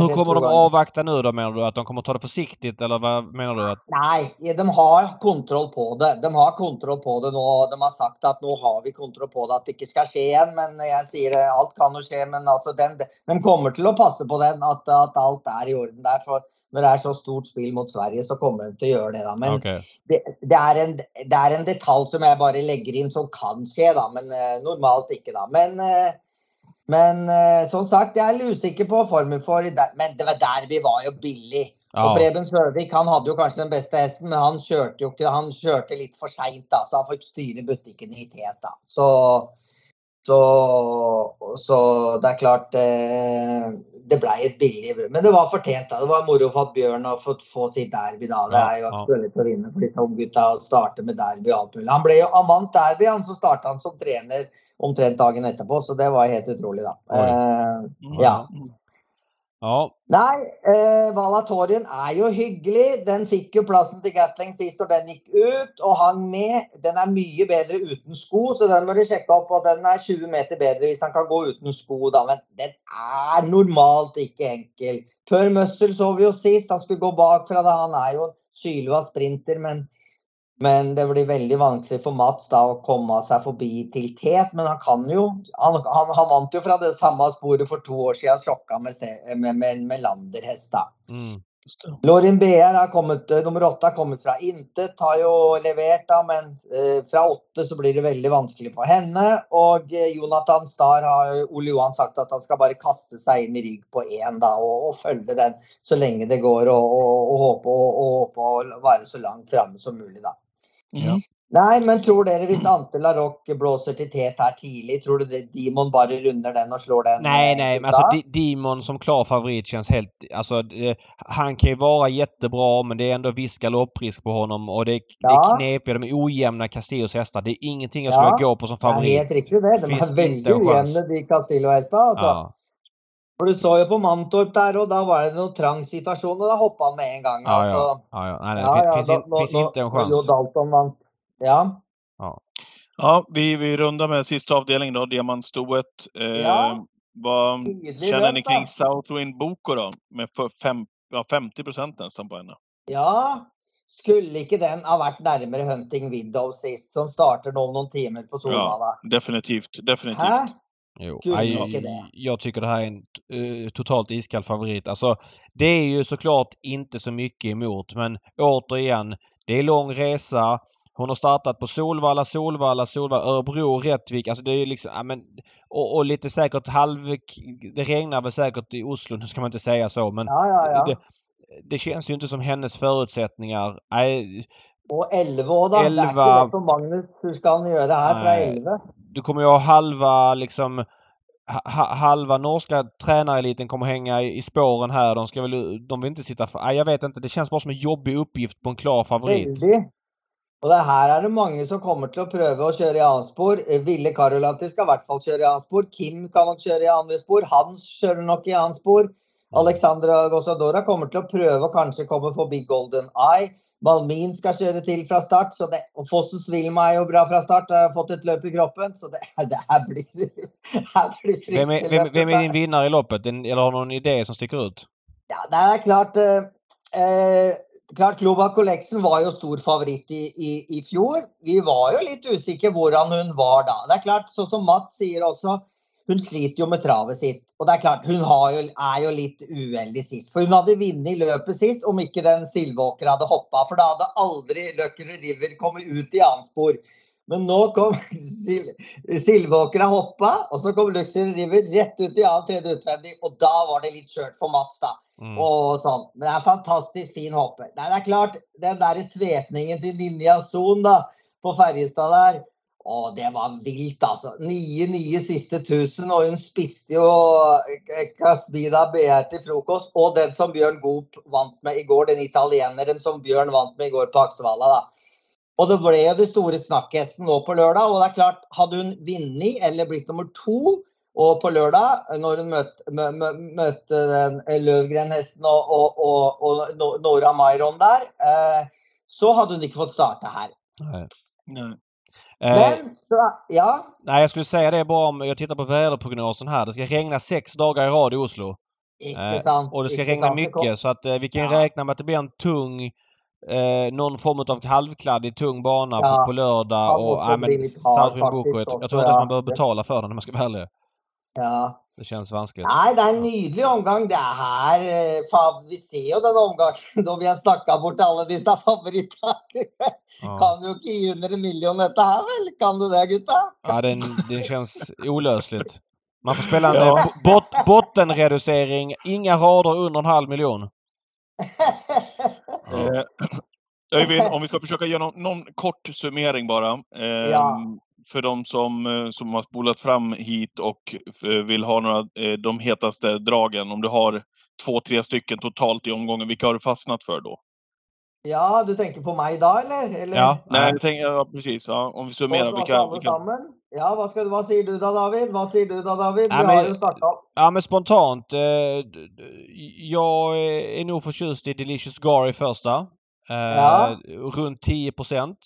[0.00, 1.64] hur skett kommer de avvakta nu då menar du?
[1.66, 3.70] Att de kommer ta det försiktigt eller vad menar du?
[3.72, 6.18] Att, Nej, de har kontroll på det.
[6.22, 7.42] De har kontroll på det nu.
[7.70, 10.26] De har sagt att nu har vi kontroll på det, att det inte ska ske
[10.26, 10.48] igen.
[10.54, 12.26] Men jag säger det, allt kan ju ske.
[12.26, 12.90] Men alltså den,
[13.26, 16.18] de kommer till att passa på den, att, att allt är i orden där.
[16.18, 16.40] För
[16.72, 19.24] när det är så stort spel mot Sverige så kommer de till att göra det.
[19.24, 19.36] Då.
[19.36, 19.80] Men Okej.
[20.08, 20.96] det, det, er en,
[21.30, 24.56] det er en detalj som jeg bare legger inn som kan skje, da, men eh,
[24.64, 25.34] normalt ikke.
[25.36, 25.46] da.
[25.52, 26.14] Men, eh,
[26.92, 29.64] men eh, som sagt, jeg er litt usikker på formen for
[29.98, 31.70] Men det var derby var jo billig.
[31.92, 32.12] Og Ja.
[32.16, 35.50] Preben Sørvik han hadde jo kanskje den beste hesten, men han kjørte jo ikke, han
[35.52, 38.56] kjørte litt for seint, så han fikk styre butikken i tet.
[38.64, 38.72] da.
[38.88, 39.04] Så,
[40.26, 40.40] så,
[41.58, 41.78] så
[42.22, 43.72] det er klart eh,
[44.06, 45.88] Det ble et billig Men det var fortjent.
[45.90, 45.98] da.
[45.98, 48.28] Det var moro for at Bjørn har fått få sitt derby.
[48.30, 48.44] da.
[48.52, 51.74] Det er jo aktuelt å vinne for disse unggutta å starte med derby og alt
[51.78, 51.88] mulig.
[51.90, 54.46] Han, ble jo, han vant derby, han så starta han som trener
[54.82, 56.94] omtrent dagen etterpå, så det var helt utrolig, da.
[57.18, 57.90] Eh,
[58.22, 58.36] ja.
[59.62, 59.82] Ja.
[60.10, 63.04] Nei, eh, Valatorien er jo hyggelig.
[63.06, 66.72] Den fikk jo plassen til Gatling sist når den gikk ut, og han med.
[66.82, 69.52] Den er mye bedre uten sko, så den må de sjekke opp.
[69.54, 72.24] Og den er 20 meter bedre hvis han kan gå uten sko, da.
[72.26, 75.04] Men den er normalt ikke enkel.
[75.30, 77.78] Før Muscle så vi jo sist, han skulle gå bakfra da.
[77.84, 79.86] Han er jo en sylva sprinter, men
[80.62, 84.52] men det blir veldig vanskelig for Mats da å komme seg forbi til tet.
[84.56, 87.98] Men han kan jo Han, han, han vant jo fra det samme sporet for to
[88.10, 89.00] år siden, sjokka med,
[89.36, 90.70] med, med, med Landerhest.
[90.74, 90.88] da.
[91.10, 91.40] Mm.
[92.02, 96.48] Lorin BR har kommet, nummer åtte har kommet fra intet, har jo levert da, men
[96.74, 99.26] eh, fra åtte så blir det veldig vanskelig for henne.
[99.54, 103.58] Og eh, Jonathan Starr har Ole Johan sagt at han skal bare kaste seg inn
[103.58, 105.54] i rygg på én da, og, og følge den
[105.86, 109.54] så lenge det går, og, og, og håpe, og, og håpe å være så langt
[109.54, 110.34] framme som mulig, da.
[110.92, 111.18] Ja.
[111.54, 115.52] Nej, men tror dere hvis Ante Larocque blåser till tät här tidigt, tror du det
[115.52, 117.22] Demon bara rundar den och slår den?
[117.22, 120.10] Nej, eh, nej, men alltså Demon som klar favorit känns helt...
[120.34, 124.68] Alltså, det, han kan ju vara jättebra men det är ändå viss galopprisk på honom
[124.68, 125.52] och det, det Ja.
[125.52, 127.42] är knepiga, de är ojämna Castillos hästar.
[127.42, 128.48] Det är ingenting jag skulle Ja.
[128.48, 129.18] gå på som Det är favorit.
[129.18, 129.86] helt riktigt det.
[129.86, 132.02] De är väldigt ojämna, de Castillo-hästarna.
[132.02, 132.24] Alltså.
[132.24, 132.54] Ja,
[133.38, 136.46] For du så ju på Mantorp där och då var det någon trang situation och
[136.46, 137.42] då hoppade han med en gång.
[137.44, 138.02] ja, ja.
[138.10, 138.38] ja, ja.
[138.44, 140.26] Nej, nej, Ja, det ja, finns, då- in, då- finns då- inte en chans.
[140.26, 140.92] Dalton vann.
[141.38, 141.78] Ja.
[142.96, 145.84] Ja, vi, vi rundar med sista avdelningen då, diamantstoet.
[146.20, 146.86] Eh, Ja.
[147.14, 147.64] Vad
[148.00, 148.66] känner ni kring.
[148.66, 149.92] Southwind Boko då?
[150.10, 152.52] Med för fem, ja, 50 procent nästan på henne.
[152.90, 153.40] Ja.
[153.86, 158.38] Skulle inte den ha varit närmare Hunting Widow sist som startar om någon timmar på
[158.38, 158.98] Solvalla?
[159.10, 160.22] Definitivt, definitivt.
[160.24, 160.46] Hä?
[161.00, 162.08] Jo, Gud, det.
[162.12, 163.02] jag tycker det här är en
[163.32, 164.88] eh, totalt iskall favorit.
[164.88, 165.16] Alltså,
[165.54, 169.16] det är ju såklart inte så mycket emot men återigen,
[169.46, 170.58] det är lång resa.
[170.94, 174.28] Hon har startat på Solvalla, Solvalla, Solvalla, Örebro, Rättvik.
[174.28, 175.20] Alltså det är liksom, ja, men,
[175.68, 176.98] och, och lite säkert halv...
[177.74, 180.70] Det regnar väl säkert i Oslo, nu ska man inte säga så men Ja, ja,
[180.70, 180.84] ja.
[180.84, 180.96] det,
[181.64, 183.78] det känns ju inte som hennes förutsättningar.
[183.90, 184.44] Nej,
[184.90, 185.68] Och 11 då.
[185.68, 186.50] Det är inte Elva.
[186.50, 187.06] för Magnus.
[187.22, 188.78] Hur ska han göra här från Nej.
[189.12, 189.14] 11?
[189.14, 190.84] du kommer ju ha halva liksom
[191.46, 195.14] ha- ha, halva norska tränareliten kommer hänga i, i spåren här.
[195.14, 197.20] De ska väl, de vill inte sitta för, nej, jag vet inte.
[197.20, 199.62] Det känns bara som en jobbig uppgift på en klar favorit.
[200.62, 203.58] Och det här är det många som kommer till att pröva att köra i spår.
[203.68, 205.86] Eh, Ville Karolanti ska i alla fall köra i spår.
[205.90, 207.42] Kim kan nog köra i andra spår.
[207.50, 209.10] Hans kör nog i andra spår.
[209.54, 213.50] Alexandra Gossadora kommer till att pröva och kanske kommer förbi Golden Eye.
[213.82, 215.54] Malmin ska köra till från start.
[215.54, 217.70] Så det, och Fosses Wilma är ju bra från start.
[217.70, 218.94] Har fått ett löp i kroppen.
[218.96, 220.04] Så det, det här blir,
[220.94, 222.16] här blir Vem är, fruktansvärt.
[222.16, 223.26] vem, vem är din vinnare i loppet?
[223.26, 224.84] Eller har du någon idé som sticker ut?
[225.28, 226.16] Ja, det är klart.
[226.16, 226.36] Eh,
[227.02, 227.54] eh,
[227.96, 231.20] klart Global Collection var ju stor favorit i, i, i fjol.
[231.42, 233.86] Vi var ju lite osäkra hur hon var då.
[233.88, 235.60] Det är klart, så som Mats säger också,
[236.06, 237.44] hon sliter ju med travet sitt.
[237.56, 240.32] Och det är klart, hon har ju, är ju lite uheldig sist.
[240.32, 243.68] För hon hade vunnit löpet sist om inte den Silvåker hade hoppat.
[243.68, 246.76] För då hade aldrig Løkker River kommit ut i anspår.
[247.26, 247.94] Men nu kom
[248.44, 248.66] Sil
[249.26, 253.46] Silvåker hoppa och så kom Luxor River rätt ut i an tredje utvändig och då
[253.68, 255.24] var det lite kört för Mats då.
[255.24, 255.38] Mm.
[255.38, 256.10] Och sånt.
[256.14, 257.62] Men det är fantastiskt fin hoppe.
[257.76, 261.10] Nej, det är klart, den där svepningen till Ninja Zon då,
[261.42, 262.42] på Färjestad där.
[262.84, 264.28] Åh, det var vilt alltså.
[264.40, 267.00] 9-9 sista tusen och hon spiste ju
[268.18, 269.90] Casbida BR till frukost.
[269.94, 274.06] Och den som Björn Goop vann med igår, den italienaren som Björn vann med igår
[274.06, 274.66] på Axevalla.
[274.66, 274.88] Då.
[275.56, 277.92] Och det blev det stora snackhästen nu på lördag.
[277.92, 280.78] Och det är klart, hade hon vunnit eller blivit nummer två
[281.14, 286.68] och på lördag när hon mötte, mö, mö, mötte den Lövgren-hästen och, och, och, och
[286.68, 288.00] No- Nora Mairon där.
[288.00, 288.66] Eh,
[289.06, 290.50] så hade hon inte fått starta här.
[290.80, 291.08] Nej.
[291.44, 291.76] Nej.
[292.42, 293.86] Eh, Men, så, ja.
[294.04, 296.66] nej, jag skulle säga det bara om jag tittar på väderprognosen här.
[296.66, 298.56] Det ska regna sex dagar i rad i Oslo.
[299.04, 299.68] Eh.
[299.72, 301.60] Och det ska regna mycket så att eh, vi kan Ja.
[301.60, 302.84] räkna med att det blir en tung
[303.48, 306.16] eh, någon form av halvkladdig tung bana Ja.
[306.18, 306.78] på, på lördag.
[307.00, 309.84] Ja, Och, bli lite hard Southwind Boko, jag, jag tror inte att man behöver betala
[309.84, 310.66] för den om jag ska vara ärlig.
[311.34, 311.84] Ja.
[311.98, 312.66] Det känns vanskligt.
[312.68, 314.08] Nej, det är en nydelig omgång.
[314.08, 314.80] Det här.
[314.80, 316.74] eh, Fan, vi ser ju den omgången
[317.06, 319.18] då vi har snackat bort alla dessa favoriter.
[320.22, 320.38] Ja.
[320.38, 322.54] Kan ju inte ge under en miljon detta här väl?
[322.58, 323.32] Kan du det gutta?
[323.68, 325.78] Ja, den, den känns olösligt.
[326.24, 326.98] Man får spela en Ja.
[326.98, 328.94] eh, bot, bottenreducering.
[329.04, 330.62] Inga rader under en halv miljon.
[332.72, 333.02] Eh,
[333.94, 336.72] Öyvind, om vi ska försöka göra någon, någon kort summering bara.
[336.72, 337.60] Eh, Ja.
[338.06, 342.32] För de som, eh, som har spolat fram hit och eh, vill ha några, eh,
[342.42, 343.70] de hetaste dragen.
[343.72, 344.22] Om du har
[344.64, 347.38] två, tre stycken totalt i omgången, vilka har du fastnat för då?
[348.28, 350.02] Ja, du tänker på mig idag eller?
[350.02, 350.16] eller?
[350.16, 350.38] Ja.
[350.50, 351.68] Nej, jag tänker, ja, precis.
[351.68, 353.10] Ja, om vi summerar, vilka, vilka.
[353.74, 355.32] Ja, vad, ska, vad säger du då David?
[355.32, 356.26] Vad säger du då David?
[356.30, 356.74] Ja, men- har ju.
[357.34, 358.32] Ja men spontant.
[358.32, 358.40] Eh,
[359.76, 360.38] jag
[360.80, 362.76] är nog förtjust i Delicious Gary första.
[363.30, 363.96] Eh, Ja.
[364.36, 365.38] Runt 10 procent.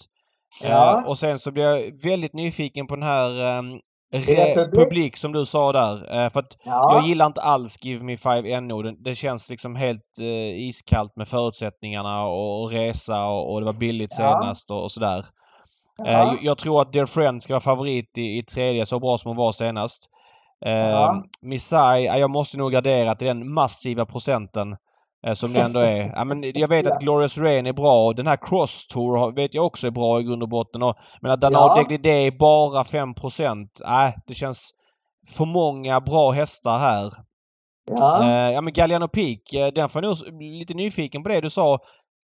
[0.62, 0.98] Ja.
[1.00, 3.80] Eh, och sen så blir jag väldigt nyfiken på den här um,
[4.12, 4.56] Republik?
[4.56, 6.24] Republik som du sa där.
[6.24, 6.94] Eh, för att Ja.
[6.94, 8.82] jag gillar inte alls Give Me 5 NO.
[8.82, 14.14] Det, det känns liksom helt eh, iskallt med förutsättningarna och, resa och, det var billigt
[14.18, 14.28] Ja.
[14.28, 15.24] senast och, och sådär.
[15.98, 16.36] Ja.
[16.42, 19.36] jag, tror att Dear Friend ska vara favorit i, i tredje så bra som hon
[19.36, 20.10] var senast.
[20.66, 21.24] Eh, Ja.
[21.42, 24.76] Missai, ja, jag måste nog gardera till den massiva procenten
[25.34, 26.12] som det ändå är.
[26.16, 29.54] Ja, men jag vet att Glorious Rain är bra och den här Cross Tour vet
[29.54, 30.82] jag också är bra i grund och botten.
[30.82, 31.74] Och, men att Danard Ja.
[31.82, 33.14] Deglidé är bara 5
[33.86, 34.70] Nej, det känns
[35.36, 37.12] för många bra hästar här.
[37.90, 38.22] Ja.
[38.22, 41.50] Eh, ja men Galliano Peak, eh, den får jag nog lite nyfiken på det du
[41.50, 41.78] sa.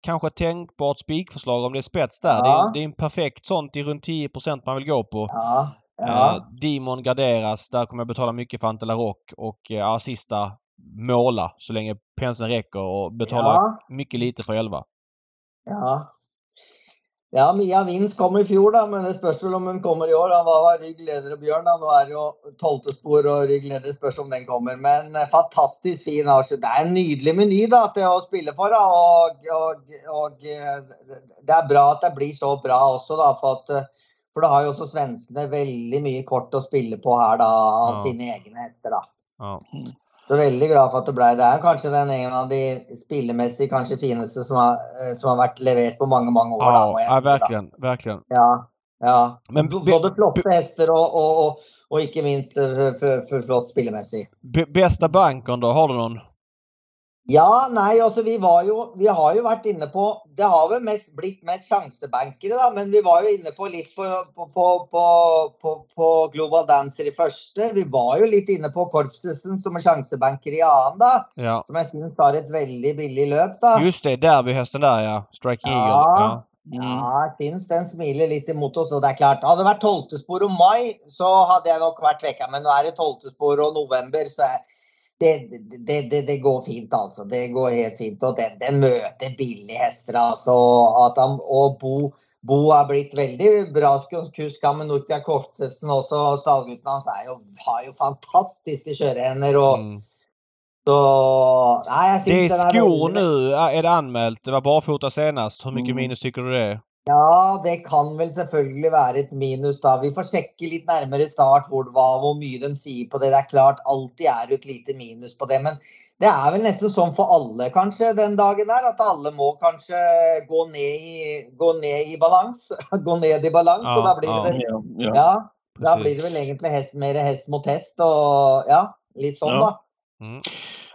[0.03, 2.37] kanske ett tänkbart spikförslag om det är spets där.
[2.37, 2.43] Ja.
[2.43, 5.27] Det, är, det är en perfekt sånt i runt 10% man vill gå på.
[5.29, 5.69] Ja.
[6.01, 6.47] Eh, Ja.
[6.61, 7.69] Dimon garderas.
[7.69, 10.51] Där kommer jag betala mycket för Ante Rock och eh, ja, sista
[10.97, 13.79] måla så länge penseln räcker och betala Ja.
[13.89, 14.83] mycket lite för 11.
[15.65, 16.07] Ja.
[17.33, 20.13] Ja, Mia Vinst kom i fjor, da, men det spørs vel om hun kommer i
[20.13, 20.29] år.
[20.35, 21.63] Han var ryggleder og Bjørn.
[21.63, 21.77] Da.
[21.79, 22.23] Nå er det jo
[22.59, 23.93] tolvte spor og ryggleder.
[23.95, 24.75] Spørs om den kommer.
[24.75, 26.59] Men eh, fantastisk fin avslut.
[26.59, 28.75] Det er en nydelig meny da, til å spille for.
[28.75, 28.81] Da.
[28.83, 30.83] Og, og, og eh,
[31.47, 33.31] det er bra at det blir så bra også, da.
[33.39, 37.15] For, at, eh, for da har jo også svenskene veldig mye kort å spille på
[37.15, 38.03] her, da, av Ja.
[38.03, 38.97] sine egne hester.
[38.97, 39.05] da.
[39.39, 39.55] Ja.
[40.31, 41.43] Så veldig glad for at det ble det.
[41.43, 42.59] er kanskje den en av de
[42.95, 46.63] spillemessig kanskje fineste som har, eh, som har vært levert på mange, mange år.
[46.63, 47.67] Ja, jeg ja, verkligen.
[47.83, 48.21] Verkligen.
[48.31, 48.45] Ja,
[49.03, 49.17] ja.
[49.51, 54.23] Men Både flotte hester og, og, og, og ikke minst eh, for, for flott spillemessig.
[54.39, 55.67] B bästa bankern då?
[55.67, 56.19] Har du någon?
[57.29, 60.05] Ja, nei, altså vi var jo Vi har jo vært inne på
[60.37, 63.91] Det har vel mest, blitt mest sjansebankere, da, men vi var jo inne på litt
[63.95, 65.05] på, på, på,
[65.61, 67.69] på, Global Dancer i første.
[67.77, 71.11] Vi var jo litt inne på Korpsesen som en sjansebanker i annen, da.
[71.37, 71.59] Ja.
[71.67, 73.77] Som jeg syns har et veldig billig løp, da.
[73.85, 75.17] Just det, derbyhästen där ja.
[75.31, 75.77] Striking Ja.
[75.77, 76.21] Eagle.
[76.21, 76.31] Ja.
[76.71, 76.77] Mm.
[76.77, 78.91] Ja, jeg syns den smiler litt imot oss.
[78.93, 82.21] og det er klart, Hadde det vært tolvtespor om mai, så hadde jeg nok vært
[82.25, 82.49] vekka.
[82.53, 84.61] Men nå er det tolvtespor og november, så er,
[85.21, 87.23] det, det, det, det går fint, altså.
[87.29, 88.23] Det går helt fint.
[88.27, 90.55] Og den, den møter billige hester, altså.
[91.05, 92.11] At han, og Bo,
[92.47, 94.63] Bo er blitt veldig bra kusk.
[94.77, 96.05] Med Nortia Kortefsen og
[96.41, 99.57] Stallgutten hans er jo, har jo fantastiske kjørehender.
[99.57, 100.01] og Mm.
[100.87, 101.83] så,
[102.25, 103.53] Det är skor nu.
[103.53, 104.43] Är det anmält?
[104.43, 105.65] Det var barfota senast.
[105.65, 105.95] Hur mycket Mm.
[105.95, 106.79] minus tycker du det är?
[107.09, 109.95] Ja, det kan vel selvfølgelig være et minus, da.
[110.03, 113.31] Vi får sjekke litt nærmere start hvor, hva, hvor mye de sier på det.
[113.33, 115.57] Det er klart, alltid er det et lite minus på det.
[115.65, 115.79] Men
[116.21, 118.85] det er vel nesten sånn for alle, kanskje, den dagen der.
[118.91, 119.97] At alle må kanskje
[120.49, 121.15] gå ned i,
[121.57, 122.67] gå ned i balans.
[123.07, 123.87] gå ned i balans.
[123.87, 124.81] Ja, og da blir det ja.
[125.01, 125.31] Ja, ja.
[125.81, 127.97] da blir det vel egentlig hest, mer hest mot hest.
[127.97, 128.85] Og ja,
[129.17, 129.73] litt sånn, da.
[130.21, 130.37] Mm.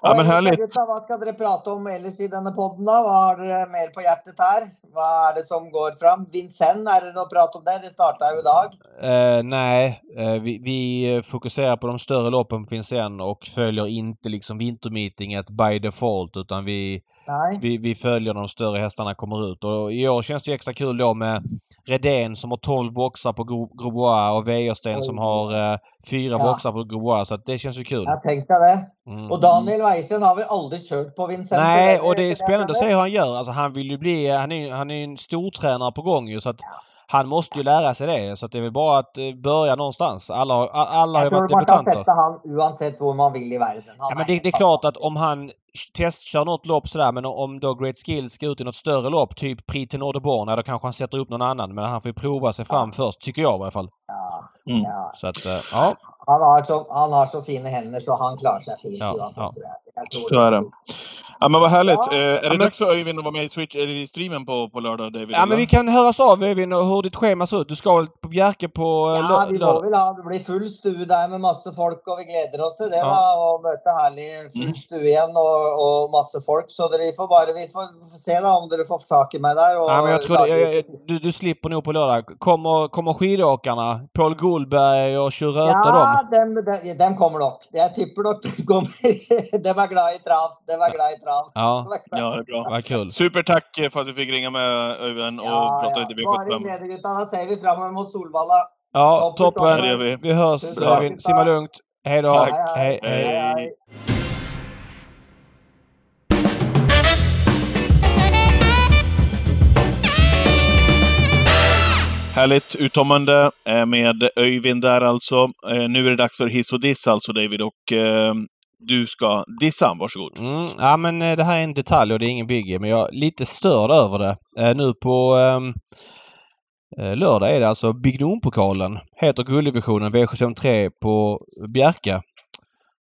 [0.09, 0.57] Ja, men härligt.
[0.61, 2.85] Gutta, hva skal dere prate om ellers i denne podden?
[2.87, 4.67] Hva har dere mer på hjertet her?
[4.97, 6.27] Hva er det som går fram?
[6.33, 7.79] Vincennes, er det noe prat om det?
[7.83, 8.77] Det starta jo i dag.
[9.03, 10.79] Eh, nej, eh, vi, vi
[11.25, 16.65] fokuserar på de större loppen på Vincennes och följer inte liksom vintermeetinget by default utan
[16.65, 17.01] vi,
[17.61, 19.65] vi, vi följer de större hästarna kommer ut.
[19.65, 21.43] Och I år känns det extra kul då med
[21.89, 25.79] Redén som har 12 boxar på Gro- Grosbois och Wäjersten som har eh,
[26.11, 26.45] fyra Ja.
[26.53, 27.29] boxar på Grosbois.
[27.29, 28.05] Så att det känns ju kul.
[28.07, 28.77] Jeg tenkte det.
[29.07, 29.31] Mm.
[29.31, 31.63] Og Daniel Weisen har vel aldri kjørt på Vincennes?
[31.63, 33.37] Nej, och det är spännande att se hur han gör.
[33.37, 34.31] Alltså han vill ju bli...
[34.31, 36.61] Han är, han är en stortränare på gång ju så att
[37.09, 38.37] han måste ju lära sig det.
[38.37, 40.31] Så att det är väl bara att eh, börja någonstans.
[40.31, 42.01] Alla, har- alla har ju Jeg tror varit man kan debutanter.
[42.01, 43.59] sette han uansett hvor man vil i.
[43.59, 45.51] Han Ja, men det, det är klart att om han
[45.97, 49.37] testkör något lopp sådär men om då Great Skills ska ut i något större lopp,
[49.37, 51.75] typ Prix till Nordeborn, ja, då kanske han sätter upp någon annan.
[51.75, 53.91] Men han får ju prova sig fram först, tycker jag i alla fall.
[54.09, 54.83] Ja, Mm.
[54.83, 55.13] ja.
[55.17, 55.95] Så att, eh, ja.
[56.27, 59.37] Han, har så, han har så fine hender, så han klarer seg fint Ja, uansett.
[59.37, 60.03] ja.
[60.13, 60.65] tror tror Så är det.
[61.41, 61.99] Ja, men vad härligt.
[62.11, 62.17] Ja.
[62.17, 64.69] Eh, är det men- dags för Öyvind att vara med i, Switch, i streamen på,
[64.71, 65.31] på lördag, David?
[65.31, 65.57] ja men eller?
[65.57, 67.69] vi kan höras av Öyvind och hur ditt schema ser ut.
[67.69, 69.83] Du ska på Bjerke på eh, Ja, lö- vi må lördag?
[69.83, 72.91] vel ha Det blir full stue der med masse folk, og vi gleder oss til
[72.91, 72.97] det.
[72.97, 73.07] Ja.
[73.07, 74.75] da, Å møte herlig full Mm.
[74.75, 76.65] stue igjen og, og masse folk.
[76.69, 77.85] Så dere får bare vi får
[78.25, 79.77] se da om dere får tak i meg der.
[79.81, 82.25] Og Ja, men jag tror det, jag, jag, du, du slipper nog på lördag.
[82.39, 84.01] Kommer, kommer skidåkarna?
[84.15, 86.55] Paul Gullberg och Kjurröta ja, dem?
[86.55, 87.59] dem, de, dem kommer nok.
[87.73, 88.91] Jeg tipper nok de kommer.
[89.65, 90.51] de er glad i trav.
[90.67, 91.25] De er glad i trav.
[91.27, 91.51] Ja.
[91.55, 92.67] Ja, det är bra.
[92.71, 93.11] vad kul.
[93.13, 94.71] Supertack för att vi fick ringa med
[95.01, 96.09] Öyvind och Ja, prata ja.
[96.09, 96.59] lite Bare V75.
[96.63, 97.09] glede, gutta.
[97.09, 98.55] Da ser vi framover mot Solvalla.
[98.93, 99.83] Ja, Toppen, toppen.
[99.89, 100.17] Det vi.
[100.23, 100.81] Vi hörs.
[100.83, 101.23] Öyvind.
[101.23, 101.71] Simma lugnt.
[102.05, 102.35] Hej då.
[102.35, 102.77] Tack.
[102.77, 103.25] Hej, hej.
[103.25, 103.73] Hej.
[112.35, 115.49] Härligt uttömmande eh, med Öyvind där alltså.
[115.71, 118.35] Eh, Nu är det dags för hiss och diss alltså David och eh,
[118.79, 120.39] du ska dissa, varsågod.
[120.39, 122.91] Mm, ja men eh, det här är en detalj och det är ingen biggie men
[122.91, 124.37] jag är lite störd över det.
[124.59, 125.75] Eh, nu på ehm,
[126.99, 131.41] eh, lördag är det alltså Big Dome-pokalen Heter gulddivisionen V753 på
[131.75, 132.23] Bjerka.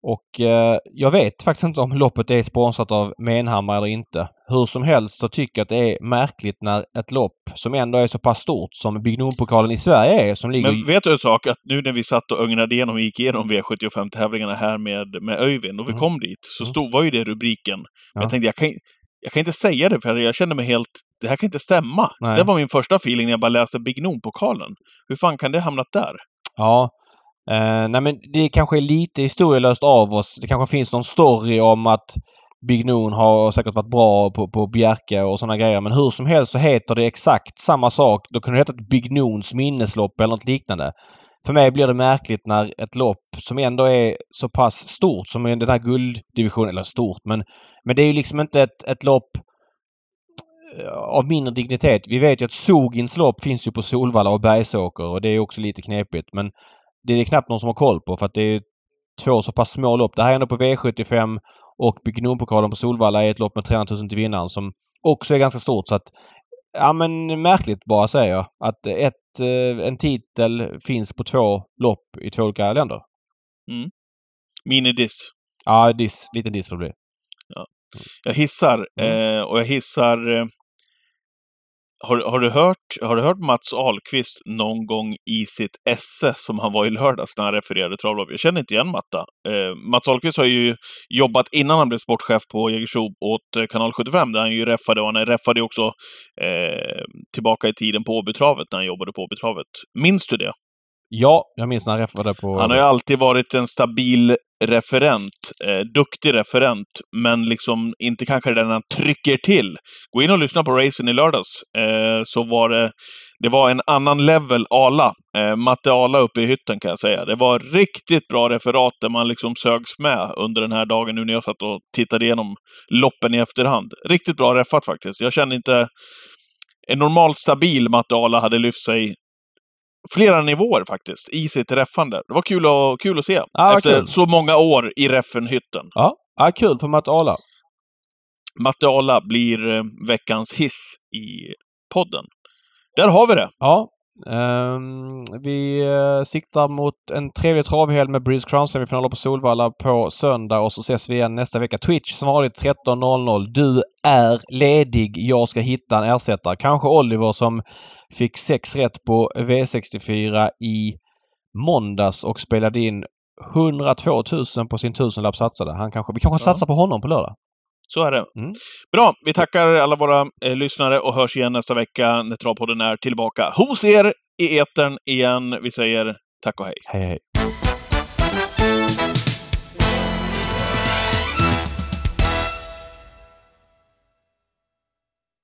[0.06, 4.28] Och eh, jag vet faktiskt inte om loppet är sponsrat av Menhammar eller inte.
[4.48, 7.98] Hur som helst så tycker jag att det är märkligt när ett lopp som ändå
[7.98, 10.72] är så pass stort som Bignon-pokalen i Sverige är som ligger...
[10.72, 11.47] Men vet du en sak?
[11.47, 15.39] Att nu när vi satt och ögnade igenom och gick igenom V75-tävlingarna här med, med
[15.40, 16.01] Öyvind och vi Mm.
[16.01, 16.70] kom dit, så Mm.
[16.70, 17.78] stod, var ju det rubriken.
[17.78, 18.20] Men Ja.
[18.22, 18.70] jag tänkte, jag kan,
[19.20, 20.89] jag kan inte säga det för jag kände mig helt...
[21.20, 22.10] Det här kan inte stämma.
[22.20, 22.36] Nej.
[22.36, 24.70] Det var min första feeling när jag bara läste Bignon-pokalen.
[25.09, 26.12] Hur fan kan det hamnat där?
[26.56, 26.90] Ja.
[27.51, 30.39] Uh, nej men det kanske är lite historielöst av oss.
[30.41, 32.15] Det kanske finns någon story om att
[32.69, 35.81] Big Noon har säkert varit bra på, på Bjerke och sådana grejer.
[35.81, 38.21] Men hur som helst så heter det exakt samma sak.
[38.31, 40.93] Då kunde det heta Big Noons minneslopp eller något liknande.
[41.47, 45.43] För mig blir det märkligt när ett lopp som ändå är så pass stort som
[45.43, 47.45] den här gulddivisionen, eller stort men,
[47.85, 49.31] men det är ju liksom inte ett, ett lopp
[50.79, 52.03] eh, av mindre dignitet.
[52.09, 55.39] Vi vet ju att Sogins lopp finns ju på Solvalla och Bergsåker och det är
[55.39, 56.29] också lite knepigt.
[56.33, 56.51] Men
[57.05, 58.60] det är knappt någon som har koll på för att det är
[59.24, 60.16] två så pass små lopp.
[60.16, 61.39] Det här är ändå på V75
[61.78, 64.72] och Byggnonpokalen på Solvalla är ett lopp med 300 000 till vinnaren som
[65.02, 65.89] också är ganska stort.
[65.89, 66.02] Så att,
[66.78, 68.47] ja men märkligt bara säger jag.
[68.64, 72.98] Att ett, eh, en titel finns på två lopp i två olika länder.
[73.70, 73.90] Mm.
[74.64, 75.18] Minidiss.
[75.64, 76.28] Ja, diss.
[76.35, 76.90] Liten diss får det bli.
[78.24, 79.39] Jag hissar, Mm.
[79.39, 80.36] eh, och jag hissar...
[80.39, 80.47] Eh,
[82.05, 86.59] har, har, du hört, har du hört Mats Ahlqvist någon gång i sitt esse som
[86.59, 88.31] han var i lördags när han refererade travlopp?
[88.31, 89.24] Jag känner inte igen Matta.
[89.48, 90.76] Eh, Mats Ahlqvist har ju
[91.09, 95.01] jobbat innan han blev sportchef på Jägersro åt eh, Kanal 75, där han ju reffade
[95.01, 95.93] och han reffade ju också
[96.40, 97.05] eh,
[97.35, 99.66] tillbaka i tiden på Åbytravet när han jobbade på Åbytravet.
[100.05, 100.52] Minns du det?
[101.09, 102.60] Ja, jag minns när han räffade på...
[102.60, 105.31] Han har ju alltid varit en stabil referent,
[105.64, 106.86] eh, duktig referent,
[107.16, 109.76] men liksom inte kanske den han trycker till.
[110.16, 112.90] Gå in och lyssna på racen i lördags, eh, så var det,
[113.43, 115.12] det var en annan level Ala.
[115.39, 117.24] Eh, Matte Ala uppe i hytten kan jag säga.
[117.24, 121.24] Det var riktigt bra referat där man liksom sögs med under den här dagen nu
[121.24, 122.55] när jag satt och tittade igenom
[122.93, 123.93] loppen i efterhand.
[124.09, 125.20] Riktigt bra reffat faktiskt.
[125.20, 125.86] Jag kände inte...
[126.89, 129.14] En normalt stabil Matte Ala hade lyft sig
[130.14, 132.22] flera nivåer faktiskt i sitt reffande.
[132.28, 133.43] Det var kul att, kul att se.
[133.52, 134.06] Ja, Efter kul.
[134.06, 135.86] så många år i Reffenhytten.
[135.94, 137.36] Ja, ja kul för Matt Arla.
[138.62, 141.55] Matte Ala blir eh, veckans hiss i
[141.94, 142.24] podden.
[142.97, 143.48] Där har vi det.
[143.59, 143.89] Ja.
[144.27, 150.11] Ehm, vi uh, siktar mot en trevlig travhelg med Breeze Crown semifinaler på Solvalla på
[150.11, 151.78] söndag och så ses vi igen nästa vecka.
[151.78, 153.47] Twitch som vanligt 13.00.
[153.49, 155.12] Du är ledig.
[155.19, 156.57] Jag ska hitta en ersättare.
[156.57, 157.62] Kanske Oliver som
[158.15, 160.95] fick sex rätt på V64 i
[161.66, 163.05] måndags och spelade in
[163.55, 164.23] 102
[164.57, 165.77] 000 på sin tusenlapp satsade.
[165.77, 166.45] Han kanske, vi kanske Ja.
[166.53, 167.35] satsar på honom på lördag.
[167.89, 168.24] Så är det.
[168.39, 168.52] Mm.
[168.93, 172.97] Bra, vi tackar alla våra eh, lyssnare och hörs igen nästa vecka när Travpodden är
[172.97, 174.12] tillbaka hos er
[174.43, 175.59] i etern igen.
[175.62, 176.77] Vi säger tack och hej.
[176.85, 177.19] Hej hej.